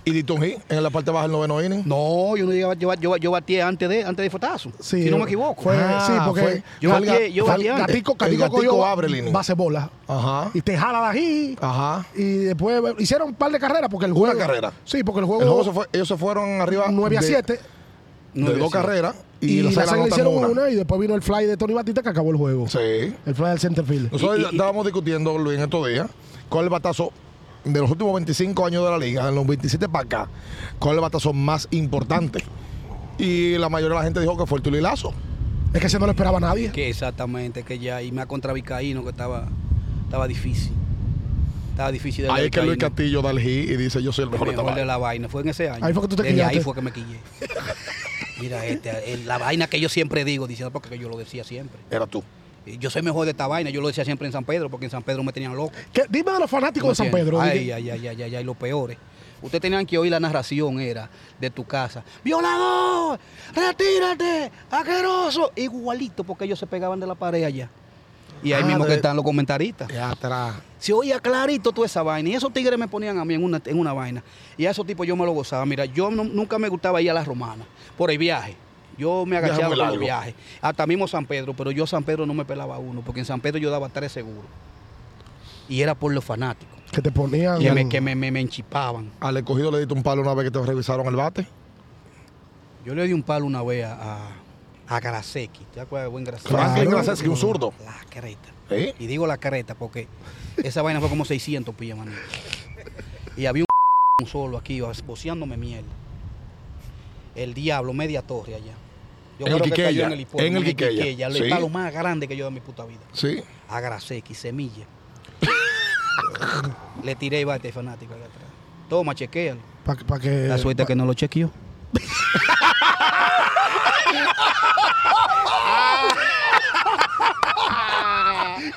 [0.06, 0.30] ¿Y Heat
[0.68, 1.82] en la parte baja del noveno inning?
[1.86, 4.70] No, yo no llegaba, yo, yo, yo batí antes de antes de Fotazo.
[4.80, 5.62] Sí, si no me equivoco.
[5.62, 7.86] Fue, Ah, sí, porque fue- yo batí- yo batí el antes.
[7.86, 9.32] Gatico, Gatico Gatico cogió abre el inning.
[9.32, 9.90] base bola.
[10.06, 10.50] Ajá.
[10.52, 11.56] Y te jala de aquí.
[11.60, 12.06] Ajá.
[12.14, 14.38] Y después hicieron un par de carreras porque el Una juego.
[14.38, 14.72] carrera.
[14.84, 15.42] Sí, porque el juego.
[15.42, 17.52] El juego se fue, ellos se fueron arriba 9 a de- 7.
[17.54, 17.60] de,
[18.34, 20.48] Nueve, dos carreras y, Y, la le hicieron una.
[20.48, 20.68] una.
[20.68, 22.66] y después vino el fly de Tony Batista que acabó el juego.
[22.68, 22.78] Sí.
[23.24, 24.10] El fly del center field.
[24.12, 26.08] Nosotros Y- y- estábamos discutiendo, Luis, en estos días,
[26.48, 27.12] cuál es el batazo
[27.64, 30.28] de los últimos 25 años de la liga, en los 27 para acá,
[30.78, 32.44] cuál es el batazo más importante.
[33.18, 35.12] Y la mayoría de la gente dijo que fue el tulilazo.
[35.72, 36.70] Es que ese no lo esperaba nadie.
[36.70, 39.48] Que exactamente, que ya, y más contra Vizcaíno, que estaba,
[40.04, 40.72] estaba difícil.
[41.70, 42.78] Estaba difícil de Ahí es que Luis.
[42.78, 44.96] Castillo da el hit y dice, yo soy el El mejor esta mejor de la
[44.96, 45.28] vaina.
[45.28, 45.84] Fue en ese año.
[45.84, 46.60] Ahí fue que tú te Desde ahí quillaste.
[46.64, 47.18] fue que me quillé.
[48.40, 51.78] Mira, este, el- la vaina que yo siempre digo, diciendo porque yo lo decía siempre.
[51.90, 52.22] Era tú.
[52.66, 54.90] Yo soy mejor de esta vaina, yo lo decía siempre en San Pedro, porque en
[54.90, 55.72] San Pedro me tenían loco.
[55.92, 57.10] ¿Qué- Dime de los fanáticos de San.
[57.10, 57.40] Pedro.
[57.40, 58.96] Ay, ay, ay, ay, ay, ay, los peores.
[59.42, 62.02] Ustedes tenían que oír la narración, era de tu casa.
[62.24, 63.18] ¡Violador!
[63.54, 64.50] ¡Retírate!
[64.70, 65.52] ¡Aqueroso!
[65.56, 67.68] Igualito, porque ellos se pegaban de la pared allá.
[68.42, 69.88] Y ahí Ah, mismo de- que están los comentaristas.
[69.88, 70.54] Ya atrás.
[70.78, 72.28] Se oía clarito toda esa vaina.
[72.30, 74.22] Y esos tigres me ponían a mí en una, en una vaina.
[74.56, 75.64] Y a esos tipos yo me lo gozaba.
[75.66, 78.56] Mira, yo no- nunca me gustaba ir a las romanas por el viaje.
[78.96, 80.34] Yo me agachaba con los viajes.
[80.60, 83.40] Hasta mismo San Pedro, pero yo San Pedro no me pelaba uno, porque en San
[83.40, 84.44] Pedro yo daba tres seguros.
[85.68, 87.58] Y era por los fanáticos, Que te ponían.
[87.58, 89.10] que, me, que me, me, me enchipaban.
[89.20, 91.46] Al escogido le diste un palo una vez que te revisaron el bate.
[92.84, 94.28] Yo le di un palo una vez a, a,
[94.88, 95.64] a Garaseki.
[95.72, 96.50] ¿Te acuerdas de buen Garaseki?
[96.52, 97.02] Franklin Claro.
[97.04, 97.72] Grasecki, un zurdo.
[97.84, 98.50] La careta.
[98.98, 100.06] Y digo la careta porque
[100.58, 102.16] esa vaina fue como 600 pillas, manito.
[103.36, 103.64] Y había
[104.20, 105.88] un solo aquí, boceándome mierda.
[107.34, 108.72] El diablo, media torre allá.
[109.38, 111.50] Yo En el creo que Quiqueya, cayó en el hipódromo, en el Quiqueya, El sí.
[111.50, 113.00] palo más grande que yo de mi puta vida.
[113.12, 113.42] Sí.
[113.68, 114.86] A Garaseki, semilla.
[117.02, 118.44] Le tiré y bate fanático allá atrás.
[118.88, 119.60] Toma, chequéalo.
[119.84, 120.30] Para que.
[120.48, 121.50] La suerte que no lo chequeó.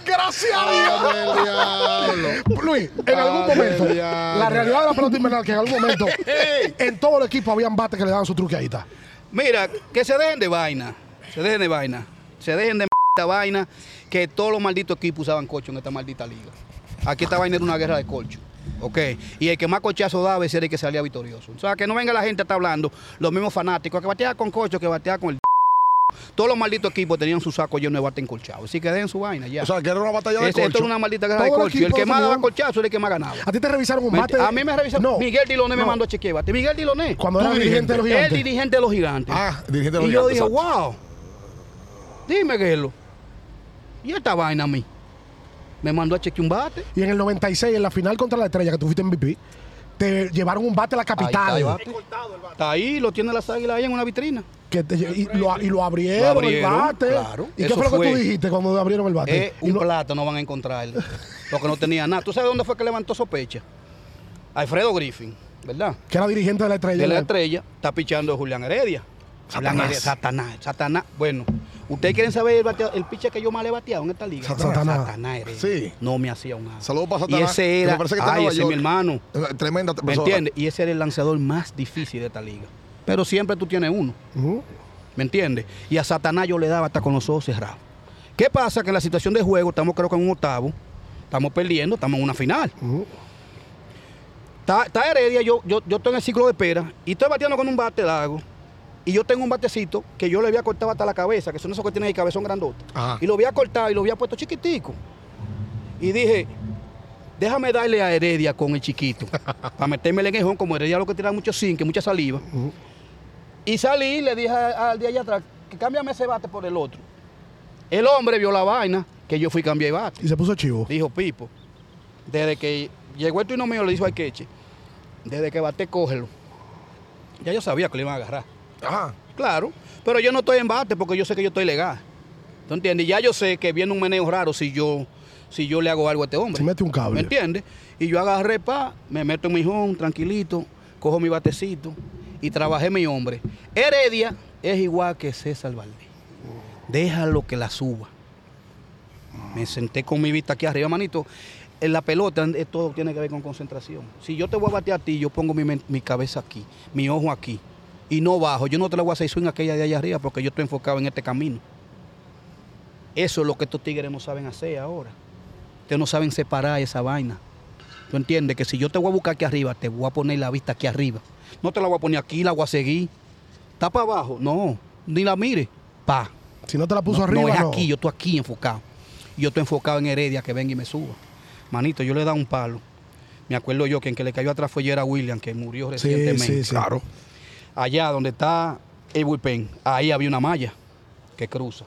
[0.05, 1.01] Gracias a Dios.
[1.03, 2.61] ¡Ay, el diablo!
[2.63, 6.05] Luis, en algún Ay, momento, la realidad de la pelota invernal, que en algún momento,
[6.77, 8.85] en todo el equipo habían bates que le daban su truqueadita.
[9.37, 10.95] Mira, que se dejen de vaina.
[11.31, 12.07] Se dejen de vaina.
[12.39, 13.67] Se dejen de esta vaina
[14.09, 16.49] que todos los malditos equipos usaban cocho en esta maldita liga.
[17.05, 18.39] Aquí esta vaina era una guerra de colcho.
[18.81, 18.97] ¿Ok?
[19.39, 21.51] Y el que más cochazo daba ese era el que salía victorioso.
[21.55, 24.33] O sea, que no venga la gente a estar hablando, los mismos fanáticos, que bateaba
[24.33, 25.39] con cocho, que bateaba con el.
[26.35, 28.65] Todos los malditos equipos tenían su saco lleno de bate encolchado.
[28.65, 29.63] Así que dejen su vaina ya.
[29.63, 30.77] O sea, que era una batalla de esto colcho.
[30.77, 31.77] es una maldita guerra de el colcho.
[31.79, 33.35] Y el que más daba colchazo era el que más ganaba.
[33.45, 34.39] A ti te revisaron un Me- bate.
[34.41, 34.99] A mí me revisó.
[34.99, 35.87] No, Miguel Diloné me no.
[35.87, 36.53] mandó a chequear bate.
[36.53, 37.15] Miguel Diloné.
[37.17, 38.37] Cuando era dirigente de los El gigantes.
[38.37, 39.35] dirigente de los gigantes.
[39.37, 40.79] Ah, dirigente de los Y yo gigantes, dije, exacto.
[40.83, 40.95] wow.
[42.27, 42.91] Dime, Gelo.
[44.03, 44.83] ¿Y esta vaina a mí?
[45.81, 46.83] Me mandó a chequear un bate.
[46.95, 49.37] Y en el 96, en la final contra la estrella, que tú fuiste MVP,
[49.97, 51.63] te llevaron un bate a la Ahí está el capital.
[51.63, 51.91] bate.
[52.51, 54.43] Está ahí, lo tiene las águilas ahí en una vitrina.
[54.69, 57.07] Que te- y, lo, y lo abrieron, Lo abrieron, el bate.
[57.07, 57.47] claro.
[57.55, 59.37] ¿Y qué fue lo que tú dijiste cuando abrieron el bate?
[59.47, 60.89] Eh, Y un lo- plato no van a encontrar.
[61.51, 62.21] Porque no tenía nada.
[62.21, 63.61] ¿Tú sabes dónde fue que levantó sospecha?
[64.53, 65.95] Alfredo Griffin, ¿verdad?
[66.09, 67.01] que era dirigente de la estrella.
[67.01, 69.03] De la estrella está pichando Julián Heredia.
[69.53, 69.85] Julián Satanás.
[69.85, 70.57] Heredia, Satanás.
[70.59, 71.03] Satanás.
[71.17, 71.45] Bueno,
[71.87, 74.27] ¿ustedes quieren saber el, batea- el piche que yo más le he bateado en esta
[74.27, 74.45] liga?
[74.45, 75.17] Satanás.
[75.41, 75.61] Heredia.
[75.61, 75.93] Sí.
[76.01, 76.81] No me hacía un nada.
[76.81, 77.91] Saludos para Y Satanás, ese que era.
[77.93, 79.19] me parece que está en Ay, Nueva ese es mi hermano.
[79.55, 80.23] Tremenda ¿Me persona.
[80.27, 80.53] entiendes?
[80.57, 82.65] Y ese era el lanzador más difícil de esta liga.
[83.07, 84.13] Pero siempre tú tienes uno.
[85.15, 85.65] ¿Me entiendes?
[85.89, 87.77] Y a Satanás yo le daba hasta con los ojos cerrados.
[88.35, 88.83] ¿Qué pasa?
[88.83, 90.73] Que en la situación de juego, estamos creo que en un octavo,
[91.23, 92.69] estamos perdiendo, estamos en una final.
[92.81, 93.05] Ujú.
[94.59, 97.55] Está, está Heredia, yo, yo, yo estoy en el ciclo de espera y estoy bateando
[97.55, 98.41] con un bate largo.
[99.05, 101.71] Y yo tengo un batecito que yo le había cortado hasta la cabeza, que son
[101.71, 102.83] esos que tienen el cabezón grandote.
[102.93, 103.17] Ajá.
[103.21, 104.93] Y lo había cortado y lo había puesto chiquitico.
[106.01, 106.45] Y dije,
[107.39, 109.25] déjame darle a Heredia con el chiquito.
[109.77, 112.41] para meterme el enejón, como Heredia lo que tira mucho zinc, mucha saliva.
[113.67, 116.77] Y salí y le dije al de allá atrás que cámbiame ese bate por el
[116.77, 117.01] otro.
[117.91, 120.21] El hombre vio la vaina, que yo fui a cambiar el bate.
[120.23, 120.85] Y se puso chivo.
[120.87, 121.49] Dijo Pipo,
[122.31, 124.47] desde que llegó el turno mío, le dijo al queche,
[125.25, 126.29] desde que bate, cógelo.
[127.43, 128.45] Ya yo sabía que le iban a agarrar.
[128.81, 129.13] Ajá.
[129.35, 129.73] Claro,
[130.05, 131.99] pero yo no estoy en bate porque yo sé que yo estoy legal.
[132.69, 133.05] ¿Tú entiendes?
[133.05, 135.05] Y ya yo sé que viene un meneo raro si yo,
[135.49, 136.55] si yo le hago algo a este hombre.
[136.55, 137.15] Se mete un cable.
[137.15, 137.63] ¿Me entiendes?
[137.99, 140.65] Y yo agarré pa, me meto en mi home, tranquilito,
[141.01, 141.93] cojo mi batecito
[142.41, 143.41] y trabajé mi hombre.
[143.75, 146.07] Heredia es igual que César Valdés.
[146.87, 148.07] Déjalo que la suba.
[149.55, 151.25] Me senté con mi vista aquí arriba, manito.
[151.79, 154.03] En la pelota eh, todo tiene que ver con concentración.
[154.21, 157.09] Si yo te voy a batear a ti, yo pongo mi, mi cabeza aquí, mi
[157.09, 157.59] ojo aquí.
[158.09, 158.67] Y no bajo.
[158.67, 160.63] Yo no te la voy a hacer swing aquella de allá arriba porque yo estoy
[160.63, 161.59] enfocado en este camino.
[163.15, 165.09] Eso es lo que estos tigres no saben hacer ahora.
[165.81, 167.37] Ustedes no saben separar esa vaina.
[168.09, 168.55] ¿Tú entiendes?
[168.55, 170.71] Que si yo te voy a buscar aquí arriba, te voy a poner la vista
[170.73, 171.19] aquí arriba.
[171.61, 173.09] No te la voy a poner aquí, la voy a seguir.
[173.73, 174.37] ¿Está para abajo?
[174.39, 175.69] No, ni la mire.
[176.05, 176.29] Pa.
[176.65, 177.69] Si no te la puso no, arriba, no, es no.
[177.69, 178.81] aquí, yo estoy aquí enfocado.
[179.37, 181.13] Yo estoy enfocado en Heredia, que venga y me suba.
[181.71, 182.81] Manito, yo le he dado un palo.
[183.49, 186.45] Me acuerdo yo que en que le cayó atrás fue Yera William, que murió recientemente.
[186.45, 186.69] sí, sí.
[186.71, 187.01] Claro.
[187.75, 188.79] Allá donde está
[189.13, 190.73] el bullpen, ahí había una malla
[191.37, 191.85] que cruza.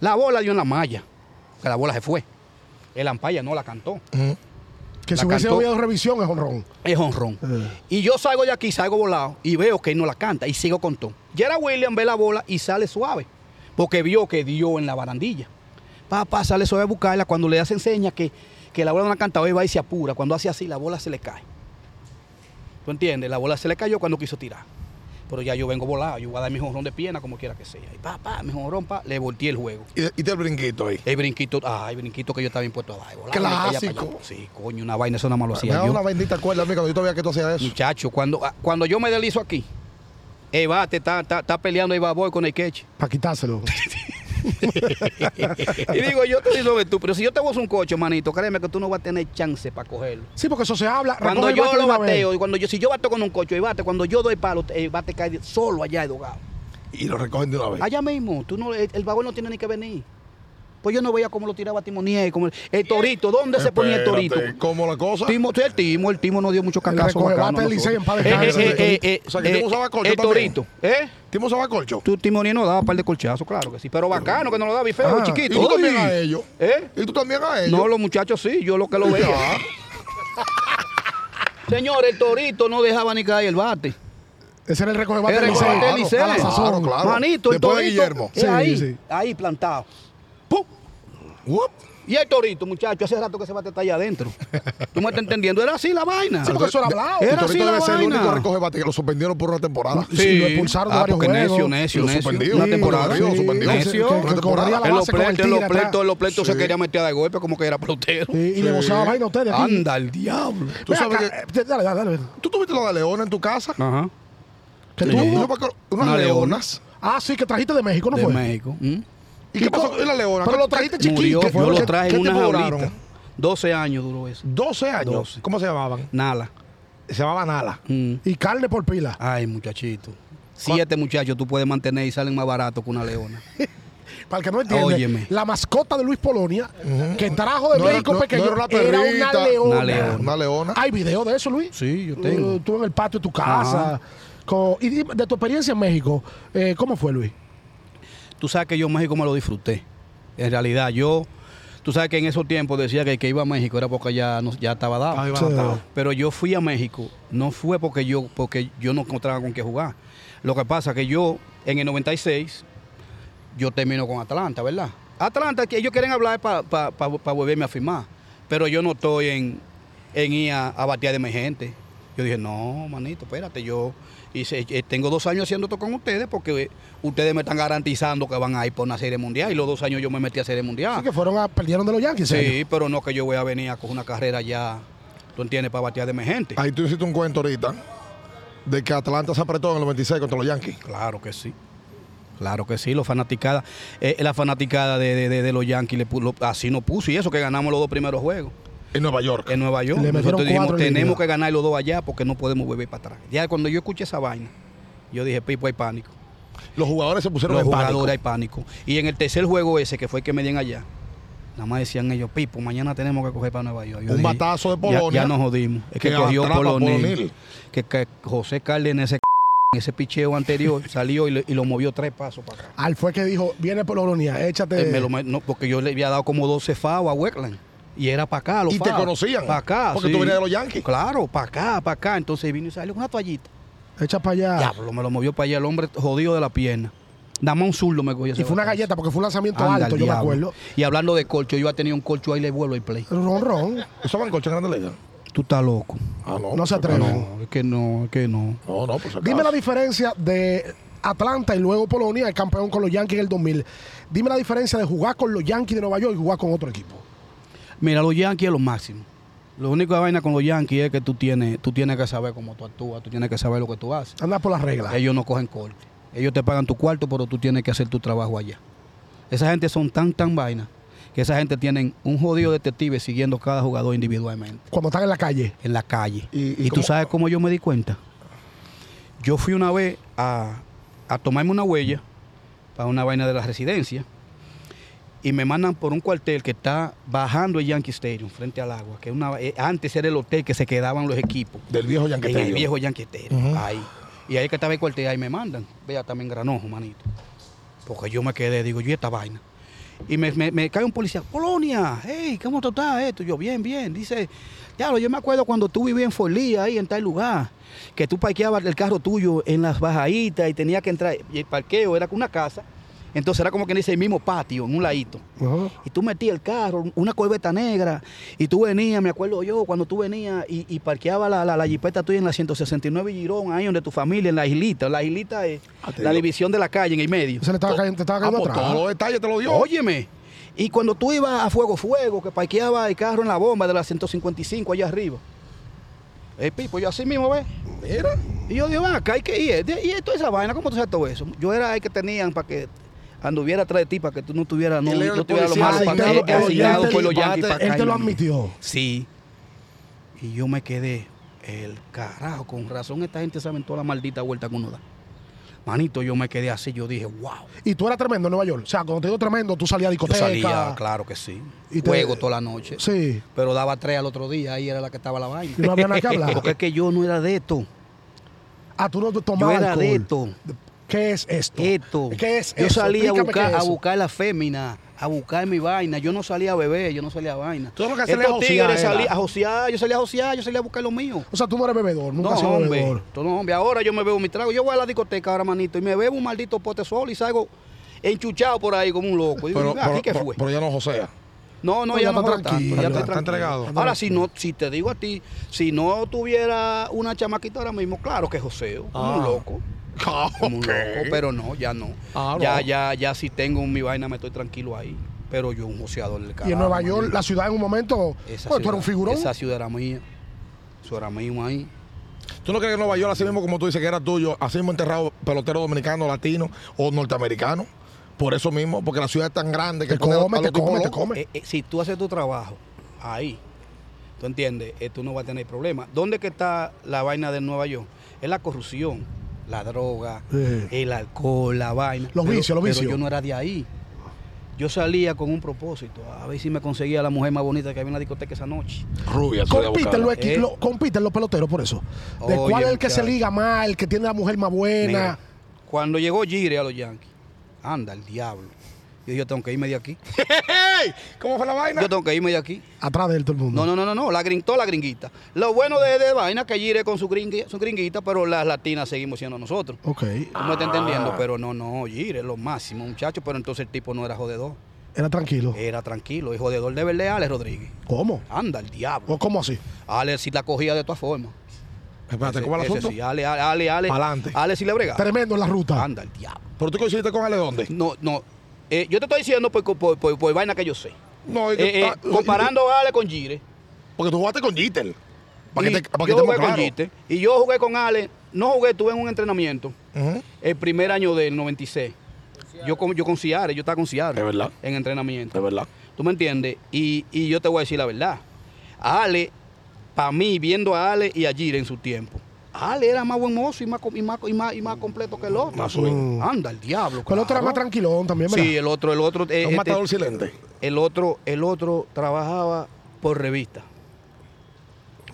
[0.00, 1.02] La bola dio en la malla,
[1.62, 2.24] que la bola se fue.
[2.94, 4.00] El ampaya no la cantó.
[5.06, 6.64] Que La si hubiese revisión es honrón.
[6.82, 7.38] Es honrón.
[7.40, 7.70] Eh.
[7.90, 10.52] Y yo salgo de aquí, salgo volado y veo que él no la canta y
[10.52, 11.12] sigo con todo.
[11.32, 13.24] Yera William ve la bola y sale suave,
[13.76, 15.46] porque vio que dio en la barandilla.
[16.08, 17.24] Papá sale suave a buscarla.
[17.24, 18.32] Cuando le hace señas que,
[18.72, 20.14] que la bola no la canta, él va y se apura.
[20.14, 21.42] Cuando hace así, la bola se le cae.
[22.84, 23.30] ¿Tú entiendes?
[23.30, 24.64] La bola se le cayó cuando quiso tirar.
[25.28, 27.54] Pero ya yo vengo volado, yo voy a dar mi jonrón de pierna como quiera
[27.56, 27.80] que sea.
[27.92, 29.84] Y papá, mi jonrón, pa, le volteé el juego.
[29.96, 31.00] Y, y te el brinquito ahí.
[31.04, 33.16] El brinquito, ay, brinquito que yo estaba impuesto a dar.
[33.16, 34.18] me Clásico.
[34.22, 35.90] Sí, coño, una vaina, eso nada más lo Me hacía da yo.
[35.90, 37.64] una bendita cuerda a mí cuando yo todavía que tú hacías eso.
[37.64, 39.64] Muchacho, cuando, ah, cuando yo me deslizo aquí,
[40.52, 42.84] el bate está, está, está peleando el baboy con el queche.
[42.96, 43.60] Para quitárselo.
[45.94, 47.96] y digo, yo te digo tú, pero si yo te voy a hacer un coche,
[47.96, 50.24] manito, créeme que tú no vas a tener chance para cogerlo.
[50.34, 51.16] Sí, porque eso se habla.
[51.20, 53.82] Cuando yo lo bateo, y cuando yo, si yo bato con un coche y bate,
[53.82, 56.36] cuando yo doy palo, el bate cae solo allá de dogado.
[56.92, 57.82] Y lo recogen de una vez.
[57.82, 60.02] Allá mismo, tú no, el, el baboy no tiene ni que venir.
[60.82, 63.96] Pues yo no veía cómo lo tiraba Timonier, como el, el torito, ¿dónde se ponía
[63.96, 64.36] el torito?
[64.58, 65.26] ¿Cómo la cosa?
[65.26, 67.06] Timo, el Timo, el Timo nos dio mucho cacazo.
[67.18, 68.16] recoge bacano bate a del Licey nosotros.
[68.24, 70.52] en paz descanse, Eh, eh, eh, O sea, que eh, Timo usaba colcho El también.
[70.54, 71.08] torito, ¿eh?
[71.30, 72.00] ¿Timo usaba colcho?
[72.04, 73.88] Tu Timonier nos daba un par de colchazos, claro que sí.
[73.90, 75.58] Pero bacano que nos lo daba y feo, Ah, ¿Y chiquito.
[75.60, 76.00] tú también Uy.
[76.00, 76.40] a ellos?
[76.60, 76.88] ¿Eh?
[76.96, 77.76] ¿Y tú también a ellos?
[77.78, 79.26] No, los muchachos sí, yo lo que lo veía.
[81.68, 83.92] Señor, el torito no dejaba ni caer el bate.
[84.66, 85.56] Ese era el recoge bate Era del el
[86.28, 86.82] la sazón.
[86.82, 87.10] Claro, claro.
[87.10, 87.90] Manito, el Después de torito.
[87.90, 88.30] Guillermo.
[88.34, 88.96] Sí, ahí, sí.
[89.08, 89.84] ahí plantado.
[90.48, 90.64] ¡Pum!
[91.46, 91.70] Uop.
[92.08, 94.30] Y el torito, muchacho, hace rato que se bate está allá adentro.
[94.94, 95.60] ¿Tú me estás entendiendo?
[95.60, 96.44] Era así la vaina.
[96.44, 97.20] Sí, porque eso era hablado.
[97.20, 98.16] El Era Torito así la debe ser el vaina.
[98.20, 100.06] único recoge bate que lo suspendieron por una temporada.
[100.14, 101.50] Sí, lo expulsaron de ah, varios porque juegos.
[101.50, 102.22] necio, necio, Lo necio.
[102.22, 102.54] suspendió.
[102.56, 103.16] Una Sí, temporada.
[103.16, 103.72] lo suspendió.
[103.72, 104.08] Necio.
[104.08, 106.58] Una la En los el pleitos, en los pleitos, en los pleitos se Sí.
[106.58, 108.26] quería meter de golpe como que era pelotero.
[108.32, 108.76] Y, y le Sí.
[108.76, 109.52] gozaba vaina a ustedes.
[109.52, 110.70] Anda el diablo.
[110.84, 112.18] Tú sabes que- Dale, dale, dale.
[112.40, 113.72] ¿Tú tuviste lo de Leona en tu casa?
[113.76, 114.08] Ajá.
[114.96, 115.06] Sí.
[115.06, 116.80] me acuerdo, unas Una leonas.
[117.02, 118.32] Ah, sí, que trajiste de México, ¿no De fue?
[118.32, 118.76] México.
[119.56, 120.44] ¿Y qué pasó con la leona?
[120.44, 121.20] Pero ¿Qué- lo trajiste chiquito.
[121.20, 122.64] Murió, ¿Qué fue yo lo traje en una jaulita.
[122.70, 122.92] duraron?
[123.36, 124.42] 12 años duró eso.
[124.44, 125.12] 12 años.
[125.14, 125.40] 12.
[125.40, 126.08] ¿Cómo se llamaban?
[126.12, 126.50] Nala.
[127.08, 127.80] Se llamaba Nala.
[127.86, 128.14] Mm.
[128.24, 129.16] Y carne por pila.
[129.18, 130.10] Ay, muchachito.
[130.54, 133.40] Siete muchachos tú puedes mantener y salen más baratos que una leona.
[134.28, 135.26] Para el que no entiende, Óyeme.
[135.28, 136.68] la mascota de Luis Polonia,
[137.16, 139.62] que trajo de No era- México no- pequeño, no era una era leona.
[139.62, 140.16] Una leona.
[140.18, 140.74] Una leona.
[140.76, 141.68] ¿Hay video de eso, Luis?
[141.72, 142.58] Sí, yo Uh, tengo.
[142.60, 144.00] Tú en el patio de tu casa.
[144.44, 147.30] Con- y de tu experiencia en México, eh, ¿cómo fue, Luis?
[148.38, 149.82] Tú sabes que yo México me lo disfruté.
[150.36, 151.24] En realidad, yo,
[151.82, 154.12] tú sabes que en esos tiempos decía que el que iba a México era porque
[154.12, 155.18] ya, no- ya estaba dado.
[155.20, 155.80] Ahí va, Sí.
[155.94, 159.62] Pero yo fui a México, no fue porque yo, porque yo no encontraba con qué
[159.62, 159.94] jugar.
[160.42, 162.64] Lo que pasa que yo, en el 96,
[163.56, 164.90] yo termino con Atlanta, ¿verdad?
[165.18, 166.60] Atlanta, que ellos quieren hablar para
[167.32, 168.04] volverme a firmar.
[168.48, 169.60] Pero yo no estoy en,
[170.12, 171.72] en ir a, a batear de emergente.
[172.16, 173.92] Yo dije, no, manito, espérate, yo
[174.34, 176.70] hice, eh, tengo dos años haciendo esto con ustedes porque eh,
[177.02, 179.50] ustedes me están garantizando que van a ir por una serie mundial.
[179.52, 180.94] Y los dos años yo me metí a serie mundial.
[180.94, 182.28] Así que fueron a, perdieron de los Yankees.
[182.28, 184.78] Sí, pero no que yo voy a venir a coger una carrera ya,
[185.34, 186.54] tú entiendes, para batear de emergente.
[186.58, 187.74] Ahí tú hiciste un cuento ahorita
[188.64, 190.76] de que Atlanta se apretó en el 96 contra los Yankees.
[190.78, 191.52] Claro que sí.
[192.38, 193.64] Claro que sí, los fanaticadas,
[194.00, 197.10] eh, la fanaticada de, de- de- de los Yankees le pu- lo- así nos puso
[197.10, 198.52] y eso que ganamos los dos primeros juegos
[198.96, 199.50] En Nueva York.
[199.50, 200.00] en Nueva York.
[200.02, 202.98] Le Nosotros dijimos, en tenemos que ganar los dos allá porque no podemos volver para
[203.14, 203.18] atrás.
[203.30, 204.48] Ya cuando yo escuché esa vaina,
[205.12, 206.10] yo dije, Pipo, hay pánico.
[206.76, 207.88] Los jugadores se pusieron Los en pánico.
[207.90, 208.64] jugadores hay pánico.
[208.86, 210.84] Y en el tercer juego ese, que fue el que me dieron allá,
[211.56, 214.02] nada más decían ellos, Pipo, mañana tenemos que coger para Nueva York.
[214.04, 215.22] Yo Un dije, batazo de Polonia.
[215.22, 215.82] Ya, nos jodimos.
[215.92, 217.00] Es que, que cogió atrapa a Polonil.
[217.02, 217.32] Polonil.
[217.72, 219.20] Que, que José Cárdenas, ese,
[219.76, 222.70] ese picheo anterior, salió y, le- y lo movió tres pasos para acá.
[222.76, 224.88] Al fue que dijo, viene Polonia, échate.
[224.88, 227.56] Eh, me lo me- no, porque yo le había dado como 12 FAO a Wetland.
[227.96, 229.90] Y era para acá, los Y te conocían, Para acá.
[229.94, 230.84] porque tú venías de los Yankees.
[230.84, 232.16] Claro, para acá, para acá.
[232.16, 233.48] Entonces vino y salió con una toallita.
[234.00, 234.58] Echa para allá.
[234.58, 236.92] Diablo, me lo movió para allá el hombre jodido de la pierna.
[237.40, 238.34] Más un zurdo me cogió.
[238.34, 240.54] y fue una galleta porque fue un lanzamiento Anda alto, yo me acuerdo.
[240.74, 243.06] Y hablando de colcho, yo ya tenía un colcho ahí, le vuelvo el play.
[243.10, 243.84] Ron, ron.
[244.04, 244.92] ¿Usaban coche en Grande Liga?
[245.32, 245.96] Tú estás loco.
[246.24, 246.56] Ah, no.
[246.56, 247.00] No se atreven.
[247.00, 248.56] No, es que no, es que no.
[248.66, 249.16] No, no, pues.
[249.22, 253.28] Dime la diferencia de Atlanta y luego Polonia, el campeón con los Yankees en el
[253.28, 253.64] 2000.
[254.10, 256.70] Dime la diferencia de jugar con los Yankees de Nueva York y jugar con otro
[256.70, 256.94] equipo.
[257.80, 259.02] Mira, los Yankees es lo máximo.
[259.58, 262.34] Lo único que vaina con los Yankees es que tú tienes, tú tienes que saber
[262.34, 264.20] cómo tú actúas, tú tienes que saber lo que tú haces.
[264.20, 264.92] Anda por las reglas.
[264.94, 265.76] Ellos no cogen corte.
[266.14, 268.58] Ellos te pagan tu cuarto, pero tú tienes que hacer tu trabajo allá.
[269.30, 270.68] Esa gente son tan, tan vainas
[271.14, 275.16] que esa gente tienen un jodido detective siguiendo cada jugador individualmente Cuando están en la
[275.16, 275.54] calle.
[275.64, 276.28] en la calle.
[276.32, 277.96] ¿Y- y ¿Y, tú sabes cómo yo me di cuenta?
[279.22, 280.56] Yo fui una vez a,
[281.08, 282.02] a tomarme una huella
[282.76, 284.04] para una vaina de la residencia
[285.26, 288.96] y me mandan por un cuartel que está bajando el Yankee Stadium frente al agua,
[289.00, 291.60] que una, eh, antes era el hotel que se quedaban los equipos.
[291.68, 292.46] Del viejo En Yanqueterio.
[292.46, 293.82] el viejo Yankee Stadium, ahí.
[294.28, 295.66] Y ahí que estaba el cuartel, ahí me mandan.
[295.84, 297.00] Vea, también granojo, manito.
[297.88, 299.40] Porque yo me quedé, digo, yo ¿y esta vaina.
[300.08, 303.24] Y me, me- me cae un policía, Polonia, hey, ¿cómo tú estás esto?
[303.24, 303.92] Yo, bien, bien.
[303.92, 304.28] Dice,
[304.78, 307.50] diablo, yo me acuerdo cuando tú vivías en Forlí, ahí en tal lugar,
[307.96, 311.46] que tú parqueabas el carro tuyo en las bajaditas y tenía que entrar, y el
[311.46, 312.62] parqueo era con una casa,
[313.18, 315.18] entonces era como que dice el mismo patio, en un ladito.
[315.84, 318.02] Y tú metías el carro, una corbeta negra,
[318.38, 321.66] y tú venías, me acuerdo yo, cuando tú venías y, y parqueabas la, la, la
[321.66, 324.88] jipeta tuya en la 169 Girón, ahí donde tu familia, en la islita.
[324.88, 327.42] La islita es Ah, la división de la calle, en el medio.
[327.42, 328.66] Se le estaba cayendo, te estaba Ah, cayendo pues atrás.
[328.66, 329.52] todos los detalles te lo dio.
[329.52, 330.08] Óyeme.
[330.56, 333.74] Y cuando tú ibas a Fuego Fuego, que parqueaba el carro en la bomba de
[333.74, 335.18] la 155 allá arriba.
[336.38, 337.46] El pipo, yo así mismo, ¿ves?
[337.82, 338.10] Mira.
[338.48, 339.40] Y yo digo, "Ven acá, ¿y qué?
[339.40, 340.52] ¿Y, es- y toda esa vaina?
[340.54, 341.26] ¿Cómo tú sabes todo eso?
[341.40, 342.68] Yo era el que tenían para que
[343.22, 345.96] anduviera atrás de ti, para que tú no tuvieras, no, no tuvieras lo malo, para
[346.24, 348.50] que asignado te- por los te- Yankees para Él te lo admitió.
[348.60, 349.06] Sí.
[350.22, 351.06] Y yo me quedé,
[351.46, 354.78] el carajo, con razón esta gente sabe toda la maldita vuelta que uno da.
[355.64, 357.32] Manito, yo me quedé así, yo dije, wow.
[357.64, 358.62] Y tú eras tremendo en Nueva York.
[358.62, 360.18] O sea, cuando te digo tremendo, tú salías a Yo discoteca.
[360.20, 361.42] salía, claro que sí.
[361.72, 362.76] Y te- Juego toda la noche.
[362.78, 363.20] Sí.
[363.34, 365.54] Pero daba tres al otro día, ahí era la que estaba la vaina.
[365.58, 366.32] Y no había nada que hablar.
[366.34, 367.66] Porque es que yo no era de esto.
[368.76, 370.28] Ah, tú no Yo tomabas era de esto.
[370.88, 371.62] ¿Qué es esto?
[371.62, 372.10] Esto.
[372.16, 372.80] ¿Qué es yo eso?
[372.80, 375.98] salía a buscar, es a buscar la fémina, a buscar mi vaina.
[375.98, 377.72] Yo no salía a beber, yo no salía a vaina.
[377.74, 380.36] Tú lo que hacías era Estos josear, tigres salían a josear, yo salía a josear,
[380.36, 381.24] yo salía a buscar lo mío.
[381.30, 383.02] O sea, tú no eres bebedor, nunca No, hombre, bebedor.
[383.12, 384.52] tú no, hombre, ahora yo me bebo mi trago.
[384.52, 387.14] Yo voy a la discoteca ahora, manito, y me bebo un maldito pote sol y
[387.14, 387.48] salgo
[388.02, 389.48] enchuchado por ahí como un loco.
[389.48, 390.34] Y digo, Pero, "Mira, ¿aquí pero, qué fue?
[390.36, 391.08] pero ya no Josea.
[391.62, 393.66] No, no, Pues ya ya no está tranquilo, ya estoy entregado.
[393.74, 397.98] Ahora, si no, si te digo a ti, si no tuviera una chamaquita ahora mismo,
[398.00, 399.24] claro que joseo, como un
[400.04, 400.28] Ah.
[400.42, 401.90] un loco, pero no, ya no.
[402.14, 402.60] Ah, ya, no.
[402.62, 404.96] ya, ya si tengo mi vaina me estoy tranquilo ahí.
[405.30, 406.52] Pero yo un joseador del Y carajo.
[406.52, 407.14] en Nueva York, manito.
[407.14, 409.14] la ciudad en un momento, Esa pues tú eras un ciudad- figurón.
[409.14, 410.00] Esa ciudad era mía.
[410.84, 411.66] Eso era mío ahí.
[412.44, 414.58] ¿Tú no crees que Nueva York, así mismo como tú dices que era tuyo, así
[414.58, 417.66] mismo enterrado pelotero dominicano, latino o norteamericano?
[418.16, 420.78] Por eso mismo, porque la ciudad es tan grande que Te come, a te come,
[420.78, 420.90] te locos.
[420.90, 421.20] come.
[421.22, 422.56] Eh, eh, si tú haces tu trabajo
[423.02, 423.38] ahí,
[424.20, 425.86] tú entiendes, eh, tú no vas a tener problema.
[425.92, 427.86] ¿Dónde que está la vaina de Nueva York?
[428.22, 429.04] Es la corrupción,
[429.48, 430.66] la droga, Sí.
[430.70, 432.10] el alcohol, la vaina.
[432.14, 432.90] Los Pero- vicios, los pero vicios.
[432.90, 433.66] yo no era de ahí.
[434.58, 437.80] Yo salía con un propósito, a ver si me conseguía la mujer más bonita que
[437.80, 438.86] había en la discoteca esa noche.
[439.12, 440.38] Rubia, Compiten equi- Eh.
[440.38, 441.82] lo- compiten los peloteros por eso.
[442.26, 444.50] ¿De Oye, cuál es el que se liga más, el que tiene la mujer más
[444.50, 444.86] buena?
[444.88, 445.18] Mira,
[445.70, 447.10] cuando llegó Gire a los Yankees,
[447.62, 448.48] anda el diablo.
[449.06, 449.96] Yo dije, yo tengo que irme de aquí.
[451.20, 451.80] ¿Cómo fue la vaina?
[451.80, 452.60] Yo tengo que irme de aquí.
[452.80, 453.64] Atrás de él todo el mundo.
[453.64, 455.10] No, no, no, no, no, la gring, toda la gringuita.
[455.34, 458.44] Lo bueno de, de vaina es que Gire con su, gringui- su gringuita, pero las
[458.46, 459.78] latinas seguimos siendo nosotros.
[459.84, 460.00] Ok.
[460.00, 463.68] Tú me estás entendiendo, pero no, no, Gire es lo máximo, muchacho, pero entonces el
[463.68, 464.54] tipo no era jodedor,
[464.94, 465.54] Era tranquilo.
[465.56, 467.70] era tranquilo, el jodedor de verdad Alex Rodríguez.
[467.86, 468.20] ¿Cómo?
[468.28, 469.14] Anda, el diablo.
[469.14, 469.56] ¿O cómo así?
[469.86, 471.30] Alex sí la cogía de todas formas.
[472.10, 472.88] Espérate, ¿cómo el asunto?
[472.88, 474.30] sí, Ale, Ale, Ale, Ale.
[474.34, 474.94] Ale sí le brega.
[474.96, 475.82] Tremendo en la ruta.
[475.82, 476.40] Anda, el diablo.
[476.58, 477.66] ¿Pero tú coincidiste con él de dónde?
[477.68, 478.22] No, no,
[478.70, 480.92] eh, yo te estoy diciendo por, por, por- por vaina que yo sé.
[481.26, 483.40] No, es que Eh, eh, comparando a Ale con Gire.
[483.96, 484.94] Porque tú jugaste con Jeter.
[485.54, 486.54] Para que te, para que yo jugué con.
[486.54, 489.72] Gite, y yo jugué con Ale, no jugué, tuve en un entrenamiento
[490.42, 491.92] el primer año del 96.
[492.66, 494.50] Yo con, yo con Ciare, yo estaba con Ciare Es verdad.
[494.62, 495.36] en entrenamiento.
[495.38, 495.66] De verdad.
[495.96, 496.56] ¿Tú me entiendes?
[496.70, 498.18] Y, y yo te voy a decir la verdad.
[498.78, 499.30] Ale,
[499.94, 502.20] para mí, viendo a Ale y a Gire en su tiempo,
[502.58, 505.26] Ale era más buen mozo y más, y más, y más, y más completo que
[505.26, 505.56] el otro.
[505.56, 506.20] Más swing.
[506.22, 507.02] Anda, el diablo.
[507.04, 508.44] Pero el otro era más tranquilón también, ¿verdad?
[508.44, 509.24] Sí, el otro, el otro.
[509.24, 510.32] eh, un este- matador silente.
[510.60, 512.68] el otro, el otro trabajaba
[513.02, 513.62] por revista.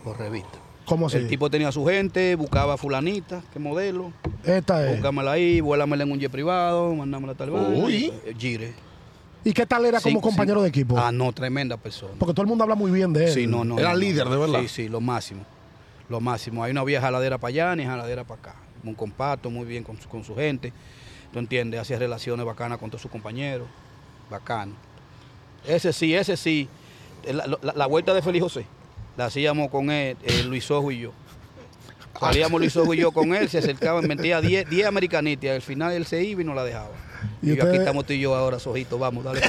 [0.05, 0.59] Por revista.
[0.85, 1.16] ¿Cómo así?
[1.16, 4.12] El tipo tenía su gente, buscaba fulanita, que modelo,
[4.44, 4.97] Esta es.
[4.97, 7.69] búscamela ahí, vuélamela en un jet privado, mandámela a tal vaina.
[7.85, 8.12] Uy.
[8.24, 8.74] Eh, Gire.
[9.44, 10.62] ¿Y qué tal era como compañero sí.
[10.64, 10.97] de equipo?
[10.98, 12.12] Ah, no, tremenda persona.
[12.19, 13.32] Porque todo el mundo habla muy bien de él.
[13.32, 13.78] Sí, no, no.
[13.78, 14.01] Era no, no.
[14.01, 14.60] líder, de verdad.
[14.62, 15.43] Sí, sí, lo máximo.
[16.09, 16.62] Lo máximo.
[16.65, 18.55] Hay una vieja jaladera para allá ni jaladera para acá.
[18.85, 20.73] Un compacto, muy bien con su, con su gente.
[21.33, 21.81] ¿Tú entiendes?
[21.81, 23.66] Hacía relaciones bacanas con todos sus compañeros.
[24.31, 24.73] Bacano.
[25.66, 26.69] Ese sí, ese sí.
[27.31, 28.66] La, la- la vuelta de Félix José
[29.16, 31.12] la hacíamos con él, eh, Luis Ojo y yo.
[32.19, 35.51] Salíamos Luis Ojo y yo con él, se acercaban, metía 10 10 americanitas.
[35.51, 36.91] Al final él se iba y no la dejaba.
[37.41, 39.41] Y yo, aquí estamos tú y yo ahora, Sojito, vamos, dale.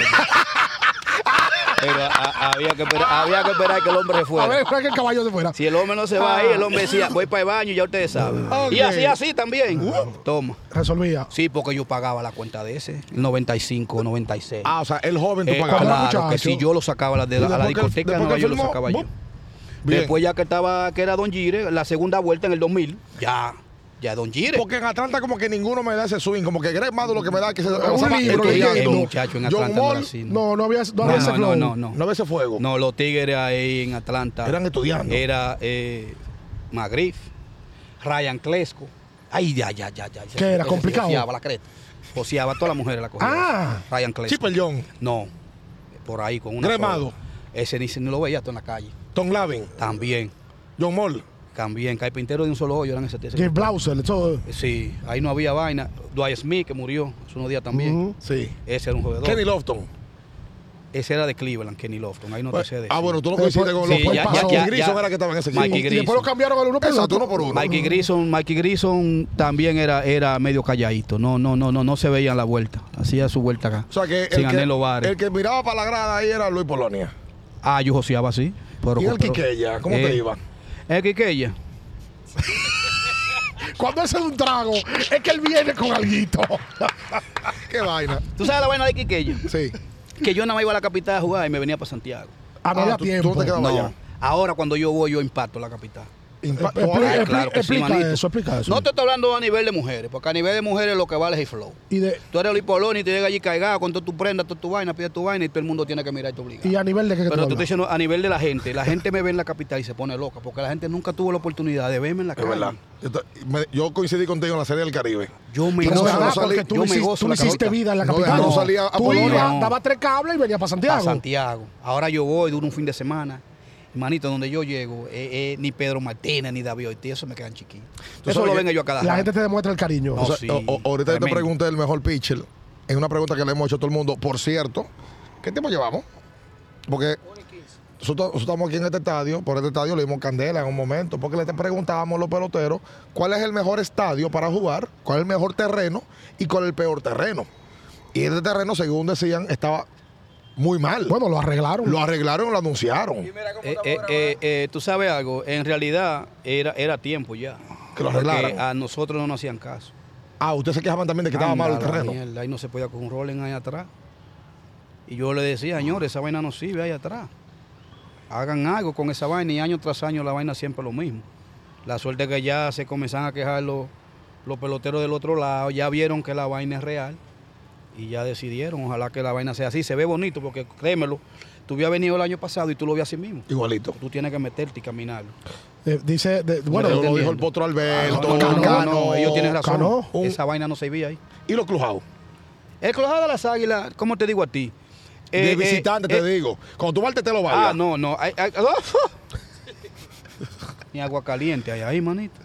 [1.85, 4.47] Pero a- a- había, que esperar, había que esperar que el hombre se A fuera.
[4.47, 5.53] ver, espera que el caballo se fuera.
[5.53, 7.75] Si el hombre no se va ahí, el hombre decía, voy para el baño y
[7.75, 8.47] ya ustedes saben.
[8.71, 9.91] Y así, así también.
[10.23, 10.55] Toma.
[10.71, 11.27] Resolvía.
[11.29, 14.61] Sí, porque yo pagaba la cuenta de ese, el 95, 96.
[14.65, 16.09] Ah, o sea, el joven tú Eh, pagabas.
[16.09, 18.57] claro, que si yo lo sacaba la de la, a la discoteca, no, yo lo
[18.57, 19.03] sacaba yo.
[19.83, 23.53] Después ya que estaba, que era Don Gire, la segunda vuelta en el 2000, ya,
[24.03, 24.57] ya Don Gire.
[24.57, 27.23] Porque en Atlanta como que ninguno me da ese swing, como que Greg Mado lo
[27.23, 28.91] que me da que se un libro leyendo.
[28.91, 31.29] muchacho en John Atlanta no Wall, era así, No, no había, no No, había ese
[31.31, 31.55] no, flow.
[31.55, 31.93] no, no.
[31.95, 32.57] no ve ese fuego.
[32.59, 34.45] No, los tigres ahí en Atlanta.
[34.47, 35.13] Eran estudiando.
[35.15, 36.13] Era eh,
[36.71, 37.15] Magriff,
[38.03, 38.87] Ryan Clesco.
[39.31, 40.23] Ay, ya, ya, ya, ya.
[40.35, 40.65] ¿Qué era?
[40.65, 41.07] ¿Complicado?
[41.07, 41.63] Joseaba la creta.
[42.13, 43.31] Joseaba, todas las mujeres la cogían.
[43.33, 43.81] Ah.
[43.89, 44.35] Ryan Clesco.
[44.35, 45.25] Chipper John, No,
[46.05, 46.67] por ahí con una.
[46.67, 47.11] Gremado.
[47.53, 48.89] Ese ni, ni lo veía tú en la calle.
[49.13, 50.29] Tom Lavin, También,
[50.79, 51.23] John Moll.
[51.55, 51.97] También.
[51.97, 53.17] Carpintero de un solo hoyo eran ese.
[53.19, 54.39] Jay Blauser, eso.
[54.51, 55.89] Sí, ahí no había vaina.
[56.15, 57.95] Dwight Smith, que murió hace unos días también.
[57.95, 58.15] Ujú.
[58.19, 58.49] Sí.
[58.65, 59.23] Ese era un jugador.
[59.25, 60.03] Kenny Lofton.
[60.93, 62.31] Ese era de Cleveland, Kenny Lofton.
[62.35, 63.01] Ahí no te sé de Ah, eso.
[63.01, 64.99] bueno, tú lo coincidiste pues, con sí, ya, Mikey ya, ya, Grison ya.
[64.99, 65.93] era que estaba en ese Mikey equipo.
[65.93, 67.53] Y después lo cambiaron al uno por Exacto, uno por uno.
[67.55, 71.17] Mikey Grison, Mikey Grison también era, era medio calladito.
[71.17, 72.83] No, no, no, no, no se veía en la vuelta.
[72.95, 73.85] Hacía su vuelta acá.
[73.89, 75.09] O sea que sin el que, bares.
[75.09, 77.11] el que miraba para la grada ahí era Luis Polonia.
[77.63, 78.53] Ah, yo joseaba así.
[78.83, 79.79] Pero, ¿Y el Quiqueya?
[79.79, 80.37] ¿Cómo te Eh, iba?
[80.89, 81.53] El Quiqueya.
[83.77, 86.41] Cuando ese es un trago, es que él viene con alguito.
[87.69, 88.19] Qué vaina.
[88.37, 89.35] ¿Tú sabes la vaina de Quiqueya?
[89.49, 89.71] Sí.
[90.23, 92.29] Que yo nada más iba a la capital a jugar y me venía para Santiago.
[92.63, 93.35] Ah, no Ah, había tú- tú tiempo.
[93.35, 93.67] no te No.
[93.67, 93.91] allá.
[94.19, 96.03] Ahora cuando yo voy, yo impacto la capital.
[96.43, 96.79] Impacto.
[96.81, 98.09] Explica- Ay, expli- claro que sí, explica manito.
[98.11, 98.69] eso, explica eso.
[98.71, 101.15] No te estoy hablando a nivel de mujeres, porque a nivel de mujeres lo que
[101.15, 101.71] vale es el flow.
[101.89, 104.43] y, de, Tú eres Luis Poloni y te llega allí cargado con toda tu prenda,
[104.43, 106.67] toda tu vaina, pide tu vaina y todo el mundo tiene que mirarte obligado.
[106.69, 108.73] y a nivel de que, que Pero tú te diciendo a nivel de la gente.
[108.73, 111.13] La gente me ve en la capital y se pone loca, porque la gente nunca
[111.13, 112.73] tuvo la oportunidad de verme en la verdad.
[113.01, 115.29] Yo, te- coincidí contigo en la serie del Caribe.
[115.53, 117.29] Yo me no, gozo, no salí- porque tú yo no me hiciste, gozo tú no
[117.29, 117.69] la hiciste capital.
[117.71, 118.37] vida en la No, capital.
[118.41, 119.11] no salía a tú
[119.59, 121.03] daba tres cables y venía para Santiago.
[121.03, 121.63] Santiago.
[121.83, 123.41] Ahora yo voy, duro un fin de semana.
[123.93, 127.53] Hermanito, donde yo llego, eh, eh, ni Pedro Martínez ni David Ortiz, eso me quedan
[127.53, 127.87] chiquitos.
[128.23, 129.15] Eso sabes lo ven ellos a cada La rato.
[129.17, 130.15] gente te demuestra el cariño.
[130.15, 132.43] No, O sea, sí, o- o- ahorita yo te pregunté el mejor pitcher.
[132.87, 134.17] Es una pregunta que le hemos hecho a todo el mundo.
[134.17, 134.87] Por cierto,
[135.43, 136.03] ¿qué tiempo llevamos?
[136.89, 137.15] Porque
[137.99, 140.75] nosotros, nosotros estamos aquí en este estadio, por este estadio le dimos candela en un
[140.75, 142.81] momento, porque le preguntábamos a los peloteros
[143.13, 146.03] cuál es el mejor estadio para jugar, cuál es el mejor terreno
[146.39, 147.45] y cuál es el peor terreno.
[148.13, 149.85] Y este terreno, según decían, estaba
[150.55, 151.05] muy mal.
[151.07, 151.89] Bueno, lo arreglaron.
[151.89, 153.17] lo arreglaron, lo anunciaron.
[153.25, 157.57] Eh, eh, eh, eh, Tú sabes algo, en realidad era, era tiempo ya.
[157.95, 158.59] Que lo Porque arreglaron.
[158.59, 159.93] a nosotros no nos hacían caso.
[160.39, 162.11] Ah, ustedes se quejaban también de que estaba mal el terreno.
[162.11, 163.85] mierda, ahí no se podía con un rolling ahí atrás.
[165.07, 167.29] Y yo le decía, señores, esa vaina no sirve ahí atrás.
[168.29, 171.21] Hagan algo con esa vaina y año tras año la vaina siempre lo mismo.
[171.85, 173.87] La suerte que ya se comenzaron a quejar los,
[174.45, 177.15] los peloteros del otro lado, ya vieron que la vaina es real
[177.97, 179.83] y ya decidieron, ojalá que la vaina sea así.
[179.83, 181.19] Se ve bonito porque créemelo,
[181.65, 183.43] tú habías venido el año pasado y tú lo ves así mismo.
[183.49, 183.93] Igualito.
[183.99, 185.31] Tú tienes que meterte y caminarlo.
[185.85, 188.21] Eh, dice, de- bueno, Bueno, lo dijo el potro Ah, Alberto.
[188.21, 189.73] no, no, no, Cano, no, no, ellos tienen razón.
[189.73, 190.07] Cano.
[190.13, 191.17] Un- Esa vaina no se veía ahí.
[191.47, 192.01] Y los clubhouse.
[192.81, 194.71] El clojado de las águilas, ¿cómo te digo a ti?
[195.31, 196.57] Eh, de eh, visitante, eh, te digo.
[196.77, 197.71] Cuando tú vas te lo vayas.
[197.71, 198.15] Ah, no, no.
[198.19, 198.51] Ay, ay,
[200.93, 202.39] Ni agua caliente hay ahí, manito.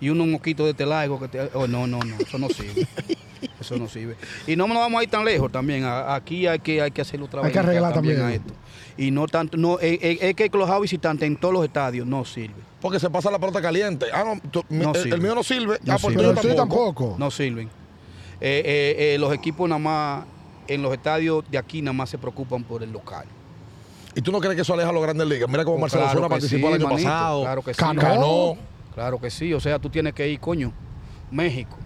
[0.00, 1.40] Y unos moquitos de telaigo que te.
[1.54, 2.16] Oh, no, no, no.
[2.20, 2.86] Eso no sirve.
[3.60, 4.16] Eso no sirve.
[4.46, 5.84] Y no nos vamos a ir tan lejos también.
[5.84, 8.20] A- Aquí hay que, hay que hacerlo otra Hay que arreglar a también.
[8.30, 8.52] esto.
[8.96, 9.56] Y no tanto.
[9.56, 12.62] No, eh, eh, es que el clojado visitante en todos los estadios no sirve.
[12.80, 14.06] Porque se pasa la pelota caliente.
[14.12, 15.16] Ah, no, tú- No el, sirve.
[15.16, 15.78] el mío no sirve.
[15.84, 16.16] No ah, pues sirve.
[16.16, 16.84] pero el tuyo tampoco.
[17.04, 17.16] tampoco.
[17.18, 17.68] No sirven.
[18.40, 20.24] Eh, eh, eh, los equipos nada más.
[20.68, 23.24] En los estadios de aquí nada más se preocupan por el local.
[24.14, 25.48] Y tú no crees que eso aleja a los grandes ligas.
[25.48, 27.40] Mira cómo Marcelo claro Zuna que participó sí, el año manito, pasado.
[27.42, 27.78] Claro que sí.
[28.94, 30.72] Claro que sí, o sea, tú tienes que ir, coño.
[31.30, 31.76] México.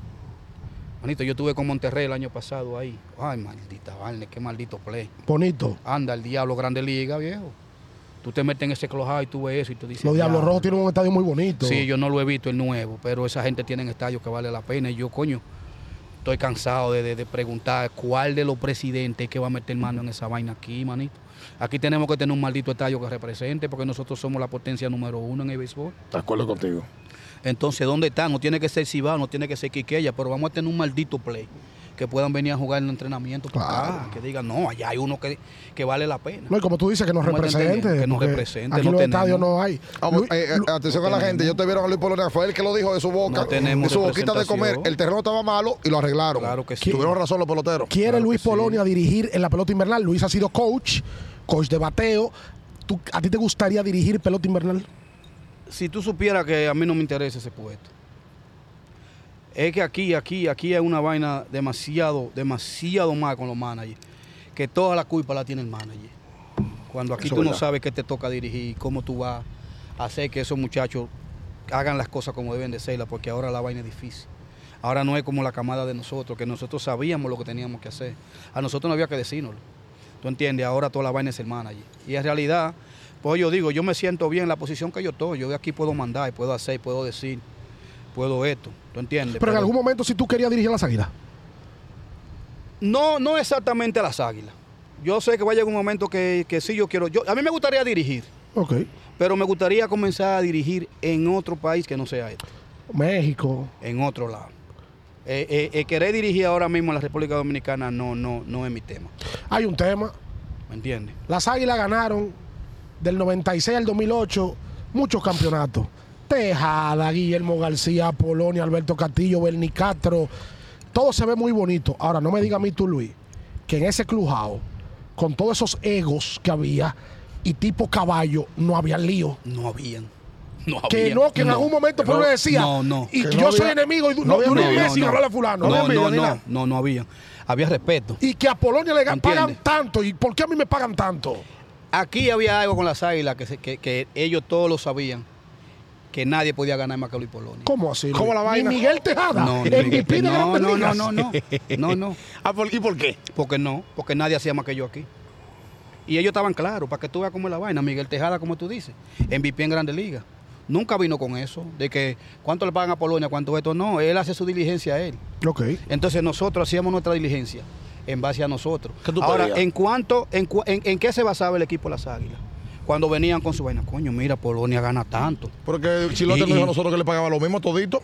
[1.02, 2.96] Manito, yo estuve con Monterrey el año pasado ahí.
[3.18, 5.08] Ay, maldita vaina, qué maldito play.
[5.26, 5.76] bonito.
[5.84, 7.50] Anda, el diablo grande liga, viejo.
[8.22, 10.04] Tú te metes en ese clojado y tú ves eso y tú dices.
[10.04, 10.46] Los Diablos "Diablo".
[10.46, 11.66] Rojos tienen un estadio muy bonito.
[11.66, 14.48] Sí, yo no lo he visto el nuevo, pero esa gente tiene estadios que vale
[14.52, 14.90] la pena.
[14.90, 15.40] Y yo, coño,
[16.18, 19.76] estoy cansado de, de- de preguntar cuál de los presidentes es que va a meter
[19.76, 21.14] mano en esa vaina aquí, manito.
[21.62, 25.20] Aquí tenemos que tener un maldito estadio que represente, porque nosotros somos la potencia número
[25.20, 25.92] uno en el béisbol.
[26.10, 26.82] De acuerdo contigo.
[27.44, 28.28] Entonces, ¿dónde está?
[28.28, 30.76] No tiene que ser Cibao, no tiene que ser Quiqueya, pero vamos a tener un
[30.76, 31.46] maldito play.
[31.96, 33.48] Que puedan venir a jugar en el entrenamiento.
[33.50, 33.92] para Claro.
[33.94, 35.38] acá, que digan, no, allá hay uno que,
[35.74, 36.46] que vale la pena.
[36.50, 38.00] No, y como tú dices, que nos ¿Cómo te represente.
[38.00, 39.78] Que nos represente, Aquí no los estadios no hay.
[40.00, 42.46] Ah, Luis- eh, eh, atención a la gente, yo te vieron a Luis Polonia, fue
[42.46, 44.80] él que lo dijo de su boca, No tenemos de su boquita de comer.
[44.84, 46.42] El terreno estaba malo y lo arreglaron.
[46.42, 46.90] Claro que sí.
[46.90, 47.88] Tuvieron razón los peloteros.
[47.88, 48.48] Quiere Claro Luis sí.
[48.48, 50.02] Polonia dirigir en la pelota invernal.
[50.02, 51.00] Luis ha sido coach,
[51.46, 52.32] coach de bateo.
[52.86, 54.84] ¿Tú- ¿A ti te gustaría dirigir pelota invernal?
[55.70, 57.90] Si tú supieras que a mí no me interesa ese puesto.
[59.54, 64.00] Es que aquí, aquí, aquí hay una vaina demasiado, demasiado mal con los managers.
[64.54, 66.10] Que toda la culpa la tiene el manager.
[66.92, 69.42] Cuando aquí Eso tú es no sabes qué te toca dirigir, cómo tú vas
[69.98, 71.08] a hacer que esos muchachos
[71.70, 74.26] hagan las cosas como deben de serlas, porque ahora la vaina es difícil.
[74.82, 77.88] Ahora no es como la camada de nosotros, que nosotros sabíamos lo que teníamos que
[77.88, 78.14] hacer.
[78.52, 79.58] A nosotros no había que decírnoslo.
[80.20, 80.66] ¿Tú entiendes?
[80.66, 81.82] Ahora toda la vaina es el manager.
[82.06, 82.74] Y en realidad,
[83.22, 85.38] pues yo digo, yo me siento bien en la posición que yo estoy.
[85.38, 87.38] Yo de aquí puedo mandar, y puedo hacer, puedo decir,
[88.14, 88.70] puedo esto.
[88.92, 89.38] ¿Tú entiendes?
[89.40, 91.08] Pero en algún momento, si tú querías dirigir a las águilas.
[92.80, 94.54] No, no exactamente a las águilas.
[95.04, 97.08] Yo sé que va a llegar un momento que, que sí yo quiero.
[97.08, 98.24] Yo, a mí me gustaría dirigir,
[98.54, 98.74] Ok.
[99.18, 102.44] pero me gustaría comenzar a dirigir en otro país que no sea este,
[102.92, 103.68] México.
[103.80, 104.48] en otro lado.
[105.24, 108.72] Eh, eh, eh, querer dirigir ahora mismo en la República Dominicana no, no, no es
[108.72, 109.08] mi tema.
[109.48, 110.12] Hay un tema.
[110.68, 111.14] ¿Me entiendes?
[111.28, 112.32] Las águilas ganaron
[113.00, 114.56] del 96 al 2008
[114.92, 115.86] muchos campeonatos.
[116.36, 120.28] Tejada, Guillermo García, Polonia, Alberto Castillo, Bernie Castro.
[120.92, 121.94] Todo se ve muy bonito.
[121.98, 123.10] Ahora, no me diga a mí tú, Luis,
[123.66, 124.58] que en ese clujao,
[125.14, 126.96] con todos esos egos que había
[127.44, 129.36] y tipo caballo, no había lío.
[129.44, 130.08] No habían.
[130.64, 131.18] No Que habían.
[131.18, 133.08] no, que en algún momento Pablo decía, No, no.
[133.12, 135.68] y Que yo no soy había- enemigo y no no, había no, no, a fulano.
[135.68, 136.40] No, había no, no, nada.
[136.46, 137.04] no, no había.
[137.46, 138.16] Había respeto.
[138.20, 140.02] Y que a Polonia le pagan tanto.
[140.02, 141.36] ¿Y por qué a mí me pagan tanto?
[141.90, 145.24] Aquí había algo con las águilas que, se- que, que ellos todos lo sabían,
[146.12, 147.62] que nadie podía ganar más que Luis Polonia.
[147.64, 148.12] ¿Cómo así?
[148.12, 148.70] ¿Cómo la vaina?
[148.70, 149.44] Ni Miguel Tejada.
[149.44, 151.32] No, el no, de no, no, no, no, no,
[151.78, 153.16] no, no, Ah, ¿por- ¿Y por qué?
[153.34, 155.04] porque no, porque nadie hacía más que yo aquí.
[156.06, 157.80] Y ellos estaban claros, para que tú veas cómo es la vaina.
[157.80, 158.94] Miguel Tejada, como tú dices,
[159.28, 160.22] MVP en Grandes Ligas.
[160.68, 163.72] Nunca vino con eso, de que cuánto le pagan a Polonia, cuánto esto.
[163.74, 165.14] No, él hace su diligencia a él.
[165.46, 165.62] Ok.
[165.88, 167.62] Entonces nosotros hacíamos nuestra diligencia
[168.06, 168.94] en base a nosotros.
[169.04, 172.06] ¿Qué tú Ahora, en cuanto, en, en, en qué se basaba el equipo de las
[172.06, 172.38] Águilas?
[172.86, 175.48] Cuando venían con su vaina, coño, mira, Polonia gana tanto.
[175.64, 178.02] Porque Chilote nos dijo a nosotros que le pagaba lo mismo todito.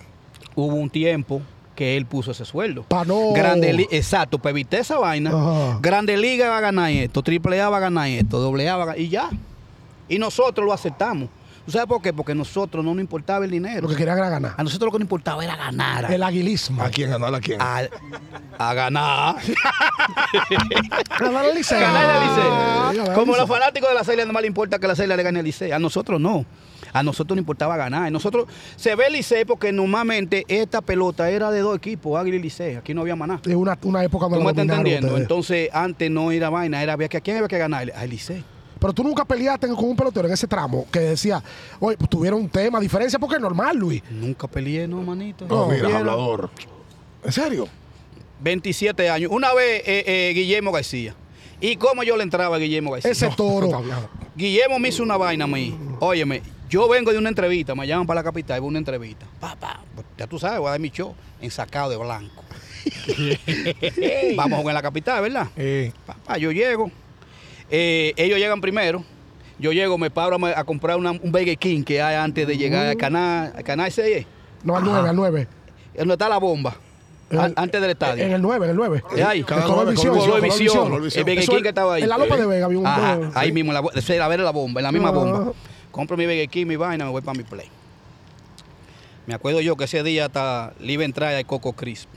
[0.54, 1.42] Hubo un tiempo
[1.74, 2.82] que él puso ese sueldo.
[2.84, 5.30] Pa' no- Grande exacto, para evitar esa vaina.
[5.30, 5.78] Ajá.
[5.80, 8.82] Grande Liga va a ganar esto, Triple A va a ganar esto, Doble A va
[8.82, 9.30] a ganar, y ya.
[10.08, 11.28] Y nosotros lo aceptamos.
[11.68, 12.14] ¿Tú sabes por qué?
[12.14, 13.82] Porque a nosotros no nos importaba el dinero.
[13.82, 14.54] Lo que querían era ganar.
[14.56, 16.10] A nosotros lo que nos importaba era ganar.
[16.10, 16.82] El aguilismo.
[16.82, 17.34] ¿A quién ganar?
[17.34, 17.60] ¿A quién?
[17.60, 17.82] A,
[18.56, 19.36] a ganar.
[21.20, 21.78] Ganar el Liceo.
[21.78, 22.96] Ganar al Licey.
[22.96, 25.14] ganar Como el los fanáticos de la Celia no más le importa que la Celia
[25.14, 25.70] le gane al Licey.
[25.70, 26.46] A nosotros no.
[26.94, 28.10] A nosotros nos importaba ganar.
[28.10, 28.46] Nosotros
[28.76, 32.76] se ve el Licey porque normalmente esta pelota era de dos equipos, Águila y Licey.
[32.76, 33.42] Aquí no había maná.
[33.44, 35.08] Es una, una época ¿Tú donde me estás entendiendo?
[35.08, 35.20] ustedes.
[35.22, 38.42] Entonces, antes no era vaina, era había que a quién había que ganar, al Licey.
[38.80, 41.42] Pero tú nunca peleaste con un pelotero en ese tramo que decía,
[41.80, 44.02] oye, pues tuvieron un tema, diferencia, porque es normal, Luis.
[44.10, 45.46] Nunca peleé, no, manito.
[45.46, 46.50] No, mira, hablador.
[47.24, 47.68] ¿En serio?
[48.40, 49.30] 27 años.
[49.32, 51.14] Una vez eh, eh, Guillermo García.
[51.60, 53.10] ¿Y cómo yo le entraba a Guillermo García?
[53.10, 53.82] Ese toro.
[54.36, 55.76] Guillermo me hizo una vaina a mí.
[55.98, 59.26] Óyeme, yo vengo de una entrevista, me llaman para la capital, voy a una entrevista.
[59.40, 59.80] Papá,
[60.16, 62.44] ya tú sabes, voy a dar mi show ensacado de blanco.
[64.36, 65.48] Vamos a jugar en la capital, ¿verdad?
[65.56, 66.90] Eh, Papá, yo llego.
[67.70, 69.04] Eh, ellos llegan primero.
[69.58, 72.56] Yo llego, me paro a, a comprar una- un Burger King que hay antes de
[72.56, 74.24] llegar al canal, al canal 6,
[74.62, 75.48] No, al 9, al 9.
[75.96, 76.76] donde está la bomba,
[77.32, 78.24] an- antes del estadio.
[78.24, 79.02] En el 9, en el 9.
[79.14, 79.42] ¿Qué hay?
[79.42, 82.02] Cada El Color Visión, Color Color Visión, el Burger King que estaba ahí.
[82.04, 84.50] en la Lopa de Vega había un- Ajá, ahí mismo, la, esa era la la
[84.52, 85.12] bomba, en la misma Ah.
[85.12, 85.52] bomba.
[85.90, 87.66] Compro mi Burger King, mi vaina, me voy para mi play.
[89.26, 92.08] Me acuerdo yo que ese día hasta le iba a entrar al Coco Crisp.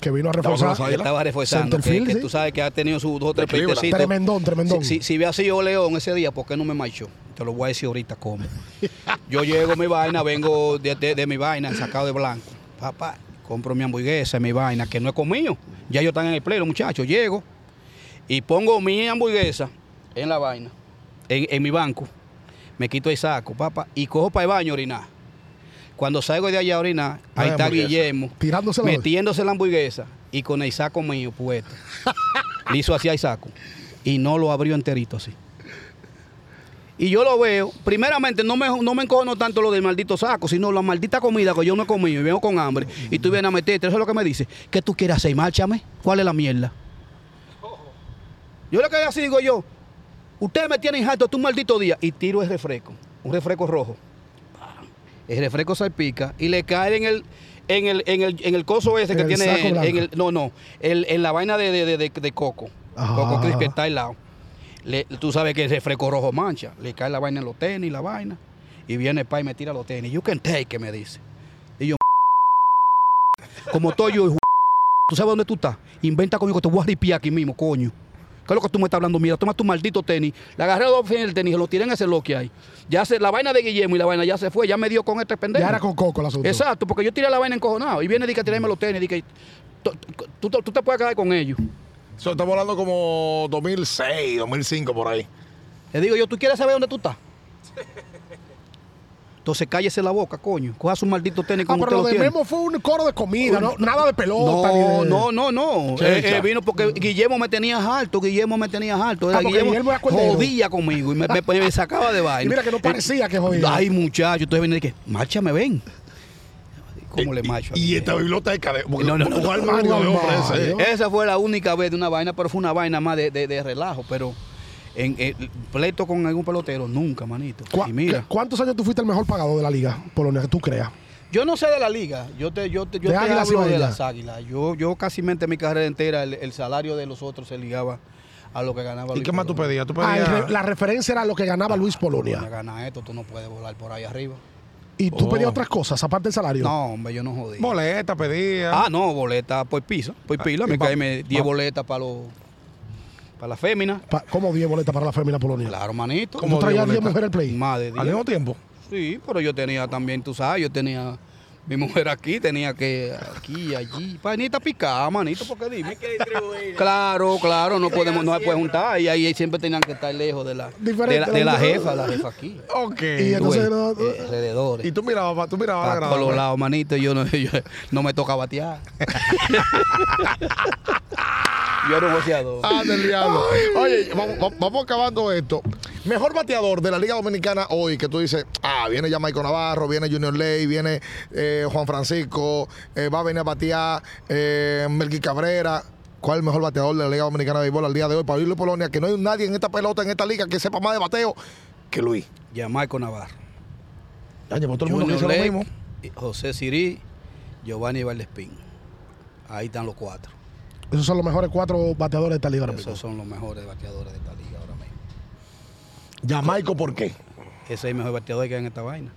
[0.00, 0.88] Que vino a reforzar.
[0.88, 1.76] que estaba reforzando.
[1.76, 2.20] Que, Centerfield, que sí.
[2.20, 3.74] tú sabes que ha tenido sus dos o tres Equilibra.
[3.74, 3.98] peitecitos.
[3.98, 4.84] Tremendón, tremendón.
[4.84, 7.08] Si, si, si hubiera sido León ese día, ¿por qué no me marchó?
[7.34, 8.44] Te lo voy a decir ahorita cómo.
[9.30, 12.44] Yo llego mi vaina, vengo de, de- de mi vaina, sacado de blanco.
[12.78, 13.16] Papá,
[13.48, 15.56] compro mi hamburguesa, mi vaina, que no he comido.
[15.88, 17.06] Ya ellos están en el los muchachos.
[17.06, 17.42] Llego
[18.28, 19.70] y pongo mi hamburguesa
[20.14, 20.70] en la vaina,
[21.28, 22.06] en, en mi banco.
[22.76, 25.13] Me quito el saco, papá, y cojo para el baño a orinar.
[25.96, 27.68] Cuando salgo de allá a orinar, ahí está.
[27.68, 31.70] Guillermo Tirándose la metiéndose la hamburguesa y con el saco mío puesto.
[32.72, 33.48] Le hizo así al saco
[34.02, 35.32] y no lo abrió enterito así.
[36.96, 40.46] Y yo lo veo, primeramente no me, no me encojono tanto lo del maldito saco,
[40.46, 43.32] sino la maldita comida que yo no he comido y vengo con hambre y tú
[43.32, 44.46] vienes a meterte, eso es lo que me dice.
[44.70, 45.34] ¿Qué tú quieres hacer?
[45.34, 45.82] Márchame.
[46.02, 46.72] ¿Cuál es la mierda?
[48.70, 49.64] Yo lo que así digo yo,
[50.38, 52.92] ustedes me tienen harto tú un maldito día y tiro el refresco,
[53.24, 53.96] un refresco rojo.
[55.28, 57.24] El refresco salpica y le cae en el
[57.66, 60.52] en el, en el, en el coso ese que el tiene en el, no no
[60.80, 62.68] el- en la vaina de, de, de- coco.
[62.94, 63.14] Ajá.
[63.14, 64.16] coco crisp que está al lado.
[64.84, 67.90] Le- tú sabes que el refresco rojo mancha le cae la vaina en los tenis
[67.90, 68.36] la vaina
[68.86, 70.12] y viene el pa y me tira los tenis.
[70.12, 71.20] You can take me dice.
[71.78, 71.96] Y yo
[73.72, 74.28] como estoy yo
[75.08, 77.90] tú sabes dónde tú estás inventa conmigo que te voy a ripiar aquí mismo coño
[78.46, 79.18] ¿Qué es lo que tú me estás hablando?
[79.18, 80.34] Mira, toma tu maldito tenis.
[80.56, 82.50] Le agarré los fines del tenis y lo tiré en ese loque ahí.
[82.88, 84.68] Ya se, la vaina de Guillermo y la vaina ya se fue.
[84.68, 85.62] Ya me dio con este pendejo.
[85.64, 86.46] Ya era con Coco el asunto.
[86.48, 88.02] Exacto, porque yo tiré la vaina encojonado.
[88.02, 89.00] Y viene y dice que tirarme los tenis.
[89.00, 89.24] Dice que
[89.82, 89.92] tú,
[90.40, 91.58] tú- tú- tú te puedes quedar con ellos.
[92.18, 95.26] So, estamos hablando como 2006, 2005 por ahí.
[95.92, 97.16] Le digo yo, ¿tú quieres saber dónde tú estás?
[99.44, 100.72] Entonces cállese la boca, coño.
[100.78, 102.30] Coja su maldito tenis Ah, como pero usted lo de.
[102.30, 104.68] Memo fue un coro de comida, no, nada de pelota.
[104.72, 105.96] No, de- no, no, no.
[106.00, 109.28] Eh, eh, vino porque Guillermo me tenía harto, Guillermo me tenía harto.
[109.28, 112.42] Ah, Guillermo jodía conmigo y me, me- me sacaba de vaina.
[112.46, 113.62] Y mira que no parecía que jodía.
[113.70, 115.82] Ay, muchacho, entonces viene y que, márchame, ven.
[117.10, 117.74] ¿Cómo le marcho?
[117.74, 118.84] a Y esta biblioteca de.
[118.88, 120.20] No, no, no.
[120.78, 123.46] Esa fue la única vez de una vaina, pero fue una vaina más de, de-
[123.46, 124.06] de relajo.
[124.08, 124.32] Pero
[124.96, 125.34] en, en
[125.72, 127.64] pleito con algún pelotero, nunca, manito.
[127.70, 130.40] ¿Cu- Y mira, qué- ¿Cuántos años tú fuiste el mejor pagado de la liga, Polonia,
[130.42, 130.90] que tú creas?
[131.32, 132.28] yo no sé de la liga.
[132.38, 134.44] Yo te, yo te, yo De te Águilas hablo de las águilas.
[134.46, 137.98] Yo, yo casi mente mi carrera entera, el, el salario de los otros se ligaba
[138.52, 139.84] a lo que ganaba ¿Y Luis qué más tú pedías?
[139.84, 140.28] ¿Tú Ah, pedías?
[140.46, 142.40] re- la referencia era lo que ganaba Luis Polonia.
[142.48, 144.36] gana esto, tú no puedes volar por ahí arriba.
[144.96, 145.28] Y tú Oh.
[145.28, 146.62] pedías otras cosas, aparte del salario.
[146.62, 147.58] No, hombre, yo no jodí.
[147.58, 148.70] Boleta pedía.
[148.84, 150.66] Ah, no, boleta por piso, por pila.
[150.66, 152.18] y Me cae 10 va- boletas para los
[153.44, 154.00] para la fémina.
[154.08, 155.68] Pa- ¿Cómo 10 boletas para la fémina Polonia?
[155.68, 156.38] Claro, manito.
[156.38, 157.04] ¿Cómo tú traías 10 boletas?
[157.10, 157.52] mujeres al play?
[157.52, 158.04] Más de Al 10.
[158.06, 158.56] mismo tiempo.
[158.88, 161.18] Sí, pero yo tenía también, tú sabes, yo tenía
[161.66, 164.18] mi mujer aquí, tenía que aquí, allí.
[164.22, 165.96] Panita picada, manito, porque dime.
[166.76, 169.00] Claro, claro, no podemos, no se puede juntar.
[169.00, 172.06] Y ahí siempre tenían que estar lejos de la, de la, de la jefa, la
[172.08, 172.60] jefa aquí.
[172.74, 173.02] Ok.
[173.02, 174.86] Y entonces, eh, alrededores.
[174.86, 177.50] Y tú mirabas, tú mirabas la Pa- grada, por los lados, manito, yo no, yo
[177.90, 178.80] no me toca batear.
[181.90, 182.60] yo era un boxeador.
[182.62, 183.42] Ah, del diablo.
[183.76, 184.10] Oye,
[184.58, 185.62] vamos acabando esto.
[186.04, 189.88] Mejor bateador de la Liga Dominicana hoy, que tú dices, ah, viene ya Michael Navarro,
[189.88, 191.00] viene Junior Ley, viene
[191.32, 195.82] eh, Juan Francisco, eh, va a venir a batear eh, Melqui Cabrera.
[196.20, 198.24] ¿Cuál es el mejor bateador de la Liga Dominicana de Béisbol al día de hoy?
[198.24, 200.80] Para Luis Polonia, que no hay nadie en esta pelota, en esta liga, que sepa
[200.80, 201.34] más de bateo
[201.90, 202.26] que Luis.
[202.54, 203.34] Ya Marco Navarro.
[204.50, 205.64] Ya llevó todo el mundo que lo mismo.
[206.14, 207.00] José Sirí,
[207.64, 208.50] Giovanni Valdespín.
[209.48, 210.32] Ahí están los cuatro.
[210.90, 212.90] Esos son los mejores cuatro bateadores de esta liga ahora mismo.
[212.90, 214.94] Esos son los mejores bateadores de esta liga ahora mismo.
[216.28, 217.12] Jamaico, ¿por qué?
[217.64, 219.12] Ese es el mejor bateador que hay en esta vaina.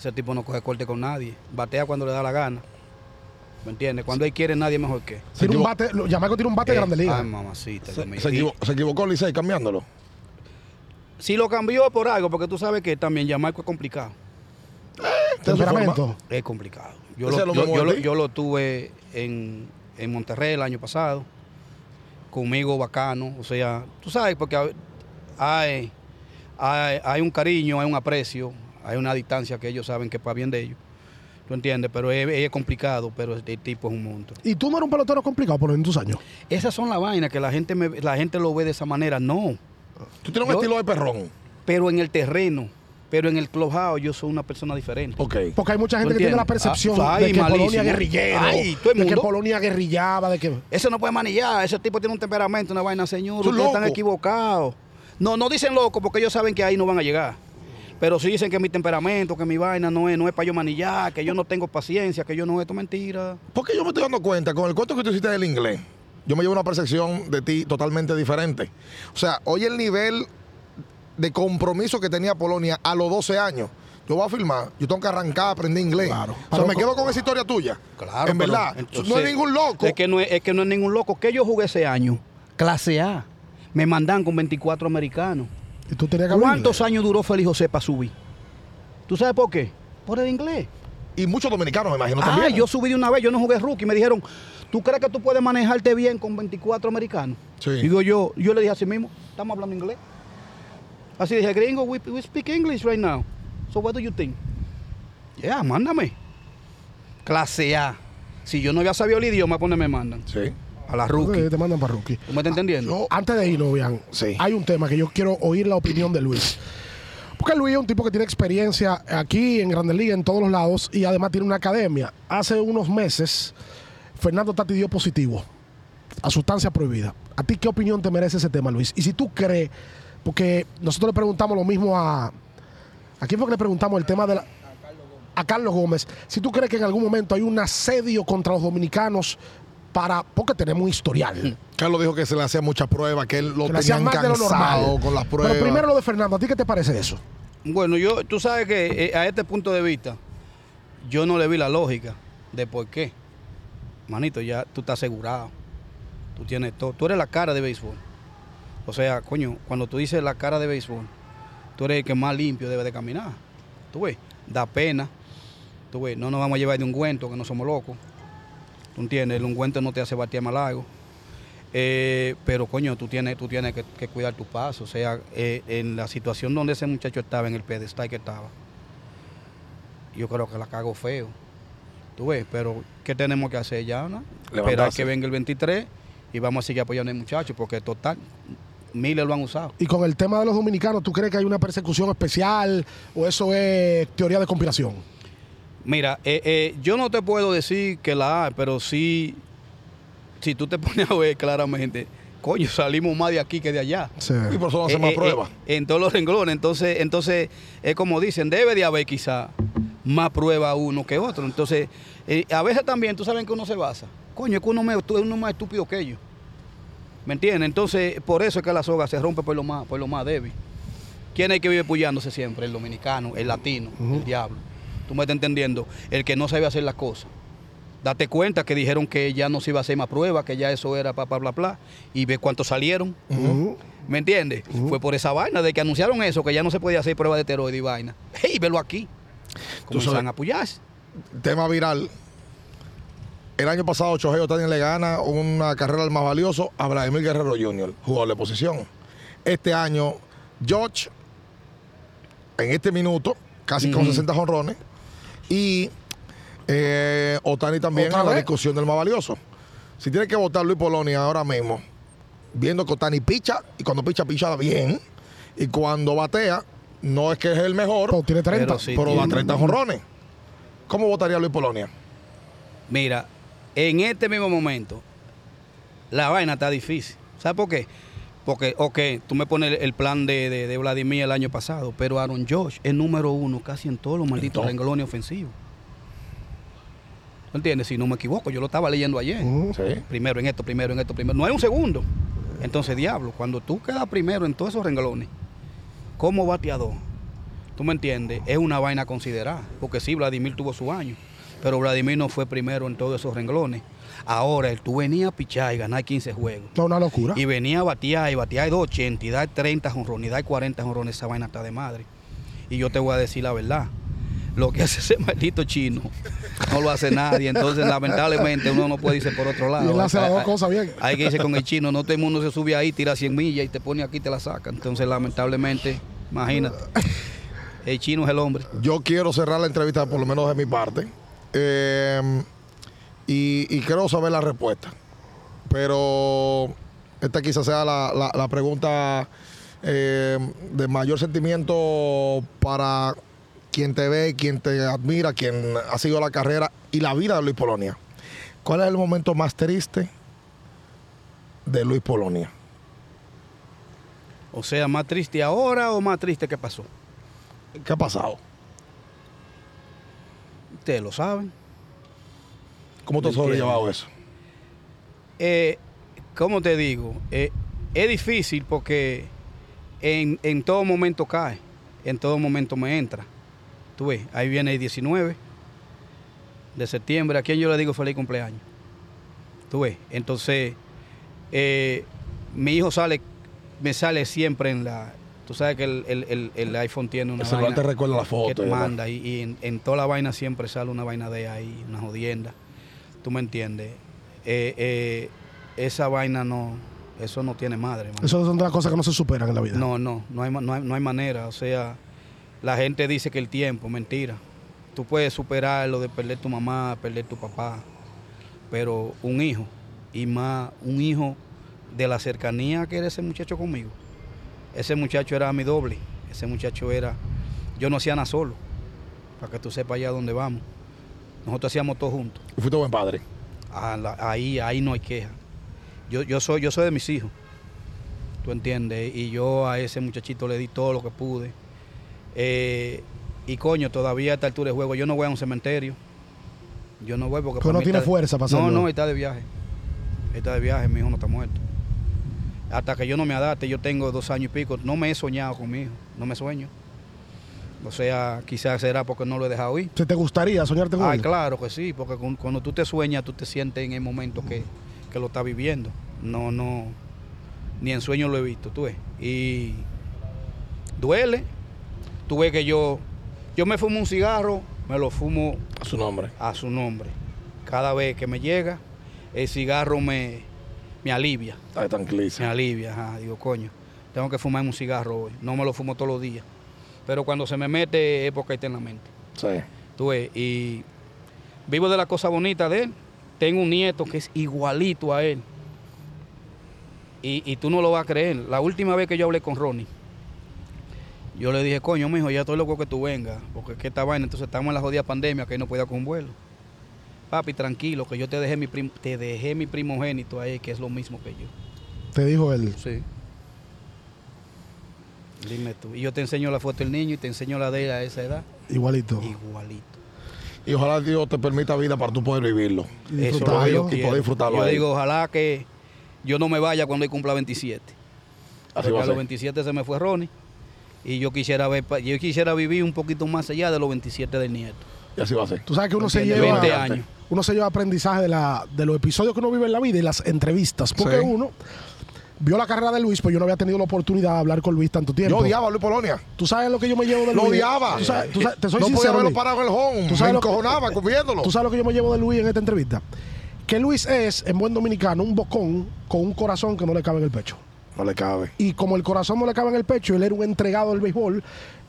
[0.00, 1.34] Ese tipo no coge corte con nadie.
[1.52, 2.60] Batea cuando le da la gana.
[3.66, 4.06] ¿Me entiendes?
[4.06, 5.16] Cuando él quiere, nadie mejor que.
[5.16, 5.22] él.
[5.38, 7.18] Tiene un bate, lo- Jamaico tiene un bate de grande liga.
[7.18, 7.92] Ay, mamacita.
[7.92, 9.84] Se, se Y equivo- se equivocó Licey cambiándolo.
[11.18, 14.10] Si lo cambió por algo, porque tú sabes que también Jamaico es complicado.
[15.44, 16.16] Temperamento.
[16.30, 16.94] Es complicado.
[17.18, 18.00] Yo lo, yo, lo- ti.
[18.02, 19.68] yo lo tuve en,
[19.98, 21.22] en Monterrey el año pasado.
[22.30, 23.34] Conmigo bacano.
[23.38, 24.56] O sea, tú sabes, porque
[25.36, 25.92] hay,
[26.58, 28.52] hay, hay un cariño, hay un aprecio,
[28.84, 30.78] hay una distancia que ellos saben que es para bien de ellos.
[31.48, 31.90] ¿Tú entiendes?
[31.92, 34.38] Pero es, es complicado, pero el tipo es un monstruo.
[34.44, 36.16] Y tú no eres un pelotero complicado por en tus años.
[36.48, 39.18] Esas son las vainas que la gente, me- la gente lo ve de esa manera.
[39.18, 39.56] No.
[40.22, 41.28] Tú tienes un Yo- estilo de perrón.
[41.66, 42.68] Pero en el terreno,
[43.10, 45.16] pero en el clubhouse yo soy una persona diferente.
[45.20, 45.36] Ok.
[45.56, 47.82] Porque hay mucha gente ¿Tú que tiene la percepción Ah, ay, de que Polonia malísimo.
[47.82, 49.16] es guerrillero, Ay, todo el de que.
[49.16, 50.54] Polonia guerrillaba, de que...
[50.70, 53.44] Ese no puede manillar, ese tipo tiene un temperamento, una vaina, señor.
[53.44, 54.74] Ustedes están equivocados.
[55.18, 57.34] No, no dicen loco porque ellos saben que ahí no van a llegar.
[58.00, 60.54] Pero sí dicen que mi temperamento, que mi vaina no es, no es para yo
[60.54, 63.36] manillar, que yo no tengo paciencia, que yo no esto es mentira.
[63.52, 65.78] Porque yo me estoy dando cuenta, con el cuento que tú hiciste del inglés,
[66.24, 68.70] yo me llevo una percepción de ti totalmente diferente.
[69.14, 70.26] O sea, hoy el nivel
[71.18, 73.68] de compromiso que tenía Polonia a los 12 años,
[74.08, 76.08] yo voy a filmar, yo tengo que arrancar a aprender inglés.
[76.08, 76.34] Claro.
[76.48, 77.78] O sea, me quedo con esa historia tuya.
[77.98, 78.30] Claro.
[78.30, 79.86] En pero verdad, entonces, no es ningún loco.
[79.86, 81.20] Es que no es, es que no es ningún loco.
[81.20, 82.18] que yo jugué ese año?
[82.56, 83.26] Clase A.
[83.74, 85.46] Me mandan con 24 americanos.
[85.90, 88.10] Y tú tenías que hablar ¿Cuántos años duró Félix José para subir?
[89.06, 89.70] ¿Tú sabes por qué?
[90.06, 90.66] Por el inglés.
[91.16, 92.54] Y muchos dominicanos, me imagino, Ah, también.
[92.54, 93.84] yo subí de una vez, yo no jugué rookie.
[93.84, 94.22] Me dijeron,
[94.70, 97.36] ¿tú crees que tú puedes manejarte bien con 24 americanos?
[97.58, 97.70] Sí.
[97.82, 99.96] Digo yo, yo le dije así mismo, estamos hablando inglés.
[101.18, 103.24] Así dije, gringo, we, we speak English right now.
[103.72, 104.34] So what do you think?
[105.36, 106.12] Yeah, mándame.
[107.24, 107.96] Clase A.
[108.44, 110.22] Si yo no había sabido el idioma, pues me mandan.
[110.26, 110.52] Sí.
[110.92, 111.48] A la rookie.
[111.48, 112.16] Te mandan para rookie.
[112.16, 112.90] ¿Tú me estás entendiendo?
[113.00, 114.36] yo- Antes de irnos, Bian, Sí.
[114.38, 116.58] hay un tema que yo quiero oír la opinión de Luis.
[117.38, 120.50] Porque Luis es un tipo que tiene experiencia aquí en Grandes Ligas, en todos los
[120.50, 122.12] lados, y además tiene una academia.
[122.28, 123.54] Hace unos meses,
[124.18, 125.42] Fernando Tati dio positivo
[126.22, 127.14] a sustancia prohibida.
[127.36, 128.92] ¿A ti qué opinión te merece ese tema, Luis?
[128.94, 129.70] Y si tú crees,
[130.22, 132.26] porque nosotros le preguntamos lo mismo a...
[133.20, 134.44] ¿A quién fue que le preguntamos el tema de la...
[135.34, 136.06] A Carlos Gómez.
[136.26, 139.38] Si tú crees que en algún momento hay un asedio contra los dominicanos
[139.92, 140.22] para...
[140.22, 141.56] Porque tenemos un historial.
[141.76, 144.12] Carlos dijo que se le hacía muchas pruebas, que él lo que le hacían tenía
[144.12, 145.00] más de lo cansado normal.
[145.00, 145.52] con las pruebas.
[145.52, 147.18] Pero primero lo de Fernando, ¿a ti qué te parece eso?
[147.64, 150.16] Bueno, yo, tú sabes que eh, a este punto de vista,
[151.08, 152.14] yo no le vi la lógica
[152.52, 153.12] de por qué.
[154.08, 155.50] Manito, ya tú estás asegurado.
[156.36, 156.92] Tú tienes todo.
[156.92, 157.94] Tú eres la cara de béisbol.
[158.86, 161.06] O sea, coño, cuando tú dices la cara de béisbol,
[161.76, 163.32] tú eres el que más limpio debe de caminar.
[163.92, 165.08] Tú ves, da pena.
[165.92, 167.96] Tú ves, no nos vamos a llevar de un ungüento, que no somos locos.
[168.94, 169.36] ¿Tú entiendes?
[169.36, 170.84] El ungüento no te hace batear más largo.
[171.72, 174.88] Eh, pero coño, tú tienes, tú tienes que, que cuidar tus pasos.
[174.88, 178.48] O sea, eh, en la situación donde ese muchacho estaba, en el pedestal que estaba,
[180.16, 181.28] yo creo que la cago feo.
[182.16, 184.08] Tú ves, pero ¿qué tenemos que hacer ya?
[184.08, 184.24] No?
[184.52, 185.86] Esperar que venga el 23
[186.32, 188.18] y vamos a seguir apoyando al muchacho, porque total,
[188.92, 189.72] miles lo han usado.
[189.78, 192.84] Y con el tema de los dominicanos, ¿tú crees que hay una persecución especial
[193.14, 194.94] o eso es teoría de conspiración?
[195.84, 199.34] Mira, eh, eh, yo no te puedo decir que la hay, pero sí,
[200.40, 202.06] si tú te pones a ver claramente,
[202.42, 204.10] coño, salimos más de aquí que de allá.
[204.18, 204.34] Sí.
[204.52, 205.48] Y por eso no Eh, hacen más eh, pruebas.
[205.66, 206.54] eh, en todos los renglones.
[206.54, 207.48] Entonces, entonces
[207.82, 209.48] es como dicen, debe de haber quizá
[210.04, 211.44] más pruebas uno que otro.
[211.44, 211.88] Entonces,
[212.26, 214.06] eh, a veces también, tú sabes que uno se basa.
[214.34, 216.18] Coño, es que uno, me- tú- uno es más estúpido que ellos.
[217.26, 217.66] ¿Me entiendes?
[217.66, 220.24] Entonces, por eso es que la soga se rompe por lo más, por lo más
[220.24, 220.52] débil.
[221.34, 222.66] ¿Quién es el que vive puyándose siempre?
[222.66, 224.56] El dominicano, el latino, el diablo.
[225.10, 225.88] Tú me estás entendiendo.
[226.12, 227.26] El que no sabe hacer las cosas.
[228.04, 230.70] Date cuenta que dijeron que ya no se iba a hacer más pruebas, que ya
[230.70, 231.78] eso era bla, bla, bla, bla.
[232.14, 233.16] Y ve cuántos salieron.
[234.06, 234.62] ¿Me entiendes?
[234.88, 237.34] Fue por esa vaina de que anunciaron eso, que ya no se podía hacer prueba
[237.34, 238.14] de esteroide y vaina.
[238.34, 239.08] ¡Hey, velo aquí!
[239.84, 240.78] Comenzaron a apoyarse.
[241.42, 242.08] Tema viral.
[243.56, 247.54] El año pasado, Chojeo también le gana una carrera al más valioso a Vladimir Guerrero
[247.60, 248.86] Jr., jugador de posición.
[249.44, 250.14] Este año,
[250.64, 251.10] George,
[252.58, 254.10] en este minuto, casi con Ujú.
[254.12, 254.76] 60 jonrones.
[255.50, 255.90] Y
[256.66, 258.40] eh, Otani también ¿Otra en la vez?
[258.42, 259.36] discusión del más valioso.
[259.98, 261.82] Si tiene que votar Luis Polonia ahora mismo,
[262.54, 264.98] viendo que Otani picha, y cuando picha, picha bien.
[265.56, 266.62] Y cuando batea,
[267.02, 268.66] no es que es el mejor, Pero tiene 30.
[268.66, 268.94] Pero sí.
[268.96, 269.34] pero da tiene.
[269.34, 270.00] 30 jonrones.
[270.86, 271.90] ¿Cómo votaría Luis Polonia?
[272.88, 273.26] Mira,
[273.74, 275.02] en este mismo momento,
[276.10, 277.16] la vaina está difícil.
[277.38, 277.86] ¿Sabes por qué?
[278.44, 282.18] Porque, ok, tú me pones el plan de, de- de Vladimir el año pasado, pero
[282.18, 284.66] Aaron Josh es número uno casi en todos los malditos todo.
[284.66, 285.52] renglones ofensivos.
[287.52, 287.88] ¿Tú entiendes?
[287.88, 289.42] Si no me equivoco, yo lo estaba leyendo ayer.
[289.74, 290.00] Sí.
[290.08, 291.36] Primero en esto, primero en esto, primero.
[291.36, 292.02] No hay un segundo.
[292.62, 295.28] Entonces, diablo, cuando tú quedas primero en todos esos renglones,
[296.16, 296.92] como bateador,
[297.76, 299.62] tú me entiendes, es una vaina considerada.
[299.80, 301.16] Porque sí, Vladimir tuvo su año,
[301.62, 303.82] pero Vladimir no fue primero en todos esos renglones.
[304.26, 306.70] Ahora, él, tú venías a pichar y ganar 15 juegos.
[306.76, 307.34] No, una locura.
[307.36, 310.82] Y venía a batear y batear de 280 y dar 30 jonrones y dar 40
[310.82, 312.04] jonrones, esa vaina está de madre.
[312.68, 313.86] Y yo te voy a decir la verdad.
[314.56, 316.02] Lo que hace ese maldito chino
[316.72, 317.48] no lo hace nadie.
[317.48, 319.88] Entonces, lamentablemente, uno no puede irse por otro lado.
[319.90, 320.92] Y él hace las Hay- dos cosas bien.
[321.00, 321.90] Hay que irse con el chino.
[321.92, 324.20] No todo el mundo se sube ahí, tira 100 millas y te pone aquí y
[324.20, 324.70] te la saca.
[324.70, 326.76] Entonces, lamentablemente, imagínate.
[327.86, 328.64] El chino es el hombre.
[328.82, 331.08] Yo quiero cerrar la entrevista, por lo menos de mi parte.
[331.52, 332.42] Eh,
[333.32, 334.92] y, y quiero saber la respuesta.
[335.70, 336.74] Pero
[337.20, 339.28] esta quizás sea la, la- la pregunta
[339.82, 340.36] eh,
[340.72, 343.14] de mayor sentimiento para
[343.70, 347.42] quien te ve, quien te admira, quien ha seguido la carrera y la vida de
[347.42, 347.96] Luis Polonia.
[348.64, 350.08] ¿Cuál es el momento más triste
[351.66, 352.50] de Luis Polonia?
[354.52, 356.84] O sea, más triste ahora o más triste que pasó.
[357.84, 358.38] ¿Qué ha pasado?
[360.78, 361.52] Ustedes lo saben.
[363.10, 364.06] ¿Cómo te has sobrellevado eso?
[365.40, 365.78] Eh,
[366.36, 367.14] ¿Cómo te digo?
[367.32, 367.50] Eh,
[367.92, 369.24] es difícil porque
[370.00, 371.58] en, en todo momento cae,
[372.04, 373.24] en todo momento me entra.
[373.96, 375.34] Tú ves, ahí viene el 19
[376.76, 378.60] de septiembre, a quien yo le digo feliz cumpleaños.
[379.72, 380.74] Tú ves, entonces
[381.50, 382.04] eh,
[382.54, 383.20] mi hijo sale,
[383.82, 385.14] me sale siempre en la...
[385.48, 388.16] Tú sabes que el, el- el- el iPhone tiene una El celular vaina te recuerda
[388.18, 388.48] la foto.
[388.54, 391.48] que te manda y, y en, en toda la vaina siempre sale una vaina de
[391.48, 392.54] ahí, una jodienda.
[393.22, 393.92] ¿Tú me entiendes?
[394.44, 395.30] Eh, eh,
[395.76, 396.74] esa vaina no,
[397.20, 398.08] eso no tiene madre.
[398.08, 398.26] mano.
[398.26, 399.76] Eso son de las cosas que no se superan en la vida.
[399.76, 401.46] No, no, no hay, no, hay, no hay manera.
[401.46, 401.96] O sea,
[402.62, 404.36] la gente dice que el tiempo, mentira.
[404.94, 407.78] Tú puedes superar lo de perder tu mamá, perder tu papá,
[408.70, 409.64] pero un hijo,
[410.12, 411.36] y más un hijo
[411.96, 413.90] de la cercanía que era ese muchacho conmigo.
[414.74, 415.98] Ese muchacho era mi doble.
[416.30, 417.14] Ese muchacho era,
[417.78, 418.54] yo no hacía nada solo,
[419.40, 420.62] para que tú sepas allá dónde vamos.
[421.46, 422.42] Nosotros hacíamos todo juntos.
[422.56, 423.20] Y fuiste buen padre.
[423.72, 425.30] La- ahí, ahí no hay queja.
[426.10, 427.30] Yo, yo, soy, yo soy de mis hijos,
[428.44, 429.14] ¿tú entiendes?
[429.14, 431.52] Y yo a ese muchachito le di todo lo que pude.
[432.34, 433.02] Eh,
[433.46, 435.94] y coño, todavía a esta altura de juego, yo no voy a un cementerio.
[437.06, 437.60] Yo no voy porque...
[437.60, 438.80] Pero no tiene fuerza para No, hacerlo.
[438.82, 439.40] no, está de viaje.
[440.34, 441.58] Está de viaje, mi hijo no está muerto.
[442.70, 445.14] Hasta que yo no me adapte, yo tengo dos años y pico, no me he
[445.14, 446.68] soñado con mi hijo, no me sueño.
[447.84, 449.88] O sea, quizás será porque no lo he dejado ir.
[449.94, 451.22] ¿Se te gustaría soñarte con Ay, él?
[451.22, 454.44] claro que sí, porque cu- cuando tú te sueñas, tú te sientes en el momento
[454.46, 454.62] que,
[455.10, 455.90] que lo estás viviendo.
[456.22, 456.84] No, no,
[457.80, 458.96] ni en sueño lo he visto, tú ves.
[459.18, 459.72] Y
[461.00, 461.44] duele.
[462.28, 462.98] Tú ves que yo,
[463.56, 466.30] yo me fumo un cigarro, me lo fumo A su nombre.
[466.38, 467.08] a su nombre.
[467.64, 468.78] Cada vez que me llega,
[469.34, 470.42] el cigarro me,
[471.02, 471.56] me alivia.
[471.68, 472.48] Está Me tranquilísimo.
[472.48, 473.18] alivia, ajá.
[473.18, 473.70] Digo, coño,
[474.14, 475.32] tengo que fumar un cigarro hoy.
[475.40, 476.44] No me lo fumo todos los días.
[477.10, 479.02] Pero cuando se me mete es porque está en la mente.
[479.34, 479.48] Sí.
[479.96, 480.84] Tú ves, y
[481.66, 482.92] vivo de la cosa bonita de él.
[483.40, 485.40] Tengo un nieto que es igualito a él.
[487.20, 488.36] Y, y tú no lo vas a creer.
[488.36, 489.88] La última vez que yo hablé con Ronnie,
[491.36, 493.38] yo le dije, coño, mijo, ya estoy loco que tú vengas.
[493.54, 495.98] Porque es que esta vaina, entonces estamos en la jodida pandemia que no podía con
[495.98, 496.28] un vuelo.
[497.28, 500.78] Papi, tranquilo, que yo te dejé mi prim- te dejé mi primogénito ahí, que es
[500.78, 501.48] lo mismo que yo.
[502.14, 502.72] Te dijo él.
[502.76, 503.02] Sí.
[505.48, 505.94] Dime tú.
[505.94, 508.02] Y yo te enseño la foto del niño y te enseño la de él a
[508.02, 508.42] esa edad.
[508.68, 509.20] Igualito.
[509.22, 509.82] Igualito.
[510.66, 512.84] Y ojalá Dios te permita vida para tú poder vivirlo.
[513.10, 513.88] Disfrutarlo.
[513.90, 514.72] Y poder disfrutarlo Yo a él.
[514.72, 515.64] digo, ojalá que
[516.24, 517.80] yo no me vaya cuando él cumpla 27.
[517.82, 517.94] Así
[518.74, 519.16] Porque va a a los ser.
[519.16, 520.28] 27 se me fue Ronnie.
[521.02, 524.52] Y yo quisiera ver, yo quisiera vivir un poquito más allá de los 27 del
[524.52, 524.76] nieto.
[525.16, 525.64] Y así va a ser.
[525.64, 527.06] Tú sabes que uno se lleva 20 años.
[527.30, 529.98] uno se lleva aprendizaje de, la, de los episodios que uno vive en la vida
[529.98, 530.92] y las entrevistas.
[530.92, 531.24] Porque Sí.
[531.24, 531.50] uno
[532.40, 534.74] vio la carrera de Luis, pues yo no había tenido la oportunidad de hablar con
[534.74, 535.36] Luis tanto tiempo.
[535.36, 536.18] Yo odiaba a Luis Polonia.
[536.36, 537.50] ¿Tú sabes lo que yo me llevo de Lo Luis?
[537.50, 537.96] odiaba.
[537.98, 539.34] ¿Tú sabes- tú sabes- te soy no podía sincero, Luis.
[539.34, 540.08] parado en el home.
[540.08, 541.42] ¿Tú sabes lo- encojonaba viéndolo.
[541.42, 543.02] ¿Tú sabes lo que yo me llevo de Luis en esta entrevista?
[543.66, 547.18] Que Luis es, en buen dominicano, un bocón con un corazón que no le cabe
[547.18, 547.56] en el pecho.
[547.96, 548.50] No le cabe.
[548.58, 551.00] Y como el corazón no le cabe en el pecho, él era un entregado del
[551.00, 551.42] béisbol,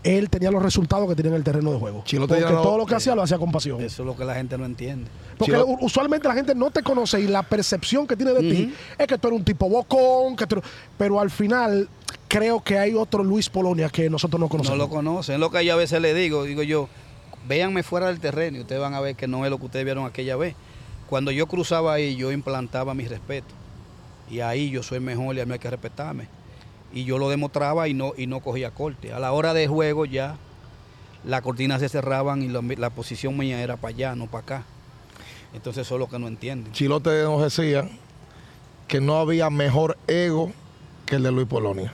[0.04, 2.02] él tenía los resultados que tenía en el terreno de juego.
[2.06, 3.80] Chilo te Porque llenó- todo lo que hacía lo hacía con pasión.
[3.82, 5.10] Eso es lo que la gente no entiende.
[5.38, 9.08] Porque usualmente la gente no te conoce y la percepción que tiene de ti es
[9.08, 10.62] que tú eres un tipo bocón, que tú
[10.98, 11.88] pero al final
[12.28, 14.78] creo que hay otro Luis Polonia que nosotros no No conocemos.
[14.80, 15.36] lo conocen.
[15.36, 16.44] Es lo que yo a veces le digo.
[16.46, 16.88] Digo yo,
[17.48, 19.86] véanme fuera del terreno y ustedes van a ver que no es lo que ustedes
[19.86, 20.56] vieron aquella vez.
[21.10, 23.54] Cuando yo cruzaba ahí, yo implantaba mi respeto.
[24.30, 26.28] Y ahí yo soy mejor y a mí hay que respetarme.
[26.94, 29.14] Y yo lo demostraba y no, y no cogía corte.
[29.14, 30.36] A la hora de juego ya
[31.26, 34.64] las cortinas se cerraban y la, la posición mía era para allá, no para acá.
[35.54, 36.72] Entonces eso es lo que no entienden.
[36.74, 37.88] Chilote nos decía
[38.88, 40.52] que no había mejor ego
[41.06, 41.94] que el de Luis Polonia.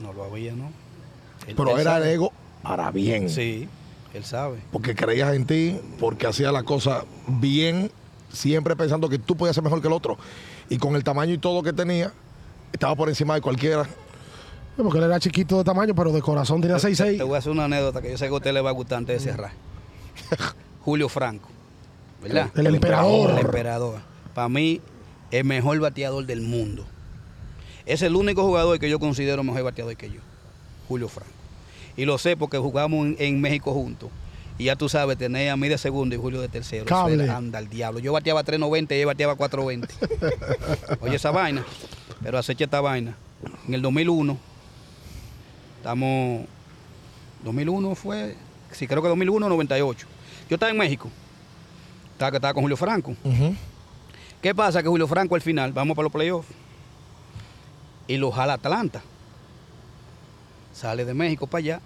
[0.00, 0.70] No lo había, ¿no?
[1.46, 2.32] Él- Pero él era el ego
[2.62, 3.28] para bien.
[3.28, 3.68] Sí,
[4.14, 4.58] él sabe.
[4.70, 7.90] Porque creías en ti, porque hacía la cosa bien,
[8.32, 10.16] siempre pensando que tú podías ser mejor que el otro.
[10.68, 12.12] Y con el tamaño y todo que tenía,
[12.72, 13.86] estaba por encima de cualquiera.
[14.76, 17.24] Porque él era chiquito de tamaño, pero de corazón tenía Te 6'6".
[17.26, 18.98] voy a hacer una anécdota que yo sé que a usted le va a gustar
[18.98, 19.52] antes de cerrar.
[20.80, 21.48] Julio Franco,
[22.22, 22.50] ¿verdad?
[22.54, 23.38] El El emperador.
[23.38, 24.00] emperador.
[24.34, 24.80] Para mí,
[25.30, 26.86] el mejor bateador del mundo.
[27.84, 30.20] Es el único jugador que yo considero mejor bateador que yo.
[30.88, 31.32] Julio Franco.
[31.96, 34.08] Y lo sé porque jugamos en, en México juntos.
[34.58, 36.84] Y ya tú sabes, tenía a mí de segundo y Julio de tercero.
[36.86, 37.24] Eso Cable.
[37.24, 37.98] era, anda al diablo.
[38.00, 40.98] Yo bateaba 3.90 y él bateaba 4.20.
[41.00, 41.64] Oye, esa vaina.
[42.22, 43.16] Pero acecha esta vaina.
[43.66, 44.38] En el 2001,
[45.78, 46.46] estamos
[47.44, 48.36] 2001 fue,
[48.70, 50.06] sí, creo que 2001 o 98.
[50.48, 51.10] Yo estaba en México.
[52.12, 53.16] Estaba, que estaba con Julio Franco.
[54.40, 54.82] ¿Qué pasa?
[54.82, 56.48] Que Julio Franco al final, vamos para los playoffs.
[58.06, 59.02] Y lo jala Atlanta.
[60.72, 61.80] Sale de México para allá.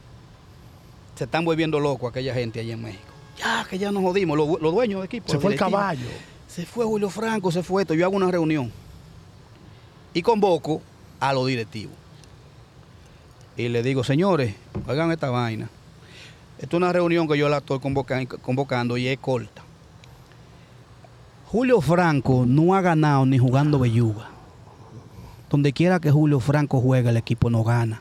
[1.15, 3.05] Se están volviendo locos aquella gente allá en México.
[3.39, 5.31] Ya, que ya nos jodimos, los, los dueños de equipo.
[5.31, 6.07] Se fue el caballo.
[6.49, 7.95] Se fue Julio Franco, se fue esto.
[7.95, 8.73] Yo hago una reunión.
[10.17, 10.81] Y convoco
[11.21, 11.93] a los directivos.
[13.55, 14.55] Y le digo, señores,
[14.89, 15.69] oigan esta vaina.
[16.57, 19.63] Esta es una reunión que yo la estoy convoca- convocando y es corta.
[21.49, 24.31] Julio Franco no ha ganado ni jugando belluga.
[25.51, 28.01] Donde quiera que Julio Franco juegue, el equipo no gana.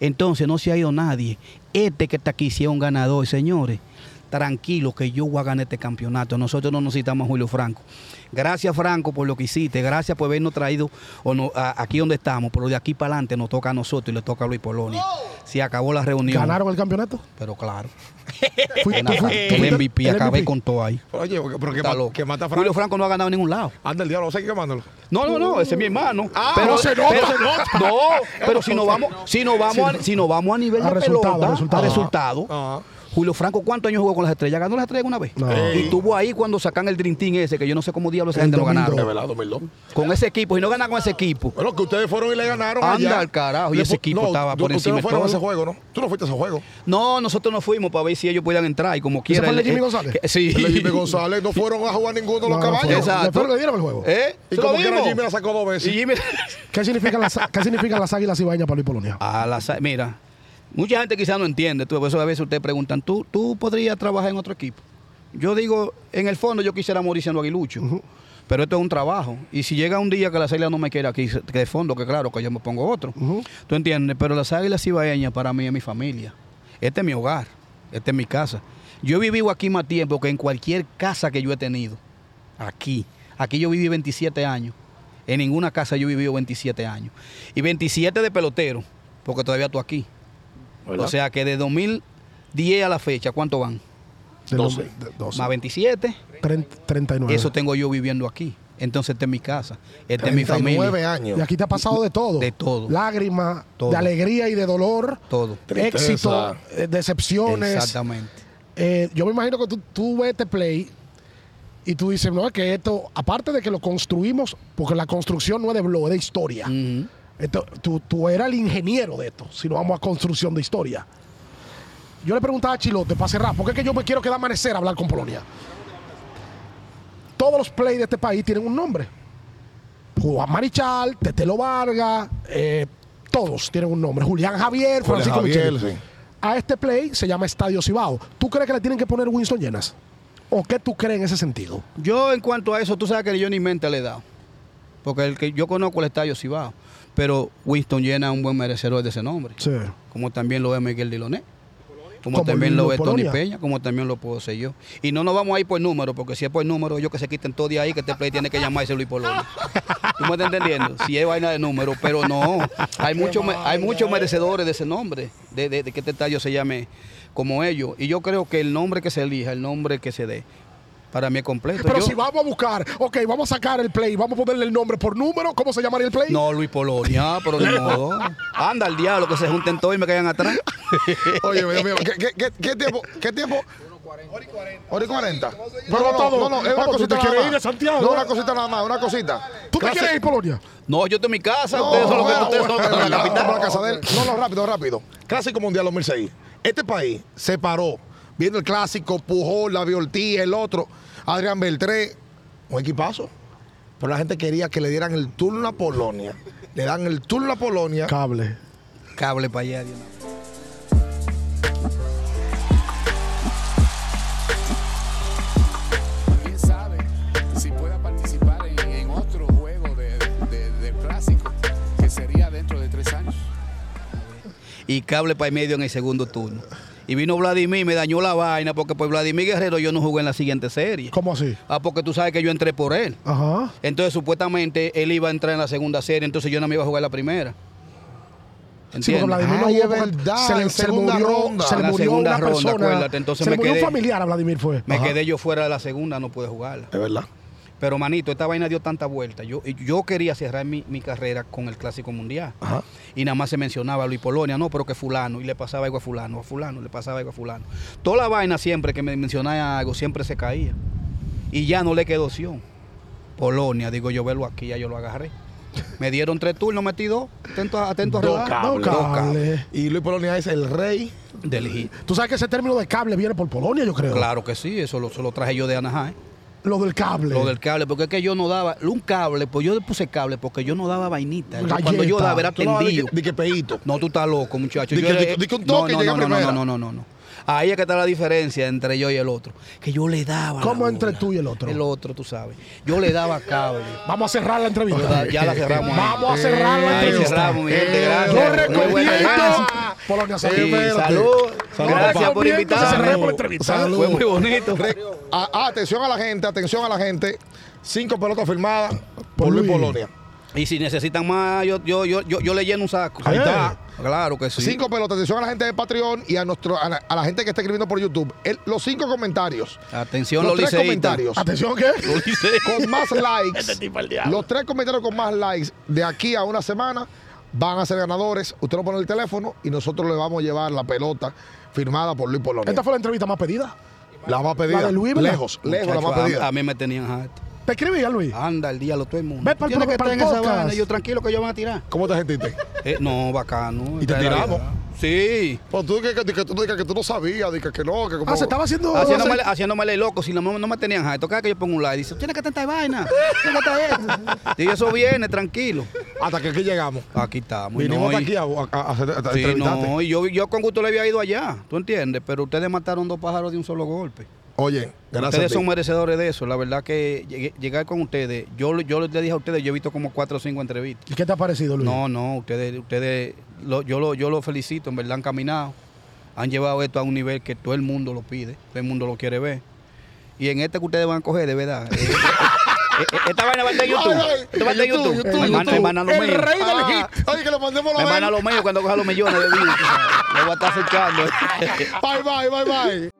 [0.00, 1.38] Entonces no se ha ido nadie.
[1.72, 3.80] Este que está aquí sí es un ganador, señores.
[4.30, 6.36] Tranquilo que yo voy a ganar este campeonato.
[6.36, 7.82] Nosotros no necesitamos a Julio Franco.
[8.30, 9.80] Gracias Franco por lo que hiciste.
[9.80, 10.90] Gracias por habernos traído
[11.24, 12.50] o no- a- aquí donde estamos.
[12.52, 15.02] Pero de aquí para adelante nos toca a nosotros y le toca a Luis Polonia.
[15.44, 16.40] Se acabó la reunión.
[16.42, 17.18] ¿Ganaron el campeonato?
[17.38, 17.88] Pero claro.
[18.84, 20.44] Fui- tú tú el MVP, el acabé MVP.
[20.44, 21.00] con todo ahí.
[21.12, 22.12] Oye, pero que, ma- loco.
[22.12, 22.74] que mata a Julio Franco.
[22.74, 23.72] Franco no ha ganado en ningún lado.
[23.82, 24.82] Anda el diablo, sé que quemándolo.
[25.10, 26.28] No, no, no, ese es mi hermano.
[26.34, 27.64] Ah, no se nota, pero- se nota.
[27.80, 27.98] No,
[28.46, 30.94] pero si nos vamos, si nos vamos, a, si nos vamos a nivel A de
[30.94, 31.82] resultado, pelota, a resultado.
[31.82, 32.82] a resultado, Ajá.
[33.14, 34.60] Julio Franco, ¿cuántos años jugó con las estrellas?
[34.60, 35.32] ¿Ganó las estrellas una vez?
[35.36, 35.48] No.
[35.74, 38.36] Y estuvo ahí cuando sacan el Dream Team ese, que yo no sé cómo diablos
[38.36, 38.84] esa gente no 2002.
[38.90, 39.06] De ganaron.
[39.08, 39.62] verdad, 2002.
[39.94, 41.50] Con ese equipo, si no ganan con ese equipo.
[41.54, 43.20] Bueno, que ustedes fueron y le ganaron Anda allá.
[43.20, 45.76] al carajo, y ese equipo no, estaba por encima no fueron a ese juego, ¿no?
[45.92, 46.62] Tú no fuiste a ese juego.
[46.86, 49.46] No, nosotros nos fuimos para ver si ellos podían entrar y como quiera.
[49.48, 50.18] fue el Jimmy eh, González?
[50.20, 50.52] que- Sí.
[50.54, 52.90] El de Jimmy González no fueron a jugar ninguno de los No, caballos.
[52.98, 53.22] Exacto.
[53.24, 54.04] Después le dieron el juego.
[54.06, 54.36] ¿Eh?
[54.50, 55.08] Y ¿Se lo como que era dimos?
[55.08, 55.88] Jimmy la sacó dos veces.
[55.92, 56.14] Y Jimmy-
[56.70, 59.16] ¿Qué significan las, ¿Qué significan las águilas ibañas para Luis Polonia?
[59.18, 60.16] A las- mira,
[60.74, 63.96] mucha gente quizás no entiende, tú, por eso a veces ustedes preguntan, ¿tú, ¿tú podrías
[63.96, 64.82] trabajar en otro equipo?
[65.32, 67.82] Yo digo, en el fondo yo quisiera morir siendo aguilucho,
[68.46, 69.36] pero esto es un trabajo.
[69.52, 71.94] Y si llega un día que las águilas no me quiere aquí, que de fondo,
[71.94, 73.12] que claro, que yo me pongo otro.
[73.66, 74.16] ¿Tú entiendes?
[74.18, 76.34] Pero las águilas ibaeñas para mí es mi familia.
[76.80, 77.46] Este es mi hogar,
[77.92, 78.62] esta es mi casa.
[79.02, 81.96] Yo he vivido aquí más tiempo que en cualquier casa que yo he tenido.
[82.58, 83.04] Aquí.
[83.36, 84.74] Aquí yo viví 27 años.
[85.26, 87.12] En ninguna casa yo he vivido 27 años.
[87.54, 88.82] Y 27 de pelotero,
[89.24, 90.06] porque todavía estoy aquí.
[90.88, 91.04] ¿Verdad?
[91.06, 93.80] O sea que de 2010 a la fecha, ¿cuánto van?
[94.50, 94.76] De Doce.
[94.82, 95.38] nombre- de- doce.
[95.38, 96.14] Más 27.
[96.40, 97.34] Tren- 39.
[97.34, 98.54] Eso tengo yo viviendo aquí.
[98.80, 99.76] Entonces, esta es mi casa.
[100.08, 101.12] Esta es mi 39 familia.
[101.12, 101.38] años.
[101.38, 102.38] Y aquí te ha pasado de todo.
[102.38, 102.88] De todo.
[102.88, 105.18] Lágrimas, de alegría y de dolor.
[105.28, 105.58] Todo.
[105.66, 105.98] Tristeza.
[105.98, 107.74] Éxito, eh, decepciones.
[107.74, 108.30] Exactamente.
[108.76, 110.88] Eh, yo me imagino que tú, tú ves este play
[111.84, 115.60] y tú dices, no, es que esto, aparte de que lo construimos, porque la construcción
[115.60, 116.66] no es de blog, es de historia.
[116.66, 117.08] Ujú.
[117.38, 121.06] Esto, tú, tú eras el ingeniero de esto, si no vamos a construcción de historia.
[122.24, 124.34] Yo le preguntaba a Chilote para cerrar, ¿por qué es que yo me quiero quedar
[124.34, 125.40] a amanecer a hablar con Polonia?
[127.36, 129.06] Todos los plays de este país tienen un nombre.
[130.20, 132.86] Juan Marichal, Tetelo Vargas, eh,
[133.30, 134.24] todos tienen un nombre.
[134.24, 135.92] Julián Javier, Francisco Javier, Michel.
[135.92, 135.98] sí.
[136.40, 138.18] A este play se llama Estadio Cibao.
[138.38, 139.94] ¿Tú crees que le tienen que poner Winston Llenas?
[140.50, 141.82] ¿O qué tú crees en ese sentido?
[141.96, 144.22] Yo, en cuanto a eso, tú sabes que yo ni mente le he dado.
[145.02, 146.72] Porque el que yo conozco el estadio Cibao.
[147.18, 149.52] Pero Winston llena un buen merecedor de ese nombre.
[149.58, 149.70] Sí.
[150.12, 151.42] Como también lo es Miguel Diloné.
[152.22, 153.24] Como, Como también lo es Tony.
[153.24, 154.72] Peña, como también lo puedo ser yo.
[155.02, 157.18] Y no nos vamos a ir por número, porque si es por número, ellos que
[157.18, 159.44] se quiten todo de ahí, que este play tiene que llamarse Luis Polonia.
[160.18, 160.96] ¿Tú me estás entendiendo?
[161.06, 162.58] Si es vaina de número, pero no.
[162.98, 166.38] Hay muchos me- hay muchos merecedores de ese nombre, de, de- de que este estadio
[166.40, 166.86] se llame
[167.34, 167.90] como ellos.
[167.98, 170.42] Y yo creo que el nombre que se elija, el nombre que se dé,
[171.12, 171.82] para mí es completo.
[171.84, 174.64] Pero Yo- si vamos a buscar, ok, vamos a sacar el play, vamos a ponerle
[174.66, 176.30] el nombre por número, ¿cómo se llamaría el play?
[176.30, 178.18] No, Luis Polonia, pero ni modo.
[178.54, 180.58] Anda al diablo, que se junten todos y me caigan atrás.
[181.42, 183.02] Oye, Dios mío, ¿qué, qué, qué, qué tiempo?
[183.20, 183.56] ¿Qué tiempo?
[184.90, 185.50] Hora y 40.
[185.50, 186.40] Pero no, no, todo.
[186.40, 187.46] no, no, es una Vamos, ¿tú cosita te nada quieres más.
[187.46, 188.00] ir de Santiago?
[188.00, 189.50] No, una cosita nada más, una cosita.
[189.70, 190.60] ¿Tú te quieres ir, Polonia?
[190.86, 192.68] No, yo estoy en mi casa, No, ustedes son los que ustedes son
[193.10, 194.00] la a capital.
[194.00, 194.14] de.
[194.16, 195.02] No, no, rápido, rápido.
[195.26, 196.30] Clásico Mundial 2006.
[196.62, 197.96] Este país se paró
[198.38, 200.88] viendo el clásico, Pujol, la Ortiz, el otro,
[201.26, 202.16] Adrián Beltré,
[202.70, 203.28] un equipazo.
[204.00, 206.34] Pero la gente quería que le dieran el turno a Polonia.
[206.74, 208.06] Le dan el turno a Polonia.
[208.06, 208.56] Cable.
[209.16, 209.84] Cable para allá.
[209.84, 210.08] de una vez.
[216.42, 216.98] quién sabe
[217.56, 220.18] si pueda participar en, en otro juego de,
[220.50, 221.50] de- del clásico,
[221.98, 223.34] que sería dentro de tres años.
[224.86, 226.62] Y cable para el medio en el segundo turno.
[227.08, 230.20] Y vino Vladimir y me dañó la vaina porque por Vladimir Guerrero yo no jugué
[230.20, 231.10] en la siguiente serie.
[231.10, 231.56] ¿Cómo así?
[231.66, 233.16] Ah, porque tú sabes que yo entré por él.
[233.24, 233.72] Ajá.
[233.82, 236.84] Entonces supuestamente él iba a entrar en la segunda serie, entonces yo no me iba
[236.84, 237.54] a jugar la primera.
[239.00, 239.12] Sí.
[239.14, 241.64] Vladimir no Ay, jugó es porque verdad, se le, en se murió, ronda.
[241.66, 242.72] se le En la murió segunda una ronda, persona.
[242.86, 244.82] acuérdate, entonces se me murió quedé- un familiar a Vladimir fue.
[244.86, 245.04] Me Ajá.
[245.04, 246.86] quedé yo fuera de la segunda, no pude jugarla.
[246.92, 247.24] Es verdad.
[247.80, 249.44] Pero manito, esta vaina dio tanta vuelta.
[249.44, 252.52] Yo, yo quería cerrar mi, mi carrera con el Clásico Mundial.
[252.60, 252.82] Ajá.
[253.14, 255.40] Y nada más se mencionaba a Luis Polonia, no, pero que fulano.
[255.40, 257.64] Y le pasaba algo a fulano, a fulano, le pasaba algo a fulano.
[258.02, 260.72] Toda la vaina siempre que me mencionaba algo, siempre se caía.
[261.52, 262.60] Y ya no le quedó opción.
[263.36, 265.30] Polonia, digo yo, verlo aquí, ya yo lo agarré.
[266.00, 267.28] Me dieron tres turnos, metí dos.
[267.52, 268.86] Atento, a- atento a Dos cables.
[268.88, 269.60] Cables.
[269.72, 271.12] Y Luis Polonia es el rey.
[271.44, 271.92] Del hit.
[272.04, 274.12] Tú sabes que ese término de cable viene por Polonia, yo creo.
[274.12, 276.14] Claro que sí, eso lo, eso lo traje yo de Anaheim.
[276.68, 277.34] Lo del cable.
[277.34, 280.06] Lo del cable, porque es que yo no daba, un cable, pues yo le puse
[280.06, 281.60] cable porque yo no daba vainita.
[281.60, 281.82] Yo Galleta.
[281.82, 283.06] cuando yo daba era Tú no tendido.
[283.10, 283.80] di que- peito.
[283.84, 284.94] No, tú estás loco, muchacho.
[284.94, 286.46] Di Yo que- di que- un no, toque no, no, no, primera.
[286.52, 287.04] no, no, no, no, no.
[287.50, 289.54] Ahí es que está la diferencia entre yo y el otro.
[289.80, 290.60] Que yo le daba.
[290.60, 291.18] la ¿Cómo entre bola.
[291.18, 291.70] tú y el otro?
[291.70, 292.54] El otro, tú sabes.
[292.84, 293.82] Yo le daba cable.
[294.06, 295.26] Vamos a cerrar la entrevista.
[295.28, 295.90] Ya la cerramos.
[295.92, 295.96] ahí.
[295.96, 297.28] Vamos a cerrar la Ahí entrevista.
[297.36, 298.02] cerramos, mi gente.
[298.02, 298.34] Eh, Gracias.
[298.34, 299.12] Yo recomiendo.
[299.22, 299.66] gana.
[300.06, 301.26] Polonia, Sí, salud.
[301.74, 301.90] salud.
[301.90, 303.58] Gracias por que invitarme.
[303.62, 303.96] Salud.
[303.96, 304.76] Fue muy bonito.
[305.32, 307.38] Atención a la gente, atención a la gente.
[307.82, 308.92] Cinco pelotas firmadas
[309.36, 309.70] por, Por Luis.
[309.70, 310.08] Polonia.
[310.54, 313.20] Y si necesitan más, yo, yo, yo, yo, yo le lleno un saco.
[313.24, 313.76] Ahí está.
[313.98, 314.62] Claro que sí.
[314.62, 315.16] Cinco pelotas.
[315.16, 317.50] Atención a la gente de Patreon y a nuestro a la, a la gente que
[317.50, 318.32] está escribiendo por YouTube.
[318.44, 319.78] El- los cinco comentarios.
[319.92, 321.90] Atención, los los tres comentarios Atención, ¿qué?
[322.64, 323.90] Con más likes.
[324.30, 327.06] los tres comentarios con más likes de aquí a una semana
[327.52, 328.54] van a ser ganadores.
[328.60, 331.32] Usted nos pone el teléfono y nosotros le vamos a llevar la pelota
[331.72, 332.70] firmada por Luis Polonia.
[332.70, 333.74] Esta fue la entrevista más pedida.
[334.26, 334.80] la más pedida.
[334.80, 335.30] la de Luis, ¿verdad?
[335.32, 336.46] lejos, lejos la más a- pedida.
[336.46, 337.42] A, mí me tenían harto.
[337.68, 338.32] Te escribía, Luis.
[338.32, 339.42] Anda, el diablo, todo el mundo.
[339.44, 340.72] Ve pa'l Tienes pro- que estar en esa vaina.
[340.72, 341.82] Yo tranquilo que ellos van a tirar.
[341.90, 342.54] ¿Cómo te sentiste?
[342.82, 343.98] Eh, no, bacano.
[344.00, 344.58] ¿Y te tiramos?
[344.98, 345.60] Sí.
[345.70, 348.16] Pues tú dices que, que tú dices que tú no sabías, dices que no, que
[348.16, 348.32] como...
[348.32, 348.96] Ah, se estaba haciendo.
[348.96, 351.28] Haciéndome, haciéndome el loco, si no, me- no me tenían harto.
[351.28, 353.06] Cada que yo pongo un like, dice, tienes que estar esta vaina.
[353.42, 354.62] Tienes que estar esto.
[354.62, 355.84] Y eso viene, tranquilo.
[356.22, 357.04] Hasta que aquí llegamos.
[357.14, 357.80] Aquí estamos.
[357.82, 358.44] y Vinimos no, y- aquí a, a,
[358.80, 359.88] a hacer- a Sí, entrevistarte.
[359.88, 362.22] no, y yo, yo con gusto le había ido allá, ¿tú entiendes?
[362.24, 364.26] Pero ustedes mataron dos pájaros de un solo golpe.
[364.60, 365.54] Oye, gracias ustedes a ti.
[365.54, 366.44] son merecedores de eso.
[366.44, 369.72] La verdad que llegué- llegar con ustedes, yo, yo les dije a ustedes, yo he
[369.72, 371.08] visto como cuatro o cinco entrevistas.
[371.08, 371.88] ¿Y qué te ha parecido, Luis?
[371.88, 375.74] No, no, ustedes, ustedes lo- yo, lo, yo lo felicito, en verdad han caminado,
[376.34, 379.06] han llevado esto a un nivel que todo el mundo lo pide, todo el mundo
[379.06, 379.60] lo quiere ver.
[380.40, 381.96] Y en este que ustedes van a coger, de verdad, eh,
[383.00, 384.12] eh, esta vaina va a estar en YouTube.
[384.52, 385.24] Esta va a estar en YouTube, YouTube.
[385.24, 386.16] YouTube, Me manda- YouTube.
[386.18, 387.28] lo El rey del Ah, hit.
[387.28, 389.76] Oye, que le mandemos la manda lo mío cuando coja los millones de views.
[390.34, 391.22] Lo voy a estar acercando.
[392.02, 393.10] Bye, bye, bye, bye.